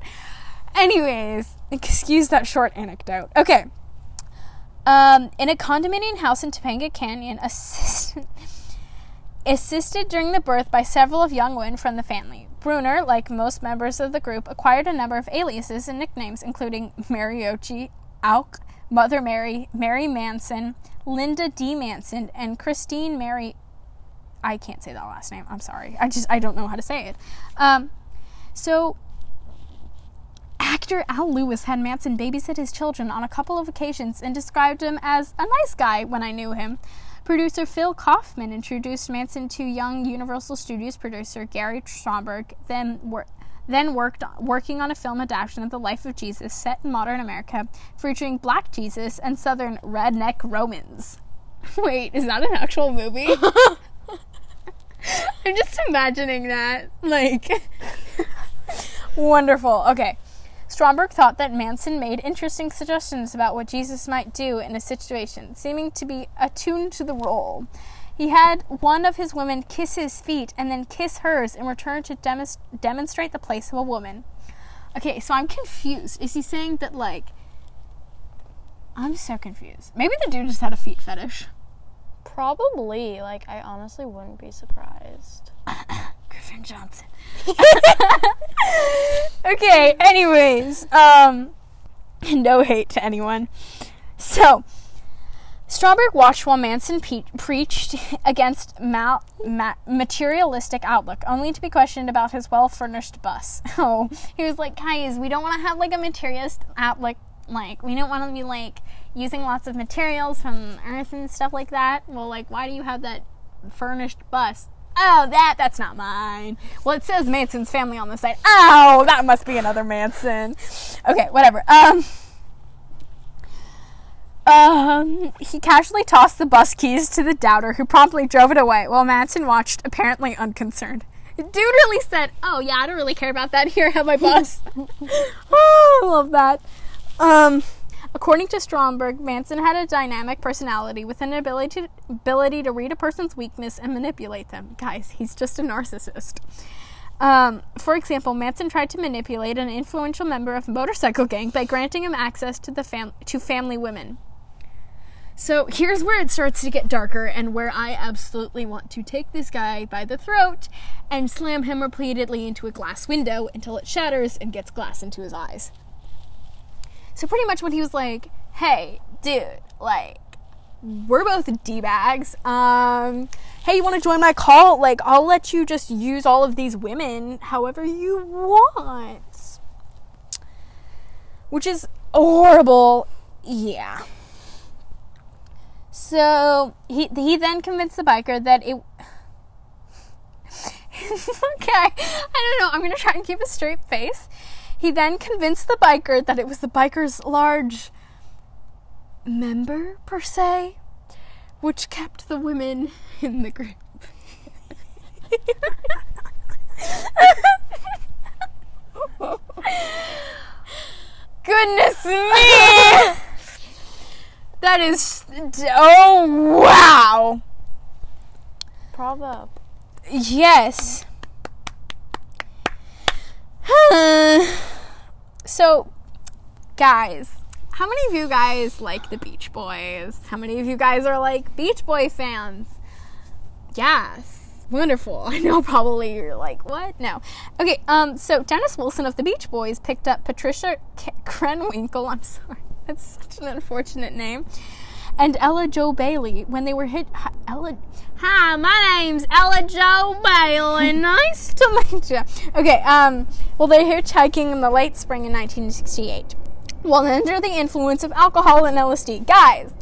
Anyways, 0.74 1.56
excuse 1.70 2.28
that 2.28 2.46
short 2.46 2.72
anecdote. 2.76 3.30
Okay. 3.36 3.66
Um, 4.84 5.30
in 5.38 5.48
a 5.48 5.54
condominium 5.54 6.18
house 6.18 6.42
in 6.42 6.50
Topanga 6.50 6.92
Canyon, 6.92 7.38
assisted, 7.42 8.26
assisted 9.46 10.08
during 10.08 10.32
the 10.32 10.40
birth 10.40 10.70
by 10.70 10.82
several 10.82 11.22
of 11.22 11.32
young 11.32 11.54
women 11.54 11.76
from 11.76 11.96
the 11.96 12.02
family. 12.02 12.48
Brunner, 12.60 13.02
like 13.02 13.30
most 13.30 13.62
members 13.62 14.00
of 14.00 14.12
the 14.12 14.20
group, 14.20 14.48
acquired 14.50 14.86
a 14.86 14.92
number 14.92 15.16
of 15.16 15.28
aliases 15.32 15.88
and 15.88 15.98
nicknames, 15.98 16.42
including 16.42 16.92
Mariochi, 17.08 17.90
Auk, 18.22 18.58
Mother 18.90 19.20
Mary, 19.20 19.68
Mary 19.72 20.06
Manson, 20.06 20.74
Linda 21.06 21.48
D. 21.48 21.74
Manson, 21.74 22.30
and 22.34 22.58
Christine 22.58 23.18
Mary. 23.18 23.56
I 24.44 24.56
can't 24.56 24.82
say 24.82 24.92
that 24.92 25.04
last 25.04 25.32
name. 25.32 25.44
I'm 25.48 25.60
sorry. 25.60 25.96
I 26.00 26.08
just 26.08 26.26
I 26.28 26.38
don't 26.38 26.56
know 26.56 26.66
how 26.66 26.76
to 26.76 26.82
say 26.82 27.06
it. 27.06 27.16
Um, 27.56 27.90
so 28.54 28.96
Actor 30.64 31.04
Al 31.08 31.34
Lewis 31.34 31.64
had 31.64 31.80
Manson 31.80 32.16
babysit 32.16 32.56
his 32.56 32.70
children 32.70 33.10
on 33.10 33.24
a 33.24 33.28
couple 33.28 33.58
of 33.58 33.68
occasions 33.68 34.22
and 34.22 34.32
described 34.32 34.80
him 34.80 34.96
as 35.02 35.34
a 35.36 35.42
nice 35.42 35.74
guy 35.74 36.04
when 36.04 36.22
I 36.22 36.30
knew 36.30 36.52
him. 36.52 36.78
Producer 37.24 37.66
Phil 37.66 37.94
Kaufman 37.94 38.52
introduced 38.52 39.10
Manson 39.10 39.48
to 39.50 39.64
young 39.64 40.04
Universal 40.04 40.54
Studios 40.54 40.96
producer 40.96 41.44
Gary 41.44 41.82
Stromberg, 41.84 42.54
then 42.68 43.00
wor- 43.02 43.26
then 43.66 43.92
worked 43.94 44.22
working 44.38 44.80
on 44.80 44.92
a 44.92 44.94
film 44.94 45.20
adaptation 45.20 45.64
of 45.64 45.70
the 45.70 45.80
life 45.80 46.06
of 46.06 46.14
Jesus 46.14 46.54
set 46.54 46.78
in 46.84 46.92
modern 46.92 47.18
America, 47.18 47.66
featuring 47.98 48.38
Black 48.38 48.70
Jesus 48.70 49.18
and 49.18 49.36
Southern 49.36 49.78
redneck 49.78 50.36
Romans. 50.44 51.18
Wait, 51.76 52.14
is 52.14 52.26
that 52.26 52.44
an 52.44 52.54
actual 52.54 52.92
movie? 52.92 53.28
I'm 55.44 55.56
just 55.56 55.80
imagining 55.88 56.46
that. 56.48 56.88
Like, 57.02 57.50
wonderful. 59.16 59.84
Okay. 59.88 60.16
Stromberg 60.72 61.10
thought 61.10 61.36
that 61.36 61.52
Manson 61.52 62.00
made 62.00 62.22
interesting 62.24 62.70
suggestions 62.70 63.34
about 63.34 63.54
what 63.54 63.68
Jesus 63.68 64.08
might 64.08 64.32
do 64.32 64.58
in 64.58 64.74
a 64.74 64.80
situation, 64.80 65.54
seeming 65.54 65.90
to 65.90 66.06
be 66.06 66.28
attuned 66.40 66.92
to 66.92 67.04
the 67.04 67.12
role. 67.12 67.66
He 68.16 68.30
had 68.30 68.64
one 68.66 69.04
of 69.04 69.16
his 69.16 69.34
women 69.34 69.64
kiss 69.64 69.96
his 69.96 70.22
feet 70.22 70.54
and 70.56 70.70
then 70.70 70.86
kiss 70.86 71.18
hers 71.18 71.54
in 71.54 71.66
return 71.66 72.02
to 72.04 72.16
demonst- 72.16 72.56
demonstrate 72.80 73.32
the 73.32 73.38
place 73.38 73.70
of 73.70 73.76
a 73.76 73.82
woman. 73.82 74.24
Okay, 74.96 75.20
so 75.20 75.34
I'm 75.34 75.46
confused. 75.46 76.22
Is 76.22 76.32
he 76.32 76.40
saying 76.40 76.76
that, 76.76 76.94
like. 76.94 77.26
I'm 78.96 79.14
so 79.16 79.36
confused. 79.36 79.92
Maybe 79.94 80.14
the 80.24 80.30
dude 80.30 80.48
just 80.48 80.62
had 80.62 80.72
a 80.72 80.76
feet 80.78 81.02
fetish. 81.02 81.48
Probably. 82.24 83.20
Like, 83.20 83.46
I 83.46 83.60
honestly 83.60 84.06
wouldn't 84.06 84.38
be 84.38 84.50
surprised. 84.50 85.50
Griffin 86.32 86.62
Johnson. 86.62 87.06
okay, 89.44 89.94
anyways, 90.00 90.90
um 90.92 91.50
no 92.32 92.62
hate 92.62 92.88
to 92.90 93.04
anyone. 93.04 93.48
So, 94.16 94.64
Stromberg 95.66 96.14
watched 96.14 96.46
while 96.46 96.56
Manson 96.56 97.00
pe- 97.00 97.24
preached 97.36 97.96
against 98.24 98.78
mal- 98.80 99.24
ma- 99.44 99.74
materialistic 99.86 100.82
outlook, 100.84 101.22
only 101.26 101.52
to 101.52 101.60
be 101.60 101.68
questioned 101.68 102.08
about 102.08 102.32
his 102.32 102.50
well-furnished 102.50 103.20
bus. 103.22 103.60
Oh, 103.78 104.08
he 104.36 104.44
was 104.44 104.58
like, 104.58 104.76
"Guys, 104.76 105.18
we 105.18 105.28
don't 105.28 105.42
want 105.42 105.60
to 105.60 105.68
have 105.68 105.78
like 105.78 105.92
a 105.94 105.98
materialist 105.98 106.62
outlook. 106.76 107.16
Like, 107.48 107.82
we 107.82 107.94
don't 107.94 108.08
want 108.08 108.24
to 108.28 108.32
be 108.32 108.42
like 108.44 108.78
using 109.14 109.42
lots 109.42 109.66
of 109.66 109.76
materials 109.76 110.40
from 110.40 110.78
Earth 110.86 111.12
and 111.12 111.30
stuff 111.30 111.52
like 111.52 111.70
that. 111.70 112.04
Well, 112.08 112.28
like, 112.28 112.50
why 112.50 112.68
do 112.68 112.74
you 112.74 112.82
have 112.84 113.02
that 113.02 113.24
furnished 113.70 114.18
bus? 114.30 114.68
Oh, 114.96 115.26
that 115.30 115.54
that's 115.58 115.78
not 115.78 115.96
mine. 115.96 116.56
Well, 116.84 116.96
it 116.96 117.04
says 117.04 117.26
Manson's 117.26 117.70
family 117.70 117.98
on 117.98 118.08
the 118.08 118.16
side. 118.16 118.36
Oh, 118.46 119.04
that 119.06 119.24
must 119.24 119.46
be 119.46 119.56
another 119.56 119.84
Manson. 119.84 120.54
Okay, 121.08 121.28
whatever. 121.30 121.62
Um, 121.68 122.04
um, 124.46 125.32
he 125.40 125.60
casually 125.60 126.04
tossed 126.04 126.38
the 126.38 126.46
bus 126.46 126.74
keys 126.74 127.08
to 127.10 127.22
the 127.22 127.34
doubter, 127.34 127.74
who 127.74 127.84
promptly 127.84 128.26
drove 128.26 128.50
it 128.50 128.58
away, 128.58 128.88
while 128.88 129.04
Manson 129.04 129.46
watched, 129.46 129.82
apparently 129.84 130.36
unconcerned. 130.36 131.04
The 131.36 131.44
dude 131.44 131.56
really 131.56 132.00
said, 132.08 132.30
"Oh 132.42 132.60
yeah, 132.60 132.76
I 132.76 132.86
don't 132.86 132.96
really 132.96 133.14
care 133.14 133.30
about 133.30 133.52
that. 133.52 133.68
Here, 133.68 133.90
have 133.90 134.06
my 134.06 134.16
bus." 134.16 134.60
oh, 134.76 136.00
I 136.02 136.06
love 136.06 136.30
that. 136.32 136.60
Um. 137.18 137.62
According 138.14 138.48
to 138.48 138.60
Stromberg, 138.60 139.20
Manson 139.20 139.58
had 139.58 139.74
a 139.74 139.86
dynamic 139.86 140.40
personality 140.40 141.04
with 141.04 141.22
an 141.22 141.32
ability 141.32 141.80
to, 141.80 141.88
ability 142.08 142.62
to 142.62 142.70
read 142.70 142.92
a 142.92 142.96
person's 142.96 143.36
weakness 143.36 143.78
and 143.78 143.94
manipulate 143.94 144.50
them. 144.50 144.76
Guys, 144.78 145.12
he's 145.12 145.34
just 145.34 145.58
a 145.58 145.62
narcissist. 145.62 146.38
Um, 147.20 147.62
for 147.78 147.94
example, 147.94 148.34
Manson 148.34 148.68
tried 148.68 148.90
to 148.90 149.00
manipulate 149.00 149.56
an 149.56 149.68
influential 149.68 150.26
member 150.26 150.54
of 150.54 150.68
a 150.68 150.72
motorcycle 150.72 151.24
gang 151.24 151.50
by 151.50 151.64
granting 151.64 152.04
him 152.04 152.14
access 152.14 152.58
to 152.60 152.70
the 152.70 152.84
fam- 152.84 153.12
to 153.26 153.40
family 153.40 153.78
women. 153.78 154.18
So 155.34 155.66
here's 155.66 156.04
where 156.04 156.20
it 156.20 156.30
starts 156.30 156.60
to 156.60 156.70
get 156.70 156.88
darker, 156.88 157.24
and 157.24 157.54
where 157.54 157.72
I 157.74 157.94
absolutely 157.94 158.66
want 158.66 158.90
to 158.90 159.02
take 159.02 159.32
this 159.32 159.50
guy 159.50 159.86
by 159.86 160.04
the 160.04 160.18
throat 160.18 160.68
and 161.10 161.30
slam 161.30 161.62
him 161.62 161.80
repeatedly 161.80 162.46
into 162.46 162.66
a 162.66 162.70
glass 162.70 163.08
window 163.08 163.48
until 163.54 163.78
it 163.78 163.86
shatters 163.86 164.36
and 164.36 164.52
gets 164.52 164.70
glass 164.70 165.02
into 165.02 165.22
his 165.22 165.32
eyes. 165.32 165.72
So 167.14 167.26
pretty 167.26 167.44
much 167.44 167.62
when 167.62 167.72
he 167.72 167.80
was 167.80 167.94
like, 167.94 168.28
"Hey, 168.52 169.00
dude, 169.22 169.60
like, 169.80 170.18
we're 170.82 171.24
both 171.24 171.48
d 171.64 171.80
bags. 171.80 172.34
Um, 172.44 173.28
hey, 173.64 173.76
you 173.76 173.84
want 173.84 173.94
to 173.94 174.00
join 174.00 174.20
my 174.20 174.32
cult? 174.32 174.80
Like, 174.80 175.00
I'll 175.04 175.26
let 175.26 175.52
you 175.52 175.64
just 175.64 175.90
use 175.90 176.26
all 176.26 176.44
of 176.44 176.56
these 176.56 176.76
women 176.76 177.38
however 177.40 177.84
you 177.84 178.24
want." 178.24 179.58
Which 181.50 181.66
is 181.66 181.86
horrible. 182.14 183.06
Yeah. 183.44 184.02
So 185.90 186.74
he 186.88 187.08
he 187.14 187.36
then 187.36 187.60
convinced 187.60 187.96
the 187.96 188.02
biker 188.02 188.42
that 188.42 188.62
it. 188.66 188.74
okay, 191.02 191.72
I 191.72 191.88
don't 192.32 192.60
know. 192.60 192.70
I'm 192.72 192.80
gonna 192.80 192.94
try 192.94 193.12
and 193.14 193.24
keep 193.24 193.40
a 193.40 193.46
straight 193.46 193.84
face. 193.84 194.28
He 194.82 194.90
then 194.90 195.16
convinced 195.16 195.68
the 195.68 195.78
biker 195.80 196.26
that 196.26 196.40
it 196.40 196.48
was 196.48 196.58
the 196.58 196.66
biker's 196.66 197.22
large 197.22 197.92
member, 199.24 199.98
per 200.06 200.18
se, 200.18 200.76
which 201.60 201.88
kept 201.88 202.28
the 202.28 202.36
women 202.36 202.90
in 203.20 203.44
the 203.44 203.52
group. 203.52 203.76
Goodness 211.44 212.04
me! 212.04 212.32
that 214.62 214.80
is. 214.80 215.24
Oh, 215.76 216.60
wow! 216.60 217.40
Proverb. 218.92 219.48
Yes. 220.10 221.04
So, 225.44 225.92
guys, 226.76 227.30
how 227.72 227.86
many 227.88 228.00
of 228.08 228.14
you 228.14 228.28
guys 228.28 228.80
like 228.80 229.10
the 229.10 229.18
Beach 229.18 229.52
Boys? 229.52 230.20
How 230.26 230.36
many 230.36 230.60
of 230.60 230.66
you 230.66 230.76
guys 230.76 231.06
are 231.06 231.18
like 231.18 231.56
Beach 231.56 231.84
Boy 231.86 232.08
fans? 232.08 232.68
Yes. 233.74 234.66
Wonderful. 234.70 235.24
I 235.26 235.38
know 235.38 235.62
probably 235.62 236.14
you're 236.14 236.36
like, 236.36 236.68
what? 236.68 236.98
No. 236.98 237.20
Okay, 237.60 237.82
um, 237.88 238.16
so 238.16 238.42
Dennis 238.42 238.76
Wilson 238.78 239.06
of 239.06 239.16
the 239.16 239.22
Beach 239.22 239.50
Boys 239.50 239.78
picked 239.78 240.08
up 240.08 240.24
Patricia 240.24 240.76
K- 240.96 241.12
Krenwinkel. 241.24 242.10
I'm 242.10 242.22
sorry. 242.22 242.58
That's 242.86 243.18
such 243.20 243.38
an 243.38 243.48
unfortunate 243.48 244.12
name. 244.12 244.44
And 245.22 245.36
Ella 245.38 245.68
Jo 245.68 245.92
Bailey 245.92 246.42
when 246.48 246.64
they 246.64 246.74
were 246.74 246.86
hit. 246.86 247.06
Hi, 247.12 247.30
Ella. 247.46 247.78
Hi, 248.16 248.56
my 248.56 248.98
name's 248.98 249.24
Ella 249.30 249.62
Jo 249.62 250.20
Bailey. 250.20 250.92
nice 251.00 251.54
to 251.54 251.84
meet 251.92 252.10
you. 252.10 252.18
Okay, 252.56 252.80
um, 252.82 253.28
well, 253.56 253.68
they're 253.68 253.84
hitchhiking 253.84 254.50
in 254.50 254.60
the 254.62 254.68
late 254.68 254.96
spring 254.96 255.24
in 255.24 255.32
1968 255.32 256.34
while 256.82 257.06
under 257.06 257.40
the 257.40 257.56
influence 257.56 258.02
of 258.02 258.10
alcohol 258.16 258.64
and 258.64 258.76
LSD. 258.76 259.24
Guys, 259.24 259.72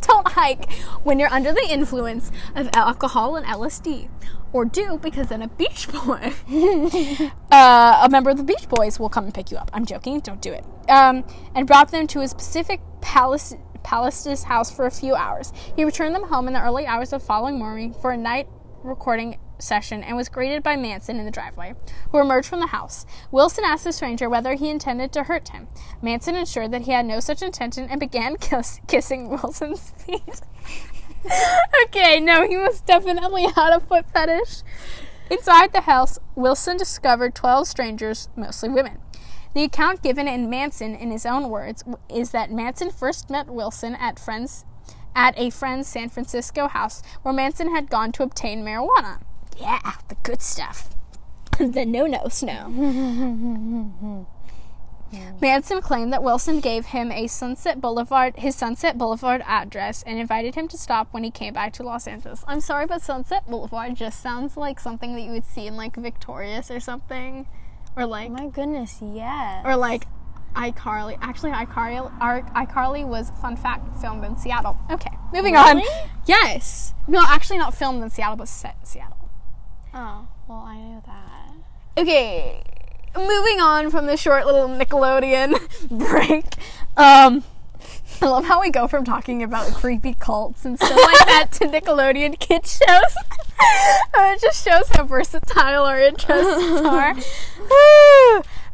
don't 0.00 0.28
hike 0.28 0.72
when 1.02 1.18
you're 1.18 1.32
under 1.32 1.52
the 1.52 1.66
influence 1.68 2.30
of 2.54 2.70
alcohol 2.72 3.34
and 3.34 3.44
LSD. 3.46 4.08
Or 4.52 4.64
do 4.64 5.00
because 5.02 5.26
then 5.26 5.42
a 5.42 5.48
Beach 5.48 5.88
Boy, 5.88 6.32
uh, 7.50 8.00
a 8.04 8.08
member 8.08 8.30
of 8.30 8.36
the 8.36 8.44
Beach 8.44 8.68
Boys, 8.68 9.00
will 9.00 9.08
come 9.08 9.24
and 9.24 9.34
pick 9.34 9.50
you 9.50 9.56
up. 9.56 9.72
I'm 9.74 9.86
joking, 9.86 10.20
don't 10.20 10.40
do 10.40 10.52
it. 10.52 10.64
Um, 10.88 11.24
and 11.52 11.66
brought 11.66 11.90
them 11.90 12.06
to 12.06 12.20
his 12.20 12.32
Pacific 12.32 12.80
Palace, 13.00 13.56
Palace's 13.84 14.44
house 14.44 14.74
for 14.74 14.86
a 14.86 14.90
few 14.90 15.14
hours. 15.14 15.52
He 15.76 15.84
returned 15.84 16.14
them 16.14 16.24
home 16.24 16.48
in 16.48 16.54
the 16.54 16.62
early 16.62 16.86
hours 16.86 17.12
of 17.12 17.22
following 17.22 17.58
morning 17.58 17.94
for 17.94 18.10
a 18.10 18.16
night 18.16 18.48
recording 18.82 19.38
session 19.58 20.02
and 20.02 20.16
was 20.16 20.28
greeted 20.28 20.62
by 20.62 20.76
Manson 20.76 21.18
in 21.18 21.24
the 21.24 21.30
driveway, 21.30 21.74
who 22.10 22.18
emerged 22.18 22.48
from 22.48 22.60
the 22.60 22.66
house. 22.68 23.06
Wilson 23.30 23.64
asked 23.64 23.84
the 23.84 23.92
stranger 23.92 24.28
whether 24.28 24.54
he 24.54 24.68
intended 24.68 25.12
to 25.12 25.24
hurt 25.24 25.48
him. 25.50 25.68
Manson 26.02 26.34
assured 26.34 26.72
that 26.72 26.82
he 26.82 26.92
had 26.92 27.06
no 27.06 27.20
such 27.20 27.42
intention 27.42 27.88
and 27.88 28.00
began 28.00 28.36
kiss- 28.40 28.80
kissing 28.88 29.28
Wilson's 29.28 29.90
feet. 29.98 30.40
okay, 31.84 32.20
no, 32.20 32.46
he 32.46 32.56
must 32.56 32.84
definitely 32.86 33.46
had 33.54 33.72
a 33.74 33.80
foot 33.80 34.06
fetish. 34.12 34.62
Inside 35.30 35.72
the 35.72 35.82
house, 35.82 36.18
Wilson 36.34 36.76
discovered 36.76 37.34
12 37.34 37.66
strangers, 37.66 38.28
mostly 38.36 38.68
women. 38.68 38.98
The 39.54 39.62
account 39.62 40.02
given 40.02 40.26
in 40.26 40.50
Manson, 40.50 40.94
in 40.94 41.10
his 41.10 41.24
own 41.24 41.48
words, 41.48 41.84
is 42.08 42.32
that 42.32 42.50
Manson 42.50 42.90
first 42.90 43.30
met 43.30 43.46
Wilson 43.46 43.94
at 43.94 44.18
friends 44.18 44.64
at 45.14 45.38
a 45.38 45.50
friend's 45.50 45.86
San 45.86 46.08
Francisco 46.08 46.66
house 46.66 47.02
where 47.22 47.32
Manson 47.32 47.72
had 47.72 47.88
gone 47.88 48.10
to 48.12 48.24
obtain 48.24 48.64
marijuana. 48.64 49.22
Yeah, 49.56 49.92
the 50.08 50.16
good 50.24 50.42
stuff. 50.42 50.90
the 51.58 51.84
no-no 51.86 52.26
snow. 52.28 52.68
Manson 55.40 55.80
claimed 55.80 56.12
that 56.12 56.24
Wilson 56.24 56.58
gave 56.58 56.86
him 56.86 57.12
a 57.12 57.28
Sunset 57.28 57.80
Boulevard, 57.80 58.36
his 58.36 58.56
Sunset 58.56 58.98
Boulevard 58.98 59.42
address, 59.46 60.02
and 60.02 60.18
invited 60.18 60.56
him 60.56 60.66
to 60.66 60.76
stop 60.76 61.06
when 61.12 61.22
he 61.22 61.30
came 61.30 61.54
back 61.54 61.72
to 61.74 61.84
Los 61.84 62.08
Angeles. 62.08 62.44
I'm 62.48 62.60
sorry, 62.60 62.86
but 62.86 63.02
Sunset 63.02 63.46
Boulevard 63.46 63.94
just 63.94 64.20
sounds 64.20 64.56
like 64.56 64.80
something 64.80 65.14
that 65.14 65.20
you 65.20 65.30
would 65.30 65.44
see 65.44 65.68
in 65.68 65.76
like 65.76 65.94
Victorious 65.94 66.68
or 66.68 66.80
something, 66.80 67.46
or 67.96 68.06
like, 68.06 68.30
My 68.30 68.46
goodness, 68.48 68.98
yes. 69.02 69.62
or 69.64 69.76
like 69.76 70.06
iCarly. 70.54 71.18
Actually, 71.20 71.50
iCarly, 71.52 72.12
our- 72.20 72.42
iCarly 72.54 73.06
was 73.06 73.30
fun 73.42 73.56
fact 73.56 74.00
filmed 74.00 74.24
in 74.24 74.36
Seattle. 74.36 74.76
Okay, 74.90 75.10
moving 75.32 75.56
on. 75.56 75.82
Yes. 76.26 76.94
No, 77.08 77.22
actually 77.26 77.58
not 77.58 77.74
filmed 77.74 78.02
in 78.02 78.10
Seattle, 78.10 78.36
but 78.36 78.48
set 78.48 78.76
in 78.80 78.86
Seattle. 78.86 79.30
oh, 79.92 80.26
well, 80.48 80.58
I 80.66 80.76
knew 80.78 81.02
that. 81.06 81.50
Okay, 81.96 82.62
moving 83.16 83.60
on 83.60 83.90
from 83.90 84.06
the 84.06 84.16
short 84.16 84.46
little 84.46 84.68
Nickelodeon 84.68 85.54
break. 86.10 86.44
Um, 86.96 87.44
I 88.24 88.28
love 88.28 88.46
how 88.46 88.60
we 88.60 88.70
go 88.70 88.88
from 88.88 89.04
talking 89.04 89.42
about 89.42 89.66
creepy 89.74 90.14
cults 90.14 90.64
and 90.64 90.78
stuff 90.78 90.90
like 90.96 91.26
that 91.26 91.52
to 91.52 91.66
Nickelodeon 91.66 92.38
kid 92.38 92.66
shows. 92.66 93.14
Uh, 94.16 94.32
it 94.34 94.40
just 94.40 94.64
shows 94.64 94.88
how 94.88 95.04
versatile 95.04 95.84
our 95.84 96.00
interests 96.00 96.80
are. 96.84 97.14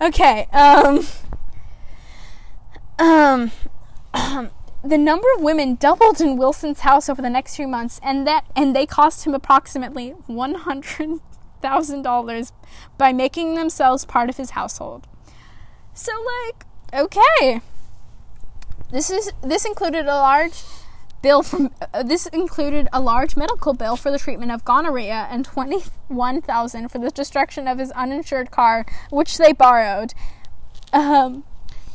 Okay. 0.00 0.46
Um. 0.52 1.04
Um. 3.00 3.50
um, 4.14 4.50
The 4.84 4.96
number 4.96 5.26
of 5.36 5.42
women 5.42 5.74
doubled 5.74 6.20
in 6.20 6.36
Wilson's 6.36 6.80
house 6.80 7.08
over 7.08 7.20
the 7.20 7.28
next 7.28 7.56
few 7.56 7.66
months, 7.68 8.00
and 8.02 8.26
that 8.26 8.44
and 8.54 8.74
they 8.74 8.86
cost 8.86 9.26
him 9.26 9.34
approximately 9.34 10.10
one 10.26 10.54
hundred 10.54 11.18
thousand 11.60 12.02
dollars 12.02 12.52
by 12.96 13.12
making 13.12 13.56
themselves 13.56 14.04
part 14.04 14.30
of 14.30 14.36
his 14.36 14.50
household. 14.50 15.06
So, 15.92 16.12
like, 16.46 16.64
okay, 16.94 17.60
this 18.90 19.10
is 19.10 19.32
this 19.42 19.64
included 19.64 20.06
a 20.06 20.16
large 20.16 20.62
bill 21.22 21.42
from 21.42 21.70
uh, 21.92 22.02
this 22.02 22.26
included 22.26 22.88
a 22.92 23.00
large 23.00 23.36
medical 23.36 23.74
bill 23.74 23.96
for 23.96 24.10
the 24.10 24.18
treatment 24.18 24.50
of 24.50 24.64
gonorrhea 24.64 25.28
and 25.30 25.44
twenty 25.44 25.82
one 26.08 26.40
thousand 26.40 26.88
for 26.88 26.98
the 26.98 27.10
destruction 27.10 27.68
of 27.68 27.78
his 27.78 27.90
uninsured 27.92 28.50
car, 28.50 28.86
which 29.10 29.38
they 29.38 29.52
borrowed. 29.52 30.14
Um, 30.92 31.44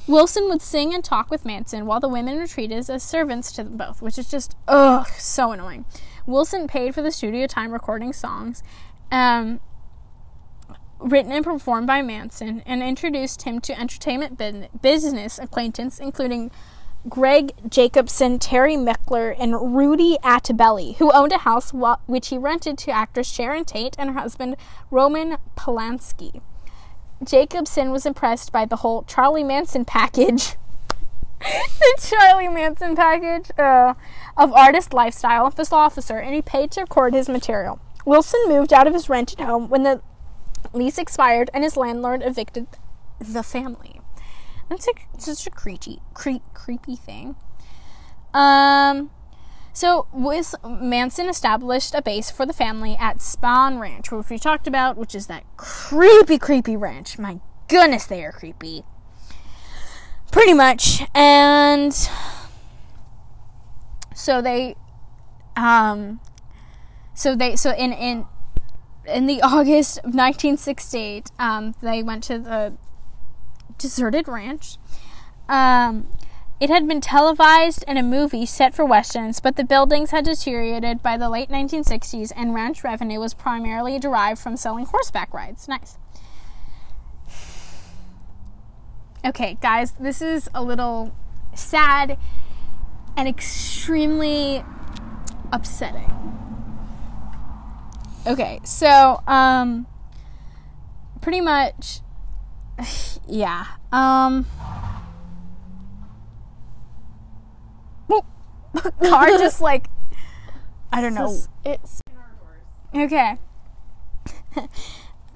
Wilson 0.07 0.47
would 0.49 0.61
sing 0.61 0.93
and 0.93 1.03
talk 1.03 1.31
with 1.31 1.45
Manson 1.45 1.87
while 1.87 1.99
the 1.99 2.07
women 2.07 2.37
were 2.37 2.45
treated 2.47 2.87
as 2.89 3.03
servants 3.03 3.51
to 3.53 3.63
them 3.63 3.77
both, 3.77 4.01
which 4.01 4.19
is 4.19 4.29
just 4.29 4.55
ugh 4.67 5.07
so 5.17 5.51
annoying. 5.51 5.85
Wilson 6.27 6.67
paid 6.67 6.93
for 6.93 7.01
the 7.01 7.11
studio 7.11 7.47
time 7.47 7.71
recording 7.71 8.13
songs, 8.13 8.63
um, 9.11 9.59
written 10.99 11.31
and 11.31 11.43
performed 11.43 11.87
by 11.87 12.01
Manson, 12.03 12.61
and 12.65 12.83
introduced 12.83 13.43
him 13.43 13.59
to 13.61 13.79
entertainment 13.79 14.39
business 14.81 15.39
acquaintance, 15.39 15.99
including 15.99 16.51
Gregg 17.07 17.53
Jakobson, 17.69 18.39
Terry 18.39 18.75
Melcher, 18.75 19.31
and 19.31 19.75
Rudi 19.75 20.17
Altobelli, 20.23 20.97
who 20.97 21.11
owned 21.11 21.31
a 21.31 21.39
house 21.39 21.71
which 21.71 22.29
he 22.29 22.37
rented 22.37 22.77
to 22.79 22.91
actress 22.91 23.31
Sharon 23.31 23.63
Tate 23.63 23.95
and 23.99 24.11
her 24.11 24.19
husband 24.19 24.55
Roman 24.89 25.37
Polanski. 25.55 26.41
Jakobson 27.23 27.91
was 27.91 28.05
impressed 28.05 28.51
by 28.51 28.65
the 28.65 28.77
whole 28.77 29.03
Charlie 29.03 29.43
Manson 29.43 29.85
package. 29.85 30.55
the 31.39 31.97
Charlie 32.01 32.47
Manson 32.47 32.95
package 32.95 33.51
uh, 33.57 33.93
of 34.35 34.51
artist 34.53 34.93
lifestyle 34.93 35.45
and 35.45 35.73
officer, 35.73 36.17
and 36.17 36.33
he 36.33 36.41
paid 36.41 36.71
to 36.71 36.81
record 36.81 37.13
his 37.13 37.29
material. 37.29 37.79
Wilson 38.05 38.41
moved 38.47 38.73
out 38.73 38.87
of 38.87 38.93
his 38.93 39.09
rented 39.09 39.39
home 39.39 39.69
when 39.69 39.83
the 39.83 40.01
lease 40.73 40.97
expired, 40.97 41.49
and 41.53 41.63
his 41.63 41.77
landlord 41.77 42.21
evicted 42.23 42.67
the 43.19 43.43
family. 43.43 43.94
That's 44.69 44.87
such 45.17 45.47
a 45.47 45.51
creepy, 45.51 46.01
cre- 46.13 46.43
creepy 46.53 46.95
thing. 46.95 47.35
Um, 48.33 49.11
so 49.73 50.07
Wis- 50.13 50.55
Manson 50.67 51.29
established 51.29 51.93
a 51.93 52.01
base 52.01 52.31
for 52.31 52.45
the 52.45 52.53
family 52.53 52.97
at 52.99 53.17
Spahn 53.17 53.79
Ranch, 53.79 54.11
which 54.11 54.29
we 54.29 54.39
talked 54.39 54.67
about, 54.67 54.97
which 54.97 55.13
is 55.13 55.27
that 55.27 55.43
creepy, 55.57 56.37
creepy 56.37 56.75
ranch. 56.75 57.19
My 57.19 57.39
goodness, 57.67 58.05
they 58.05 58.23
are 58.23 58.31
creepy. 58.31 58.83
Pretty 60.31 60.53
much, 60.53 61.03
and 61.13 61.93
so 64.13 64.41
they, 64.41 64.75
um, 65.55 66.19
so 67.13 67.35
they, 67.35 67.55
so 67.55 67.71
in 67.71 67.93
in 67.93 68.25
in 69.07 69.27
the 69.27 69.41
August 69.41 69.99
of 69.99 70.13
1968, 70.15 71.31
um, 71.39 71.75
they 71.81 72.03
went 72.03 72.23
to 72.25 72.39
the 72.39 72.73
deserted 73.77 74.27
ranch. 74.27 74.77
Um, 75.47 76.07
it 76.59 76.69
had 76.69 76.87
been 76.87 77.01
televised 77.01 77.83
in 77.87 77.97
a 77.97 78.03
movie 78.03 78.45
set 78.45 78.73
for 78.73 78.85
westerns, 78.85 79.39
but 79.39 79.57
the 79.57 79.63
buildings 79.63 80.11
had 80.11 80.25
deteriorated 80.25 81.03
by 81.03 81.17
the 81.17 81.29
late 81.29 81.49
1960s, 81.49 82.31
and 82.35 82.53
ranch 82.53 82.83
revenue 82.83 83.19
was 83.19 83.33
primarily 83.33 83.99
derived 83.99 84.39
from 84.39 84.55
selling 84.55 84.85
horseback 84.85 85.33
rides. 85.33 85.67
Nice. 85.67 85.97
Okay, 89.25 89.57
guys, 89.59 89.91
this 89.93 90.21
is 90.21 90.49
a 90.53 90.63
little 90.63 91.13
sad 91.53 92.17
and 93.17 93.27
extremely 93.27 94.63
upsetting. 95.51 96.11
Okay, 98.27 98.59
so 98.63 99.21
um 99.27 99.87
pretty 101.21 101.41
much 101.41 102.01
yeah. 103.27 103.65
Um 103.91 104.45
car 109.03 109.27
just 109.29 109.61
like 109.61 109.87
I 110.91 111.01
don't 111.01 111.13
know. 111.13 111.39
It's 111.65 112.01
Okay. 112.95 113.37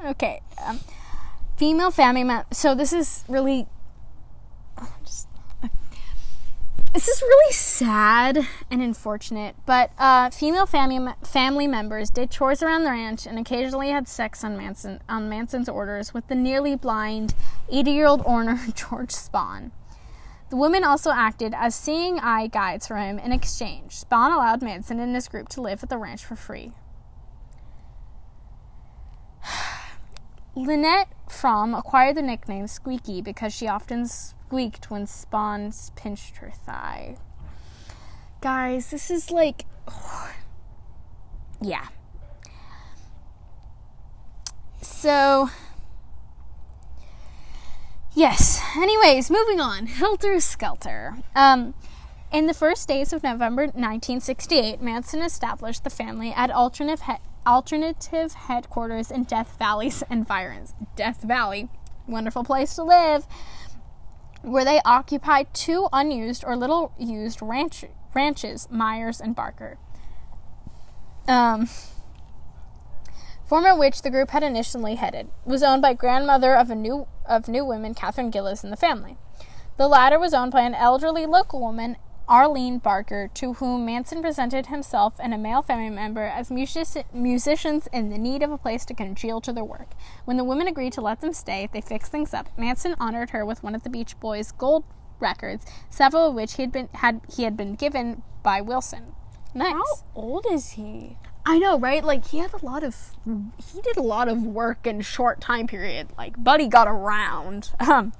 okay. 0.05 0.41
Um, 0.65 0.79
female 1.57 1.91
family 1.91 2.23
mem- 2.23 2.45
so 2.51 2.73
this 2.73 2.93
is 2.93 3.25
really 3.27 3.67
just, 5.03 5.27
this 6.93 7.07
is 7.09 7.21
really 7.21 7.51
sad 7.51 8.47
and 8.71 8.81
unfortunate 8.81 9.55
but 9.65 9.91
uh, 9.99 10.29
female 10.29 10.65
family 10.65 11.13
family 11.25 11.67
members 11.67 12.09
did 12.09 12.31
chores 12.31 12.63
around 12.63 12.85
the 12.85 12.91
ranch 12.91 13.27
and 13.27 13.37
occasionally 13.37 13.89
had 13.89 14.07
sex 14.07 14.41
on 14.43 14.55
Manson 14.57 15.01
on 15.09 15.27
Manson's 15.27 15.67
orders 15.67 16.13
with 16.13 16.27
the 16.29 16.35
nearly 16.35 16.77
blind 16.77 17.35
80-year-old 17.71 18.23
owner 18.25 18.59
George 18.75 19.09
Spahn. 19.09 19.71
The 20.49 20.57
women 20.57 20.83
also 20.83 21.11
acted 21.11 21.53
as 21.55 21.75
seeing 21.75 22.19
eye 22.19 22.47
guides 22.47 22.87
for 22.87 22.97
him 22.97 23.19
in 23.19 23.31
exchange. 23.31 23.91
Spahn 23.91 24.33
allowed 24.33 24.63
Manson 24.63 24.99
and 24.99 25.13
his 25.13 25.27
group 25.27 25.47
to 25.49 25.61
live 25.61 25.83
at 25.83 25.89
the 25.89 25.97
ranch 25.97 26.25
for 26.25 26.35
free. 26.35 26.71
Lynette 30.55 31.09
Fromme 31.27 31.77
acquired 31.77 32.17
the 32.17 32.23
nickname 32.23 32.65
Squeaky 32.65 33.21
because 33.21 33.53
she 33.53 33.67
often 33.67 34.07
squeaked 34.07 34.89
when 34.89 35.05
Spahn 35.05 35.95
pinched 35.95 36.37
her 36.37 36.51
thigh. 36.51 37.17
Guys, 38.41 38.89
this 38.89 39.11
is 39.11 39.29
like. 39.29 39.65
yeah. 41.61 41.87
So. 44.81 45.49
Yes. 48.19 48.61
Anyways, 48.75 49.31
moving 49.31 49.61
on. 49.61 49.85
Helter 50.01 50.41
Skelter. 50.41 51.15
Um, 51.37 51.73
in 52.33 52.47
the 52.47 52.53
first 52.53 52.85
days 52.85 53.13
of 53.13 53.23
November 53.23 53.61
1968, 53.61 54.81
Manson 54.81 55.21
established 55.21 55.85
the 55.85 55.89
family 55.89 56.33
at 56.33 56.51
alternative, 56.51 57.05
he- 57.05 57.23
alternative 57.47 58.33
headquarters 58.33 59.09
in 59.09 59.23
Death 59.23 59.55
Valley's 59.57 60.03
environs. 60.11 60.73
Death 60.97 61.21
Valley, 61.21 61.69
wonderful 62.09 62.43
place 62.43 62.75
to 62.75 62.83
live, 62.83 63.25
where 64.41 64.65
they 64.65 64.81
occupied 64.83 65.53
two 65.53 65.87
unused 65.93 66.43
or 66.45 66.57
little 66.57 66.91
used 66.99 67.41
ranch- 67.41 67.85
ranches, 68.13 68.67
Myers 68.69 69.21
and 69.21 69.33
Barker. 69.33 69.77
Um, 71.25 71.69
former 73.49 73.75
which 73.75 74.03
the 74.03 74.11
group 74.11 74.29
had 74.29 74.43
initially 74.43 74.93
headed, 74.93 75.27
was 75.43 75.63
owned 75.63 75.81
by 75.81 75.93
grandmother 75.95 76.55
of 76.55 76.69
a 76.69 76.75
new 76.75 77.07
of 77.25 77.47
new 77.47 77.65
women, 77.65 77.95
Catherine 77.95 78.29
Gillies, 78.29 78.63
in 78.63 78.69
the 78.69 78.77
family. 78.77 79.17
The 79.77 79.87
latter 79.87 80.19
was 80.19 80.35
owned 80.35 80.51
by 80.51 80.61
an 80.61 80.75
elderly 80.75 81.25
local 81.25 81.59
woman, 81.59 81.97
Arlene 82.27 82.77
Barker, 82.77 83.27
to 83.33 83.53
whom 83.53 83.85
Manson 83.85 84.21
presented 84.21 84.67
himself 84.67 85.15
and 85.19 85.33
a 85.33 85.37
male 85.37 85.63
family 85.63 85.89
member 85.89 86.25
as 86.25 86.51
music- 86.51 87.11
musicians 87.11 87.87
in 87.91 88.09
the 88.09 88.19
need 88.19 88.43
of 88.43 88.51
a 88.51 88.57
place 88.57 88.85
to 88.85 88.93
congeal 88.93 89.41
to 89.41 89.51
their 89.51 89.63
work. 89.63 89.93
When 90.25 90.37
the 90.37 90.43
women 90.43 90.67
agreed 90.67 90.93
to 90.93 91.01
let 91.01 91.21
them 91.21 91.33
stay, 91.33 91.69
they 91.73 91.81
fixed 91.81 92.11
things 92.11 92.35
up. 92.35 92.49
Manson 92.55 92.95
honored 92.99 93.31
her 93.31 93.43
with 93.43 93.63
one 93.63 93.73
of 93.73 93.81
the 93.81 93.89
Beach 93.89 94.19
Boys' 94.19 94.51
gold 94.51 94.83
records, 95.19 95.65
several 95.89 96.27
of 96.27 96.35
which 96.35 96.53
he 96.53 96.61
had 96.61 96.71
been 96.71 96.89
had 96.93 97.21
he 97.35 97.43
had 97.43 97.57
been 97.57 97.73
given 97.73 98.21
by 98.43 98.61
Wilson. 98.61 99.15
Nice. 99.55 99.73
How 99.73 99.85
old 100.13 100.45
is 100.51 100.71
he? 100.71 101.17
I 101.45 101.57
know, 101.57 101.79
right? 101.79 102.03
Like 102.03 102.27
he 102.27 102.39
had 102.39 102.53
a 102.53 102.65
lot 102.65 102.83
of 102.83 102.95
he 103.25 103.81
did 103.81 103.97
a 103.97 104.01
lot 104.01 104.27
of 104.27 104.45
work 104.45 104.85
in 104.85 105.01
short 105.01 105.41
time 105.41 105.67
period. 105.67 106.09
Like 106.17 106.41
Buddy 106.41 106.67
got 106.67 106.87
around. 106.87 107.71
Um 107.79 108.13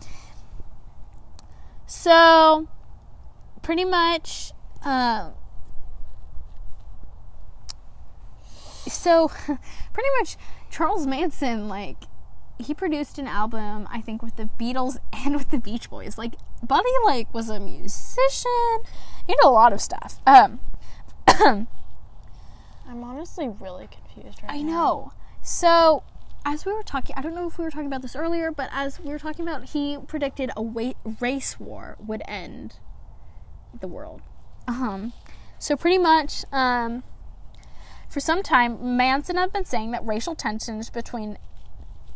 so 1.85 2.67
pretty 3.61 3.85
much 3.85 4.51
uh, 4.83 5.31
so 8.87 9.27
pretty 9.93 10.09
much 10.19 10.37
Charles 10.69 11.05
Manson 11.05 11.67
like 11.67 12.03
he 12.57 12.73
produced 12.73 13.19
an 13.19 13.27
album 13.27 13.87
I 13.91 14.01
think 14.01 14.21
with 14.21 14.37
the 14.37 14.49
Beatles 14.59 14.97
and 15.13 15.35
with 15.35 15.49
the 15.51 15.59
Beach 15.59 15.89
Boys. 15.89 16.17
Like 16.17 16.35
Buddy 16.63 16.89
like 17.05 17.33
was 17.33 17.49
a 17.49 17.59
musician. 17.59 18.79
He 19.27 19.33
did 19.33 19.43
a 19.43 19.49
lot 19.49 19.73
of 19.73 19.81
stuff. 19.81 20.19
Um 20.25 20.59
I'm 22.89 23.03
honestly 23.03 23.47
really 23.47 23.87
confused 23.87 24.41
right 24.41 24.51
now. 24.51 24.53
I 24.53 24.61
now. 24.61 24.71
know. 24.71 25.13
So, 25.43 26.03
as 26.43 26.65
we 26.65 26.73
were 26.73 26.83
talking, 26.83 27.15
I 27.17 27.21
don't 27.21 27.35
know 27.35 27.47
if 27.47 27.57
we 27.57 27.63
were 27.63 27.71
talking 27.71 27.87
about 27.87 28.01
this 28.01 28.15
earlier, 28.15 28.51
but 28.51 28.69
as 28.73 28.99
we 28.99 29.11
were 29.11 29.19
talking 29.19 29.47
about, 29.47 29.69
he 29.69 29.97
predicted 30.07 30.51
a 30.57 30.61
wa- 30.61 30.93
race 31.19 31.59
war 31.59 31.97
would 31.99 32.23
end 32.27 32.77
the 33.79 33.87
world. 33.87 34.21
Um, 34.67 35.13
so 35.59 35.75
pretty 35.75 35.97
much, 35.97 36.45
um, 36.51 37.03
for 38.09 38.19
some 38.19 38.41
time, 38.41 38.97
Manson 38.97 39.37
had 39.37 39.53
been 39.53 39.65
saying 39.65 39.91
that 39.91 40.05
racial 40.05 40.33
tensions 40.33 40.89
between, 40.89 41.37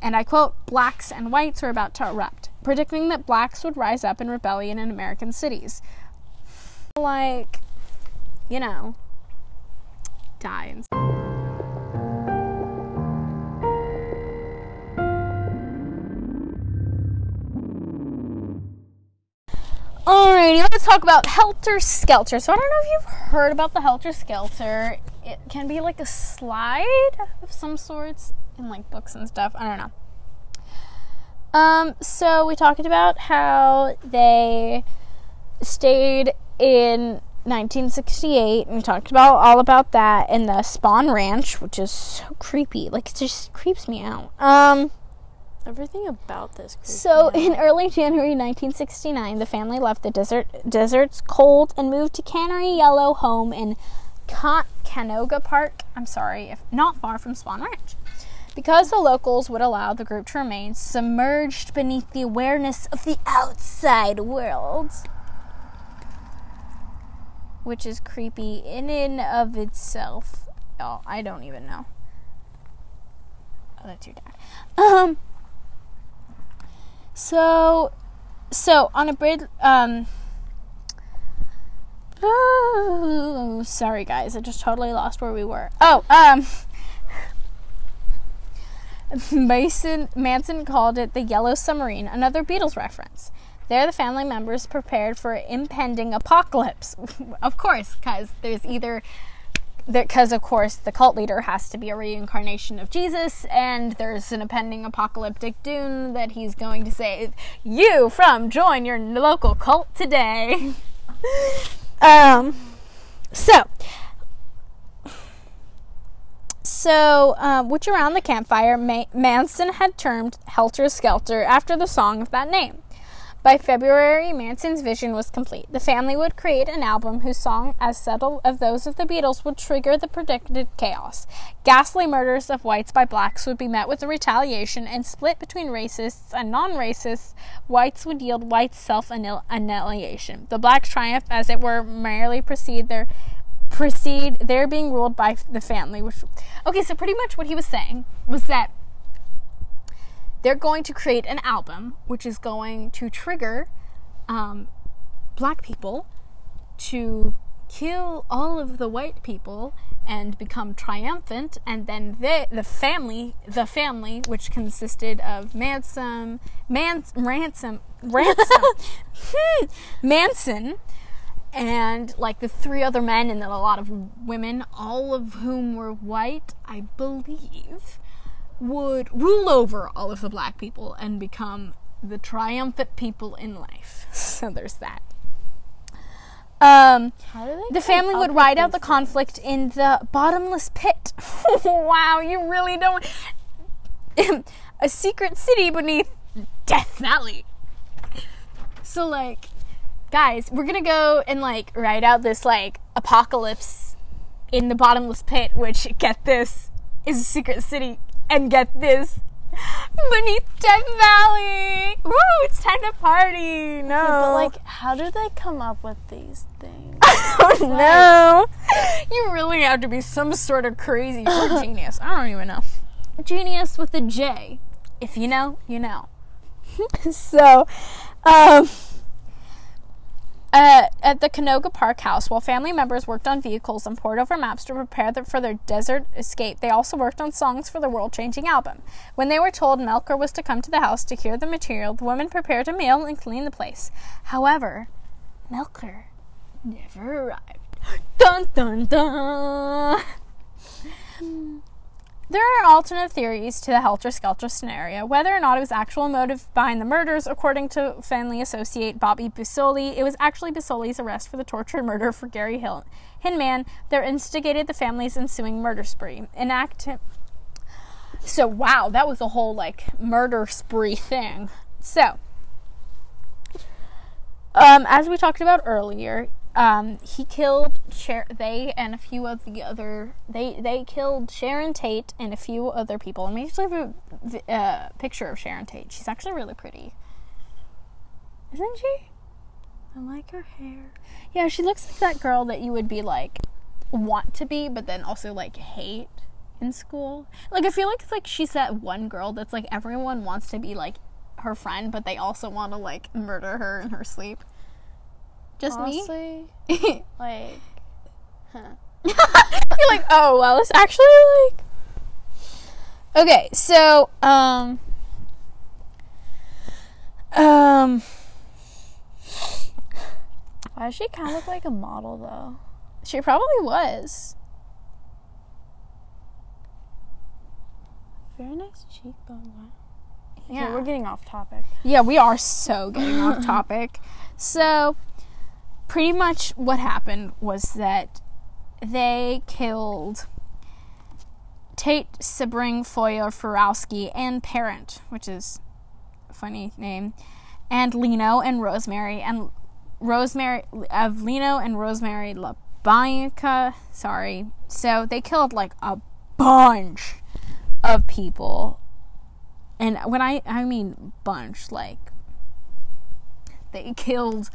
and 0.02 0.16
I 0.16 0.24
quote, 0.24 0.56
blacks 0.66 1.12
and 1.12 1.32
whites 1.32 1.62
were 1.62 1.70
about 1.70 1.94
to 1.96 2.08
erupt, 2.10 2.50
predicting 2.64 3.10
that 3.10 3.28
blacks 3.28 3.64
would 3.64 3.78
rise 3.78 4.04
up 4.04 4.20
in 4.20 4.30
rebellion 4.30 4.80
in 4.80 4.90
American 4.90 5.32
cities. 5.32 5.82
Like, 6.96 7.60
you 8.50 8.60
know, 8.60 8.96
and 10.46 10.86
Alrighty, 20.06 20.60
let's 20.60 20.86
talk 20.86 21.02
about 21.02 21.26
Helter 21.26 21.80
Skelter. 21.80 22.40
So 22.40 22.52
I 22.52 22.56
don't 22.58 22.70
know 22.70 22.76
if 22.82 22.88
you've 22.92 23.14
heard 23.32 23.52
about 23.52 23.74
the 23.74 23.82
Helter 23.82 24.12
Skelter. 24.12 24.98
It 25.26 25.40
can 25.50 25.68
be 25.68 25.80
like 25.80 26.02
a 26.02 26.06
slide 26.06 27.16
of 27.42 27.52
some 27.52 27.78
sorts 27.78 28.34
in 28.58 28.70
like 28.70 28.90
books 28.90 29.16
and 29.16 29.28
stuff. 29.28 29.54
I 29.56 29.64
don't 29.64 29.78
know. 29.78 29.92
Um, 31.58 31.96
so 32.02 32.46
we 32.46 32.56
talked 32.56 32.86
about 32.86 33.18
how 33.18 33.98
they 34.04 34.84
stayed 35.62 36.34
in 36.60 37.22
1968 37.46 38.68
and 38.68 38.78
we 38.78 38.82
talked 38.82 39.12
about 39.12 39.36
all 39.36 39.60
about 39.60 39.92
that 39.92 40.30
in 40.30 40.46
the 40.46 40.62
Spahn 40.64 41.14
Ranch, 41.14 41.62
which 41.62 41.78
is 41.78 41.92
so 41.92 42.36
creepy. 42.40 42.90
Like 42.90 43.10
it 43.10 43.16
just 43.16 43.54
creeps 43.54 43.88
me 43.88 44.04
out. 44.04 44.32
Um 44.40 44.92
Everything 45.66 46.08
about 46.08 46.56
this. 46.58 46.78
so, 46.84 47.30
in 47.30 47.56
early 47.56 47.90
January 47.90 48.36
1969, 48.36 49.40
the 49.40 49.46
family 49.46 49.80
left 49.80 50.04
the 50.04 50.12
desert, 50.12 50.46
desert's 50.68 51.22
cold 51.22 51.74
and 51.78 51.90
moved 51.90 52.14
to 52.16 52.22
Cannery 52.22 52.76
Yellow 52.76 53.14
home 53.14 53.54
in 53.54 53.78
Ca- 54.28 54.66
Canoga 54.84 55.42
Park. 55.42 55.84
I'm 55.96 56.06
sorry, 56.06 56.50
if 56.50 56.60
not 56.70 56.98
far 56.98 57.18
from 57.18 57.34
spahn 57.34 57.62
Ranch. 57.62 57.96
Because 58.56 58.90
the 58.90 58.98
locals 58.98 59.50
would 59.50 59.62
allow 59.62 59.94
the 59.94 60.04
group 60.04 60.28
to 60.28 60.40
remain 60.40 60.76
submerged 60.76 61.74
beneath 61.74 62.12
the 62.12 62.22
awareness 62.24 62.88
of 62.88 63.06
the 63.06 63.18
outside 63.26 64.20
world. 64.20 64.92
Which 67.64 67.86
is 67.86 68.00
creepy 68.00 68.58
in 68.66 68.90
and 68.90 69.22
of 69.22 69.58
itself. 69.58 70.48
Oh, 70.80 71.02
I 71.06 71.22
don't 71.22 71.44
even 71.44 71.66
know. 71.66 71.86
Oh, 73.80 73.88
that's 73.88 74.08
your 74.08 74.16
dad. 74.16 74.82
Um, 74.82 75.18
so, 77.14 77.92
so 78.52 78.90
on 78.94 79.10
a 79.10 79.14
bridge, 79.14 79.42
um, 79.62 80.08
oh, 82.22 83.62
sorry 83.66 84.06
guys, 84.06 84.36
I 84.36 84.42
just 84.42 84.62
totally 84.62 84.94
lost 84.94 85.22
where 85.22 85.34
we 85.34 85.44
were. 85.44 85.70
Oh, 85.80 86.04
um, 86.10 86.48
Mason 89.32 90.10
Manson 90.16 90.66
called 90.66 90.98
it 90.98 91.14
the 91.14 91.22
Yellow 91.22 91.56
Submarine, 91.56 92.08
another 92.08 92.44
Beatles 92.44 92.76
reference. 92.76 93.32
There, 93.70 93.86
the 93.86 93.92
family 93.92 94.24
members 94.24 94.68
prepared 94.68 95.18
for 95.18 95.36
impending 95.36 96.14
apocalypse. 96.14 96.96
of 97.42 97.58
course, 97.58 97.96
because 97.96 98.32
there's 98.42 98.66
either 98.66 99.02
because 99.92 100.32
of 100.32 100.42
course 100.42 100.76
the 100.76 100.92
cult 100.94 101.16
leader 101.16 101.42
has 101.42 101.68
to 101.70 101.78
be 101.78 101.90
a 101.90 101.96
reincarnation 101.96 102.80
of 102.80 102.90
Jesus, 102.90 103.46
and 103.46 103.94
there's 103.94 104.32
an 104.32 104.42
impending 104.42 104.86
apocalyptic 104.86 105.62
doom 105.64 106.14
that 106.14 106.32
he's 106.32 106.56
going 106.56 106.86
to 106.86 106.92
save 106.92 107.34
you 107.64 108.10
from. 108.10 108.50
Join 108.50 108.86
your 108.86 109.00
local 109.00 109.56
cult 109.56 109.94
today. 109.96 110.74
um, 112.02 112.56
so. 113.32 113.64
So, 116.64 117.36
uh, 117.38 117.64
which 117.64 117.88
around 117.88 118.14
the 118.14 118.22
campfire, 118.22 118.78
Ma- 118.78 119.06
Manson 119.14 119.74
had 119.74 119.98
termed 119.98 120.38
Helter 120.48 120.90
Skelter 120.90 121.44
after 121.44 121.78
the 121.78 121.88
song 121.88 122.22
of 122.22 122.32
that 122.32 122.50
name. 122.50 122.80
By 123.44 123.58
February, 123.58 124.32
Manson's 124.32 124.82
vision 124.82 125.12
was 125.12 125.30
complete. 125.30 125.66
The 125.70 125.82
family 125.82 126.16
would 126.16 126.38
create 126.38 126.70
an 126.70 126.82
album 126.82 127.20
whose 127.20 127.36
song, 127.36 127.76
as 127.78 127.98
subtle 127.98 128.40
as 128.46 128.60
those 128.60 128.88
of 128.88 128.96
the 128.96 129.04
Beatles, 129.04 129.44
would 129.44 129.58
trigger 129.58 129.98
the 129.98 130.08
predicted 130.08 130.70
chaos. 130.78 131.28
Ghastly 131.66 132.08
murders 132.08 132.50
of 132.50 132.64
whites 132.64 132.94
by 132.94 133.04
blacks 133.04 133.46
would 133.46 133.58
be 133.58 133.68
met 133.68 133.90
with 133.90 134.02
a 134.02 134.08
retaliation, 134.08 134.88
and 134.88 135.06
split 135.06 135.40
between 135.40 135.68
racists 135.68 136.34
and 136.34 136.52
non 136.52 136.72
racists, 136.72 137.34
whites 137.68 138.06
would 138.06 138.22
yield 138.22 138.50
white 138.50 138.74
self 138.74 139.12
annihilation. 139.12 140.48
The 140.50 140.58
blacks 140.58 140.88
triumph, 140.88 141.26
as 141.30 141.50
it 141.50 141.60
were, 141.60 141.84
merely 141.84 142.42
proceed 142.42 142.88
their 142.88 143.10
proceed 143.70 144.38
they're 144.40 144.68
being 144.68 144.94
ruled 144.94 145.16
by 145.16 145.36
the 145.52 145.60
family 145.60 146.00
which 146.00 146.24
okay 146.64 146.84
so 146.84 146.94
pretty 146.94 147.16
much 147.16 147.40
what 147.40 147.48
he 147.48 147.56
was 147.56 147.66
saying 147.66 148.06
was 148.28 148.44
that 148.44 148.70
they're 150.44 150.56
going 150.56 150.84
to 150.84 150.94
create 150.94 151.26
an 151.26 151.40
album 151.44 151.96
which 152.06 152.26
is 152.26 152.38
going 152.38 152.92
to 152.92 153.10
trigger 153.10 153.68
um, 154.28 154.68
black 155.36 155.64
people 155.64 156.06
to 156.78 157.34
kill 157.70 158.26
all 158.30 158.60
of 158.60 158.78
the 158.78 158.88
white 158.88 159.24
people 159.24 159.74
and 160.08 160.38
become 160.38 160.76
triumphant 160.76 161.58
and 161.66 161.88
then 161.88 162.18
they, 162.20 162.46
the 162.52 162.62
family 162.62 163.36
the 163.48 163.66
family 163.66 164.22
which 164.28 164.52
consisted 164.52 165.20
of 165.22 165.56
Manson 165.56 166.40
Mans 166.70 167.14
ransom 167.16 167.80
ransom 168.02 168.64
Manson 170.04 170.76
and 171.54 172.14
like 172.18 172.42
the 172.42 172.48
three 172.48 172.84
other 172.84 173.02
men 173.02 173.30
and 173.30 173.42
then 173.42 173.50
a 173.50 173.60
lot 173.60 173.80
of 173.80 173.90
women 174.28 174.66
all 174.78 175.14
of 175.14 175.36
whom 175.36 175.76
were 175.76 175.94
white 175.94 176.54
I 176.66 176.82
believe 176.98 177.98
would 178.64 179.10
rule 179.14 179.50
over 179.50 179.90
all 179.96 180.12
of 180.12 180.22
the 180.22 180.30
black 180.30 180.58
people 180.58 180.94
and 180.94 181.20
become 181.20 181.74
the 182.02 182.18
triumphant 182.18 182.96
people 182.96 183.36
in 183.36 183.56
life 183.56 184.08
so 184.14 184.50
there's 184.50 184.76
that 184.76 185.02
um, 186.64 187.12
How 187.34 187.46
do 187.46 187.56
they 187.56 187.74
the 187.74 187.82
family 187.82 188.16
would 188.16 188.34
ride 188.34 188.58
out 188.58 188.72
the 188.72 188.78
these 188.78 188.86
conflict 188.86 189.38
in 189.38 189.70
the 189.70 190.00
bottomless 190.14 190.72
pit. 190.74 191.12
wow, 191.66 192.22
you 192.22 192.50
really 192.50 192.78
don't. 192.78 193.06
a 194.80 194.88
secret 194.88 195.38
city 195.38 195.72
beneath 195.72 196.10
Death 196.66 196.98
Valley. 197.00 197.44
So, 198.82 199.06
like, 199.06 199.46
guys, 200.10 200.50
we're 200.54 200.64
gonna 200.64 200.82
go 200.82 201.22
and, 201.28 201.42
like, 201.42 201.76
ride 201.76 202.06
out 202.06 202.22
this, 202.22 202.46
like, 202.46 202.80
apocalypse 202.96 203.98
in 204.52 204.70
the 204.70 204.76
bottomless 204.76 205.24
pit, 205.24 205.52
which, 205.56 205.88
get 205.98 206.24
this, 206.24 206.70
is 207.06 207.20
a 207.20 207.24
secret 207.26 207.62
city. 207.64 208.00
And 208.34 208.50
get 208.50 208.74
this, 208.74 209.20
beneath 210.10 210.44
Death 210.60 210.88
Valley. 210.98 211.98
Woo, 212.04 212.14
it's 212.42 212.64
time 212.64 212.80
to 212.80 212.92
party. 212.94 213.84
No. 213.84 214.08
But 214.08 214.34
like, 214.34 214.66
how 214.66 214.96
do 214.96 215.12
they 215.12 215.28
come 215.36 215.62
up 215.62 215.84
with 215.84 215.98
these 216.10 216.46
things? 216.60 216.98
Oh 217.40 217.58
no! 217.62 218.46
You 219.12 219.32
really 219.32 219.62
have 219.62 219.82
to 219.82 219.88
be 219.88 220.02
some 220.02 220.34
sort 220.34 220.66
of 220.66 220.78
crazy 220.78 221.26
or 221.28 221.62
genius. 221.62 222.00
I 222.02 222.16
don't 222.16 222.32
even 222.32 222.48
know. 222.48 222.62
Genius 223.24 223.78
with 223.78 223.94
a 223.94 224.02
J. 224.02 224.60
If 225.00 225.16
you 225.16 225.28
know, 225.28 225.60
you 225.68 225.78
know. 225.78 226.10
so, 227.12 227.68
um, 228.24 228.68
uh, 230.54 230.88
at 231.02 231.20
the 231.20 231.30
Canoga 231.30 231.74
Park 231.74 232.02
house, 232.02 232.30
while 232.30 232.40
family 232.40 232.72
members 232.72 233.08
worked 233.08 233.28
on 233.28 233.42
vehicles 233.42 233.88
and 233.88 233.98
poured 233.98 234.20
over 234.20 234.38
maps 234.38 234.64
to 234.66 234.74
prepare 234.74 235.12
them 235.12 235.26
for 235.26 235.42
their 235.42 235.56
desert 235.66 236.06
escape, 236.16 236.60
they 236.60 236.70
also 236.70 236.96
worked 236.96 237.20
on 237.20 237.32
songs 237.32 237.70
for 237.70 237.82
the 237.82 237.90
world 237.90 238.14
changing 238.14 238.48
album. 238.48 238.84
When 239.16 239.30
they 239.30 239.40
were 239.40 239.50
told 239.50 239.80
Melcher 239.80 240.16
was 240.16 240.32
to 240.34 240.44
come 240.44 240.62
to 240.62 240.70
the 240.70 240.80
house 240.80 241.04
to 241.06 241.16
hear 241.16 241.38
the 241.38 241.48
material, 241.48 241.96
the 241.96 242.06
women 242.06 242.30
prepared 242.30 242.68
a 242.68 242.74
meal 242.74 243.04
and 243.04 243.18
cleaned 243.18 243.48
the 243.48 243.52
place. 243.52 243.92
However, 244.26 244.88
Melcher 245.50 246.06
never 246.64 247.24
arrived. 247.24 247.60
Dun 248.20 248.48
dun 248.54 248.86
dun! 248.86 250.02
There 252.34 252.42
are 252.42 252.66
alternate 252.66 253.12
theories 253.12 253.62
to 253.62 253.70
the 253.70 253.82
Helter 253.82 254.10
Skelter 254.10 254.50
scenario. 254.50 255.06
Whether 255.06 255.30
or 255.30 255.40
not 255.40 255.58
it 255.58 255.60
was 255.60 255.72
actual 255.72 256.10
motive 256.10 256.52
behind 256.56 256.82
the 256.82 256.86
murders, 256.86 257.28
according 257.28 257.70
to 257.70 257.98
family 258.02 258.42
associate 258.42 259.00
Bobby 259.00 259.28
Beausoleil, 259.28 259.94
it 259.96 260.02
was 260.02 260.16
actually 260.20 260.50
Beausoleil's 260.50 261.00
arrest 261.00 261.30
for 261.30 261.38
the 261.38 261.44
torture 261.44 261.78
and 261.78 261.86
murder 261.86 262.12
for 262.12 262.26
Gary 262.26 262.58
Hill- 262.58 262.86
Hinman 263.24 263.68
that 263.90 264.04
instigated 264.04 264.66
the 264.66 264.74
family's 264.74 265.16
ensuing 265.16 265.62
murder 265.62 265.84
spree. 265.84 266.24
Enact. 266.36 266.88
So 268.22 268.48
wow, 268.48 268.90
that 268.90 269.08
was 269.08 269.22
a 269.22 269.28
whole 269.28 269.54
like 269.54 270.00
murder 270.00 270.48
spree 270.48 270.96
thing. 270.96 271.52
So, 271.82 272.18
um, 274.56 274.88
as 274.88 275.08
we 275.08 275.18
talked 275.18 275.40
about 275.40 275.62
earlier, 275.66 276.30
um, 276.56 277.00
he 277.00 277.26
killed 277.26 277.80
they 278.38 278.74
and 278.78 278.94
a 278.94 278.98
few 278.98 279.26
of 279.26 279.44
the 279.46 279.64
other 279.64 280.16
they 280.30 280.58
they 280.60 280.84
killed 280.84 281.32
Sharon 281.32 281.74
Tate 281.74 282.14
and 282.20 282.34
a 282.34 282.38
few 282.38 282.70
other 282.70 283.00
people. 283.00 283.26
And 283.26 283.36
we 283.36 283.46
actually 283.46 283.70
have 283.72 283.94
a 284.48 284.52
uh, 284.52 284.90
picture 285.00 285.28
of 285.28 285.40
Sharon 285.40 285.66
Tate. 285.66 285.92
She's 285.92 286.08
actually 286.08 286.34
really 286.34 286.54
pretty, 286.54 286.94
isn't 288.54 288.78
she? 288.78 289.10
I 289.96 290.00
like 290.00 290.32
her 290.32 290.44
hair. 290.44 290.92
Yeah, 291.34 291.48
she 291.48 291.64
looks 291.64 291.88
like 291.88 292.00
that 292.00 292.22
girl 292.22 292.46
that 292.46 292.62
you 292.62 292.72
would 292.72 292.88
be 292.88 293.02
like 293.02 293.40
want 293.92 294.34
to 294.36 294.46
be, 294.46 294.70
but 294.70 294.86
then 294.86 295.04
also 295.04 295.34
like 295.34 295.58
hate 295.58 296.10
in 296.62 296.72
school. 296.72 297.28
Like 297.52 297.66
I 297.66 297.70
feel 297.72 297.88
like 297.88 298.04
it's 298.04 298.12
like 298.12 298.28
she's 298.28 298.52
that 298.54 298.76
one 298.76 299.08
girl 299.08 299.34
that's 299.34 299.54
like 299.54 299.66
everyone 299.72 300.24
wants 300.24 300.50
to 300.52 300.60
be 300.60 300.76
like 300.76 300.96
her 301.40 301.56
friend, 301.56 301.92
but 301.92 302.06
they 302.06 302.18
also 302.18 302.50
want 302.50 302.74
to 302.74 302.78
like 302.78 303.14
murder 303.16 303.58
her 303.58 303.82
in 303.82 303.90
her 303.90 304.04
sleep. 304.04 304.44
Just 305.60 305.80
Honestly, 305.80 306.46
me. 306.68 307.04
like, 307.20 307.60
huh. 308.52 308.60
You're 309.06 309.90
like, 309.90 310.06
oh 310.10 310.40
well, 310.40 310.58
it's 310.60 310.72
actually 310.74 311.06
like. 311.52 311.64
Okay, 313.16 313.50
so 313.54 314.10
um, 314.24 314.80
um, 317.36 318.02
Why 320.74 320.86
does 320.86 320.96
she 320.96 321.08
kind 321.10 321.30
of 321.30 321.36
look 321.36 321.48
like 321.48 321.66
a 321.66 321.70
model 321.70 322.18
though? 322.18 322.60
she 323.06 323.22
probably 323.22 323.46
was. 323.62 324.36
Very 328.38 328.56
nice 328.56 328.86
cheekbone. 328.92 329.72
Yeah. 330.50 330.66
Okay, 330.66 330.74
we're 330.74 330.82
getting 330.82 331.06
off 331.06 331.24
topic. 331.26 331.64
Yeah, 331.84 332.02
we 332.02 332.18
are 332.18 332.38
so 332.38 332.92
getting 332.92 333.20
off 333.20 333.46
topic. 333.46 334.00
So, 334.38 334.96
pretty 335.88 336.14
much 336.14 336.52
what 336.52 336.80
happened 336.80 337.34
was 337.40 337.74
that 337.74 338.22
they 338.86 339.42
killed 339.48 340.28
Tate, 341.76 342.12
Sebring, 342.20 342.82
Foya, 342.82 343.28
Farowski, 343.28 344.12
and 344.14 344.44
Parent, 344.44 345.02
which 345.10 345.28
is 345.28 345.60
a 346.30 346.34
funny 346.34 346.72
name, 346.78 347.14
and 347.70 347.94
Leno 347.94 348.42
and 348.42 348.62
Rosemary, 348.62 349.22
and 349.22 349.50
Rosemary 350.00 350.64
of 350.92 351.24
Leno 351.24 351.58
and 351.58 351.80
Rosemary 351.80 352.34
Labanica. 352.34 353.74
Sorry. 353.92 354.48
So 354.68 355.06
they 355.10 355.22
killed 355.22 355.54
like 355.54 355.74
a 355.82 356.00
bunch 356.38 357.16
of 357.84 358.08
people. 358.08 358.80
And 359.80 359.98
when 360.06 360.22
I 360.22 360.42
I 360.46 360.66
mean 360.66 361.14
bunch, 361.24 361.72
like 361.72 362.12
they 363.72 363.94
killed 363.96 364.50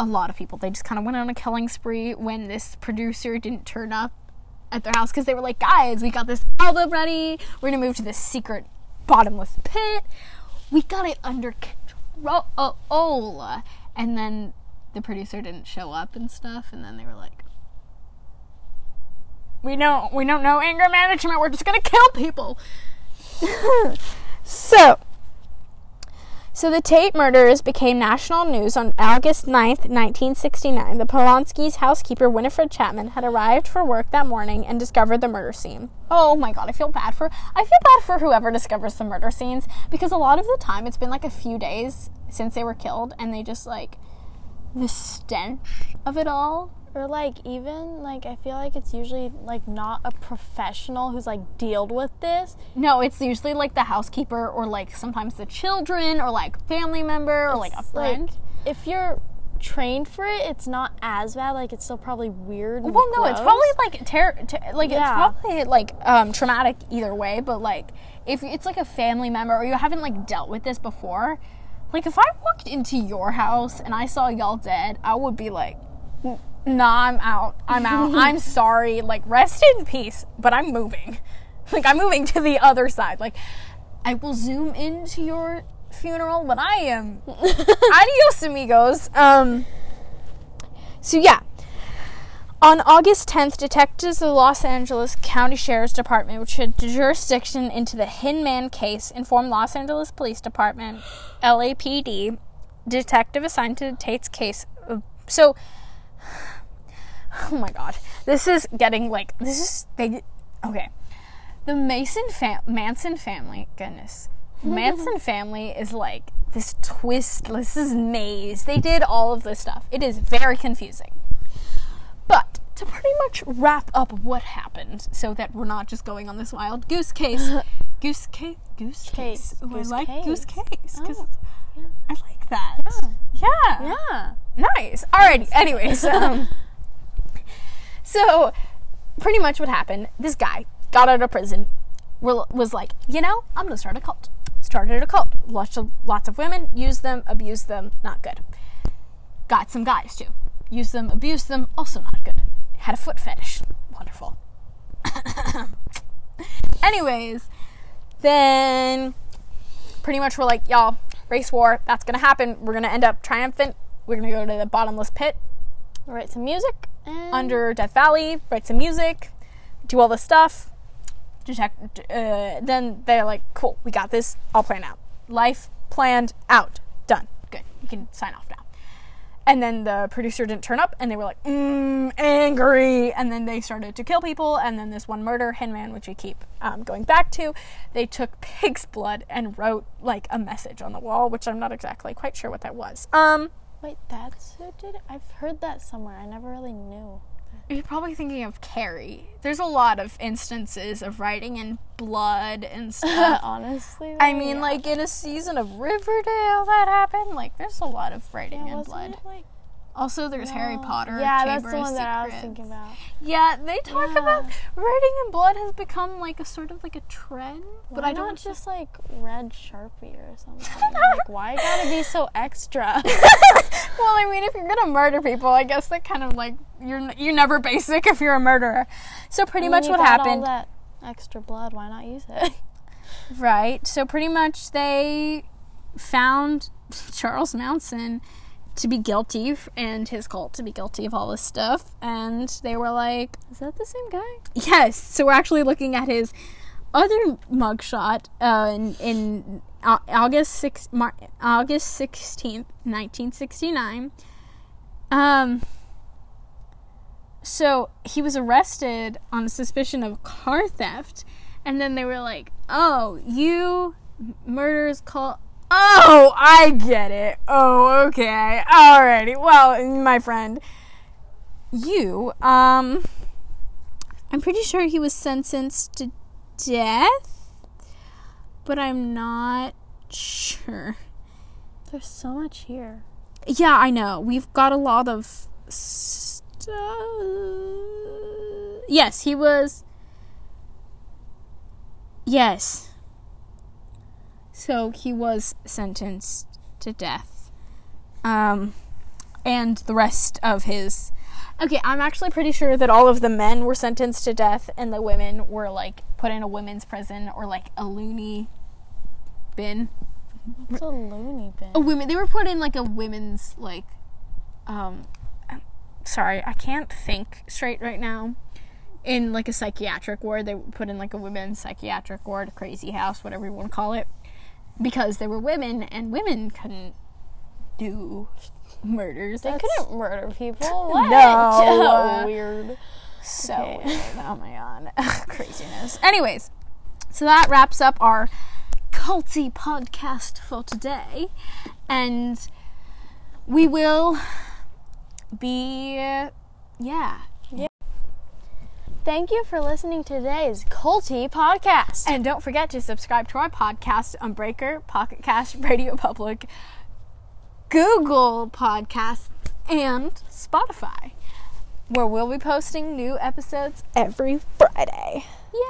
a 0.00 0.04
lot 0.04 0.30
of 0.30 0.36
people. 0.36 0.56
They 0.56 0.70
just 0.70 0.84
kind 0.84 0.98
of 0.98 1.04
went 1.04 1.16
on 1.18 1.28
a 1.28 1.34
killing 1.34 1.68
spree 1.68 2.14
when 2.14 2.48
this 2.48 2.74
producer 2.80 3.38
didn't 3.38 3.66
turn 3.66 3.92
up 3.92 4.12
at 4.72 4.82
their 4.82 4.94
house 4.96 5.10
because 5.10 5.26
they 5.26 5.34
were 5.34 5.42
like, 5.42 5.58
guys, 5.58 6.02
we 6.02 6.10
got 6.10 6.26
this 6.26 6.46
album 6.58 6.88
ready. 6.90 7.38
We're 7.60 7.70
gonna 7.70 7.84
move 7.84 7.96
to 7.96 8.02
this 8.02 8.16
secret 8.16 8.64
bottomless 9.06 9.58
pit. 9.62 10.04
We 10.70 10.82
got 10.82 11.06
it 11.06 11.18
under 11.22 11.52
control. 11.52 12.46
And 13.94 14.16
then 14.16 14.54
the 14.94 15.02
producer 15.02 15.42
didn't 15.42 15.66
show 15.66 15.92
up 15.92 16.16
and 16.16 16.30
stuff. 16.30 16.68
And 16.72 16.82
then 16.82 16.96
they 16.96 17.04
were 17.04 17.14
like, 17.14 17.44
we 19.62 19.76
don't, 19.76 20.14
we 20.14 20.24
don't 20.24 20.42
know 20.42 20.60
anger 20.60 20.88
management. 20.90 21.40
We're 21.40 21.50
just 21.50 21.66
gonna 21.66 21.82
kill 21.82 22.08
people. 22.14 22.58
so, 24.44 24.98
so 26.60 26.70
the 26.70 26.82
Tate 26.82 27.14
murders 27.14 27.62
became 27.62 27.98
national 27.98 28.44
news 28.44 28.76
on 28.76 28.92
August 28.98 29.46
9th, 29.46 29.88
1969. 29.88 30.98
The 30.98 31.06
Polanski's 31.06 31.76
housekeeper, 31.76 32.28
Winifred 32.28 32.70
Chapman, 32.70 33.12
had 33.12 33.24
arrived 33.24 33.66
for 33.66 33.82
work 33.82 34.10
that 34.10 34.26
morning 34.26 34.66
and 34.66 34.78
discovered 34.78 35.22
the 35.22 35.28
murder 35.28 35.54
scene. 35.54 35.88
Oh 36.10 36.36
my 36.36 36.52
god, 36.52 36.68
I 36.68 36.72
feel 36.72 36.90
bad 36.90 37.14
for 37.14 37.30
I 37.56 37.64
feel 37.64 37.78
bad 37.82 38.04
for 38.04 38.18
whoever 38.18 38.50
discovers 38.50 38.96
the 38.96 39.04
murder 39.04 39.30
scenes 39.30 39.66
because 39.90 40.12
a 40.12 40.18
lot 40.18 40.38
of 40.38 40.44
the 40.44 40.58
time 40.60 40.86
it's 40.86 40.98
been 40.98 41.08
like 41.08 41.24
a 41.24 41.30
few 41.30 41.58
days 41.58 42.10
since 42.28 42.54
they 42.54 42.62
were 42.62 42.74
killed 42.74 43.14
and 43.18 43.32
they 43.32 43.42
just 43.42 43.66
like 43.66 43.96
the 44.74 44.86
stench 44.86 45.96
of 46.04 46.18
it 46.18 46.28
all. 46.28 46.74
Or 46.94 47.06
like 47.06 47.36
even 47.44 48.02
like 48.02 48.26
I 48.26 48.34
feel 48.36 48.54
like 48.54 48.74
it's 48.74 48.92
usually 48.92 49.30
like 49.44 49.66
not 49.68 50.00
a 50.04 50.10
professional 50.10 51.10
who's 51.12 51.26
like 51.26 51.40
dealt 51.58 51.92
with 51.92 52.10
this. 52.20 52.56
No, 52.74 53.00
it's 53.00 53.20
usually 53.20 53.54
like 53.54 53.74
the 53.74 53.84
housekeeper 53.84 54.48
or 54.48 54.66
like 54.66 54.94
sometimes 54.96 55.34
the 55.34 55.46
children 55.46 56.20
or 56.20 56.30
like 56.30 56.60
family 56.66 57.02
member 57.04 57.48
or 57.48 57.56
like 57.56 57.72
a 57.74 57.78
It's, 57.80 57.90
friend. 57.92 58.30
if 58.66 58.86
you're 58.88 59.22
trained 59.60 60.08
for 60.08 60.24
it, 60.24 60.40
it's 60.46 60.66
not 60.66 60.92
as 61.00 61.36
bad. 61.36 61.52
Like 61.52 61.72
it's 61.72 61.84
still 61.84 61.96
probably 61.98 62.28
weird. 62.28 62.82
Well, 62.82 63.06
no, 63.14 63.24
it's 63.26 63.40
probably 63.40 63.68
like 63.78 64.04
ter- 64.04 64.32
ter- 64.48 64.72
like 64.74 64.90
Yeah. 64.90 65.02
it's 65.30 65.40
probably 65.40 65.64
like 65.64 65.94
um, 66.02 66.32
traumatic 66.32 66.74
either 66.90 67.14
way. 67.14 67.40
But 67.40 67.62
like 67.62 67.90
if 68.26 68.42
it's 68.42 68.66
like 68.66 68.78
a 68.78 68.84
family 68.84 69.30
member 69.30 69.54
or 69.54 69.64
you 69.64 69.74
haven't 69.74 70.00
like 70.00 70.26
dealt 70.26 70.48
with 70.48 70.64
this 70.64 70.80
before, 70.80 71.38
like 71.92 72.04
if 72.06 72.18
I 72.18 72.24
walked 72.42 72.66
into 72.66 72.96
your 72.96 73.30
house 73.30 73.78
and 73.80 73.94
I 73.94 74.06
saw 74.06 74.26
y'all 74.28 74.56
dead, 74.56 74.98
I 75.04 75.14
would 75.14 75.36
be 75.36 75.50
like, 75.50 75.76
"N- 76.24 76.38
Nah, 76.66 77.04
I'm 77.04 77.18
out. 77.20 77.56
I'm 77.66 77.86
out. 77.86 78.14
I'm 78.14 78.38
sorry. 78.38 79.00
Like 79.00 79.22
rest 79.26 79.64
in 79.76 79.84
peace. 79.84 80.24
But 80.38 80.52
I'm 80.54 80.72
moving. 80.72 81.18
Like 81.72 81.86
I'm 81.86 81.98
moving 81.98 82.26
to 82.26 82.40
the 82.40 82.58
other 82.58 82.88
side. 82.88 83.20
Like 83.20 83.36
I 84.04 84.14
will 84.14 84.34
zoom 84.34 84.74
into 84.74 85.22
your 85.22 85.62
funeral 85.92 86.44
when 86.44 86.58
I 86.58 86.78
am. 86.82 87.22
Adios, 87.28 88.42
amigos. 88.42 89.08
Um. 89.14 89.66
So 91.00 91.16
yeah. 91.16 91.42
On 92.62 92.80
August 92.80 93.28
10th, 93.28 93.56
detectives 93.56 94.20
of 94.20 94.28
the 94.28 94.34
Los 94.34 94.64
Angeles 94.64 95.16
County 95.22 95.54
Sheriff's 95.54 95.92
Department, 95.92 96.40
which 96.40 96.56
had 96.56 96.76
jurisdiction 96.76 97.70
into 97.70 97.96
the 97.96 98.04
Hinman 98.04 98.68
case, 98.68 99.10
informed 99.12 99.48
Los 99.48 99.76
Angeles 99.76 100.10
Police 100.10 100.40
Department, 100.40 101.00
LAPD, 101.42 102.36
detective 102.86 103.44
assigned 103.44 103.78
to 103.78 103.96
Tate's 103.96 104.28
case. 104.28 104.66
So, 105.26 105.54
oh 107.50 107.56
my 107.58 107.70
god, 107.70 107.96
this 108.26 108.46
is 108.46 108.66
getting 108.76 109.10
like 109.10 109.36
this 109.38 109.58
is 109.60 109.86
they. 109.96 110.22
Okay, 110.64 110.88
the 111.66 111.74
Mason 111.74 112.24
fam- 112.30 112.60
Manson 112.66 113.16
family. 113.16 113.68
Goodness, 113.76 114.28
Manson 114.62 115.18
family 115.18 115.70
is 115.70 115.92
like 115.92 116.30
this 116.52 116.74
twist. 116.82 117.44
This 117.44 117.76
is 117.76 117.94
maze. 117.94 118.64
They 118.64 118.78
did 118.78 119.02
all 119.02 119.32
of 119.32 119.42
this 119.42 119.60
stuff. 119.60 119.86
It 119.90 120.02
is 120.02 120.18
very 120.18 120.56
confusing. 120.56 121.12
But 122.28 122.60
to 122.76 122.86
pretty 122.86 123.08
much 123.26 123.42
wrap 123.46 123.90
up 123.94 124.12
what 124.12 124.42
happened, 124.42 125.08
so 125.12 125.34
that 125.34 125.54
we're 125.54 125.64
not 125.64 125.88
just 125.88 126.04
going 126.04 126.28
on 126.28 126.38
this 126.38 126.52
wild 126.52 126.88
goose 126.88 127.12
case, 127.12 127.50
goose 128.00 128.26
case, 128.28 128.56
goose 128.78 129.10
case. 129.10 129.54
Ooh, 129.62 129.68
Goose 129.68 129.90
I 129.92 129.96
like 129.96 130.06
case. 130.08 130.24
goose 130.24 130.44
case 130.44 130.98
because 131.00 131.18
Oh, 131.20 131.26
yeah. 131.76 131.86
I 132.08 132.14
like 132.28 132.48
that. 132.50 132.78
Yeah. 133.34 133.94
Yeah. 134.10 134.34
Nice. 134.76 135.04
Alrighty. 135.12 135.48
Anyways, 135.52 136.04
um, 136.04 136.48
so 138.10 138.52
pretty 139.20 139.38
much 139.38 139.60
what 139.60 139.68
happened. 139.68 140.08
This 140.18 140.34
guy 140.34 140.66
got 140.90 141.08
out 141.08 141.22
of 141.22 141.30
prison. 141.30 141.68
Was 142.20 142.74
like, 142.74 142.92
you 143.08 143.20
know, 143.20 143.44
I'm 143.56 143.66
gonna 143.66 143.78
start 143.78 143.96
a 143.96 144.00
cult. 144.00 144.28
Started 144.60 145.02
a 145.02 145.06
cult. 145.06 145.32
Lots 145.46 145.78
of 145.78 145.90
lots 146.04 146.28
of 146.28 146.36
women. 146.36 146.68
Used 146.74 147.02
them. 147.02 147.22
Abused 147.26 147.68
them. 147.68 147.92
Not 148.04 148.22
good. 148.22 148.40
Got 149.48 149.70
some 149.70 149.84
guys 149.84 150.16
too. 150.16 150.26
Used 150.68 150.92
them. 150.92 151.08
Abused 151.08 151.48
them. 151.48 151.68
Also 151.78 152.02
not 152.02 152.22
good. 152.24 152.42
Had 152.78 152.94
a 152.94 152.98
foot 152.98 153.18
fetish. 153.18 153.62
Wonderful. 153.94 154.36
Anyways, 156.82 157.48
then 158.20 159.14
pretty 160.02 160.18
much 160.18 160.36
we're 160.36 160.44
like, 160.44 160.68
y'all, 160.68 160.98
race 161.30 161.52
war, 161.52 161.80
that's 161.86 162.04
gonna 162.04 162.18
happen. 162.18 162.58
We're 162.60 162.74
gonna 162.74 162.88
end 162.88 163.04
up 163.04 163.22
triumphant. 163.22 163.76
We're 164.06 164.16
gonna 164.16 164.30
go 164.30 164.44
to 164.44 164.58
the 164.58 164.66
bottomless 164.66 165.10
pit 165.10 165.36
Write 166.06 166.30
some 166.30 166.44
music 166.44 166.88
under 167.06 167.74
Death 167.74 167.94
Valley, 167.94 168.40
write 168.50 168.66
some 168.66 168.78
music, 168.78 169.30
do 169.86 170.00
all 170.00 170.08
this 170.08 170.22
stuff. 170.22 170.70
Detect, 171.44 172.00
uh, 172.10 172.60
then 172.62 173.02
they're 173.06 173.24
like, 173.24 173.42
cool, 173.54 173.78
we 173.84 173.90
got 173.90 174.10
this, 174.10 174.36
all 174.54 174.62
planned 174.62 174.84
out. 174.84 174.98
Life 175.28 175.68
planned 175.88 176.32
out. 176.48 176.80
Done. 177.06 177.28
Good. 177.50 177.62
You 177.82 177.88
can 177.88 178.08
sign 178.12 178.34
off 178.34 178.48
now. 178.50 178.64
And 179.46 179.62
then 179.62 179.84
the 179.84 180.06
producer 180.10 180.46
didn't 180.46 180.62
turn 180.62 180.78
up, 180.78 180.94
and 181.00 181.10
they 181.10 181.16
were 181.16 181.24
like, 181.24 181.42
mm, 181.42 182.12
angry. 182.18 183.12
And 183.12 183.32
then 183.32 183.46
they 183.46 183.60
started 183.60 183.96
to 183.96 184.04
kill 184.04 184.20
people. 184.20 184.56
And 184.58 184.78
then 184.78 184.90
this 184.90 185.08
one 185.08 185.24
murder, 185.24 185.52
Hinman, 185.52 185.92
which 185.92 186.06
we 186.06 186.14
keep 186.14 186.44
um, 186.60 186.82
going 186.84 187.02
back 187.02 187.30
to, 187.32 187.54
they 187.92 188.06
took 188.06 188.40
pig's 188.40 188.86
blood 188.86 189.24
and 189.28 189.58
wrote 189.58 189.86
like 190.00 190.28
a 190.30 190.38
message 190.38 190.82
on 190.82 190.92
the 190.92 191.00
wall, 191.00 191.28
which 191.28 191.48
I'm 191.48 191.58
not 191.58 191.72
exactly 191.72 192.14
quite 192.14 192.36
sure 192.36 192.50
what 192.50 192.60
that 192.60 192.74
was. 192.74 193.08
Um, 193.12 193.50
Wait, 193.82 193.96
that's 194.08 194.54
who 194.58 194.72
did 194.80 194.94
it? 194.96 195.00
I've 195.08 195.30
heard 195.36 195.60
that 195.60 195.80
somewhere. 195.82 196.18
I 196.18 196.26
never 196.26 196.50
really 196.50 196.72
knew. 196.72 197.20
You're 197.68 197.82
probably 197.82 198.14
thinking 198.14 198.42
of 198.44 198.60
Carrie. 198.60 199.24
There's 199.42 199.58
a 199.58 199.64
lot 199.64 199.98
of 199.98 200.16
instances 200.20 201.02
of 201.02 201.18
writing 201.20 201.56
in 201.56 201.78
blood 201.96 202.62
and 202.64 202.94
stuff. 202.94 203.40
Honestly, 203.42 204.16
I 204.20 204.32
mean, 204.34 204.56
yeah. 204.56 204.62
like 204.62 204.86
in 204.86 205.00
a 205.00 205.06
season 205.06 205.56
of 205.58 205.72
Riverdale 205.76 206.64
that 206.66 206.86
happened. 206.88 207.30
Like, 207.34 207.56
there's 207.58 207.80
a 207.80 207.86
lot 207.86 208.12
of 208.12 208.22
writing 208.34 208.66
Yeah, 208.66 208.78
in 208.78 208.82
blood. 208.84 209.10
it, 209.12 209.18
like 209.24 209.44
Also, 209.96 210.28
there's 210.28 210.50
Harry 210.50 210.76
no. 210.76 210.82
Potter. 210.82 211.18
Yeah, 211.18 211.44
Chamber 211.44 211.60
that's 211.62 211.72
the 211.74 211.80
one 211.80 211.94
that 211.94 212.08
I 212.08 212.24
was 212.26 212.34
thinking 212.34 212.66
about. 212.66 212.88
Yeah, 213.20 213.56
they 213.62 213.78
talk 213.84 214.08
Yeah. 214.14 214.18
about 214.18 214.44
writing 214.76 215.10
in 215.24 215.30
blood 215.32 215.56
has 215.56 215.72
become 215.72 216.20
like 216.20 216.38
a 216.40 216.44
sort 216.44 216.70
of 216.70 216.82
like 216.82 216.94
a 216.96 217.00
trend, 217.02 217.64
but 217.90 218.04
I 218.04 218.12
don't 218.12 218.38
just 218.38 218.66
like 218.66 218.88
red 219.10 219.50
sharpie 219.50 220.16
or 220.16 220.36
something. 220.36 220.66
like, 220.94 221.28
why 221.28 221.56
gotta 221.56 221.88
be 221.90 222.02
so 222.02 222.28
extra? 222.34 223.02
well, 223.04 224.14
I 224.16 224.28
mean, 224.30 224.44
if 224.44 224.54
you're 224.54 224.68
gonna 224.68 224.86
murder 224.90 225.20
people, 225.20 225.48
I 225.48 225.64
guess 225.64 225.88
that 225.88 226.04
kind 226.04 226.22
of 226.22 226.34
like 226.34 226.54
you're 226.80 227.10
you're 227.18 227.34
never 227.34 227.58
basic 227.58 228.06
if 228.06 228.20
you're 228.20 228.34
a 228.34 228.40
murderer. 228.40 228.86
So 229.28 229.44
pretty 229.44 229.66
I 229.66 229.70
mean, 229.70 229.78
much 229.78 229.84
you 229.86 229.90
what 229.90 230.00
happened. 230.00 230.44
All 230.44 230.46
that 230.46 230.68
extra 231.04 231.40
blood. 231.40 231.72
Why 231.72 231.88
not 231.88 232.04
use 232.04 232.24
it? 232.28 232.52
Right. 233.36 233.84
So 233.86 234.04
pretty 234.06 234.28
much 234.28 234.70
they 234.70 235.44
found 235.96 236.70
Charles 237.12 237.54
Manson 237.54 238.20
to 238.76 238.88
be 238.88 238.98
guilty 238.98 239.54
and 239.76 240.08
his 240.08 240.26
cult 240.26 240.52
to 240.54 240.62
be 240.62 240.72
guilty 240.72 241.04
of 241.06 241.12
all 241.14 241.30
this 241.30 241.42
stuff. 241.42 241.90
And 242.00 242.48
they 242.62 242.76
were 242.76 242.90
like, 242.90 243.36
Is 243.50 243.58
that 243.58 243.76
the 243.76 243.84
same 243.84 244.08
guy? 244.10 244.30
yes. 244.54 244.96
So 244.96 245.26
we're 245.26 245.32
actually 245.32 245.62
looking 245.62 245.94
at 245.94 246.08
his 246.08 246.32
other 246.92 247.38
mugshot 247.52 248.26
uh, 248.40 248.72
in, 248.74 248.94
in 248.94 249.62
August, 249.84 250.52
six, 250.52 250.88
Mar- 250.92 251.14
August 251.40 251.98
16th, 252.00 252.66
1969. 252.84 254.10
Um, 255.10 255.62
so 257.42 257.90
he 258.04 258.20
was 258.22 258.36
arrested 258.36 259.18
on 259.32 259.48
suspicion 259.48 260.02
of 260.02 260.22
car 260.22 260.68
theft, 260.68 261.24
and 261.64 261.80
then 261.80 261.94
they 261.94 262.04
were 262.04 262.20
like, 262.20 262.52
"Oh, 262.68 263.20
you 263.26 263.94
murders 264.46 265.00
call." 265.00 265.40
Oh, 265.70 266.32
I 266.36 266.70
get 266.70 267.10
it. 267.12 267.38
Oh, 267.46 268.06
okay. 268.06 268.62
Alrighty. 268.70 269.40
Well, 269.40 269.84
my 270.02 270.18
friend, 270.18 270.58
you, 271.72 272.32
um, 272.42 273.04
I'm 274.32 274.40
pretty 274.40 274.62
sure 274.62 274.86
he 274.86 274.98
was 274.98 275.12
sentenced 275.12 275.92
to 275.94 276.10
death, 276.56 277.54
but 278.64 278.78
I'm 278.78 279.14
not 279.14 279.74
sure. 280.10 280.96
There's 281.90 282.06
so 282.06 282.34
much 282.34 282.64
here. 282.64 283.02
Yeah, 283.46 283.76
I 283.76 283.90
know. 283.90 284.20
We've 284.20 284.52
got 284.52 284.72
a 284.72 284.76
lot 284.76 285.08
of 285.08 285.48
stuff. 285.68 286.76
Yes, 288.88 289.22
he 289.22 289.34
was. 289.34 289.84
Yes. 292.24 292.89
So 294.60 294.90
he 294.90 295.10
was 295.12 295.54
sentenced 295.64 296.46
to 296.80 296.92
death. 296.92 297.50
Um, 298.22 298.74
and 299.44 299.78
the 299.78 299.94
rest 299.94 300.38
of 300.42 300.64
his. 300.64 301.12
Okay, 301.62 301.80
I'm 301.82 302.00
actually 302.00 302.28
pretty 302.28 302.52
sure 302.52 302.76
that 302.76 302.90
all 302.90 303.08
of 303.08 303.22
the 303.22 303.30
men 303.30 303.64
were 303.64 303.74
sentenced 303.74 304.24
to 304.24 304.34
death 304.34 304.68
and 304.76 304.92
the 304.92 305.00
women 305.00 305.48
were 305.48 305.70
like 305.70 306.02
put 306.18 306.30
in 306.30 306.42
a 306.42 306.46
women's 306.48 306.84
prison 306.84 307.30
or 307.34 307.46
like 307.46 307.68
a 307.76 307.84
loony 307.84 308.48
bin 309.56 309.88
It's 310.70 310.82
a 310.82 310.88
loony 310.88 311.52
bin. 311.58 311.70
a 311.74 311.80
women 311.80 312.08
they 312.08 312.16
were 312.16 312.26
put 312.26 312.46
in 312.46 312.58
like 312.58 312.76
a 312.76 312.82
women's 312.82 313.54
like 313.58 313.84
um 314.66 315.02
sorry 316.04 316.42
i 316.46 316.52
can't 316.54 316.90
think 316.90 317.44
straight 317.48 317.80
right 317.80 318.00
now 318.00 318.34
in 319.04 319.32
like 319.32 319.48
a 319.48 319.52
psychiatric 319.52 320.22
ward 320.22 320.46
they 320.46 320.54
were 320.54 320.70
put 320.72 320.88
in 320.88 320.96
like 320.98 321.12
a 321.12 321.18
women's 321.18 321.58
psychiatric 321.58 322.26
ward 322.26 322.54
crazy 322.54 322.90
house 322.92 323.22
whatever 323.24 323.46
you 323.46 323.52
want 323.52 323.70
to 323.70 323.74
call 323.74 323.92
it 323.92 324.06
because 324.80 325.18
they 325.18 325.26
were 325.26 325.38
women 325.38 325.82
and 325.84 326.10
women 326.12 326.50
couldn't 326.50 326.94
do 327.78 328.28
murders 328.84 329.42
They 329.42 329.50
That's 329.52 329.62
couldn't 329.76 329.96
murder 329.98 330.28
people. 330.34 330.66
What? 330.90 331.08
No. 331.10 332.22
weird. 332.26 332.76
so 333.22 333.54
Okay. 333.54 333.80
weird 333.84 334.00
oh 334.18 334.36
my 334.36 334.50
god 334.52 335.26
craziness 335.28 335.98
anyways 336.02 336.50
so 337.10 337.24
that 337.24 337.46
wraps 337.50 337.80
up 337.80 337.96
our 338.00 338.28
culty 338.92 339.52
podcast 339.52 340.38
for 340.38 340.62
today 340.62 341.26
and 341.88 342.48
we 343.46 343.66
will 343.66 344.18
be 345.38 345.94
yeah 346.78 347.20
Thank 349.04 349.30
you 349.30 349.44
for 349.44 349.60
listening 349.60 350.04
to 350.04 350.18
today's 350.18 350.64
Culty 350.64 351.30
podcast. 351.30 352.04
and 352.06 352.22
don't 352.22 352.42
forget 352.42 352.68
to 352.70 352.80
subscribe 352.80 353.28
to 353.28 353.38
our 353.38 353.48
podcast 353.50 354.14
on 354.20 354.32
breaker 354.34 354.80
pocket 354.86 355.22
cast 355.22 355.56
radio 355.58 355.96
public 355.96 356.46
google 357.70 358.50
podcasts 358.52 359.28
and 359.70 360.12
spotify 360.30 361.12
where 361.88 362.06
we'll 362.06 362.28
be 362.30 362.38
posting 362.38 362.96
new 362.96 363.16
episodes 363.20 363.82
every 363.96 364.40
friday 364.58 365.24
Yay! 365.54 365.60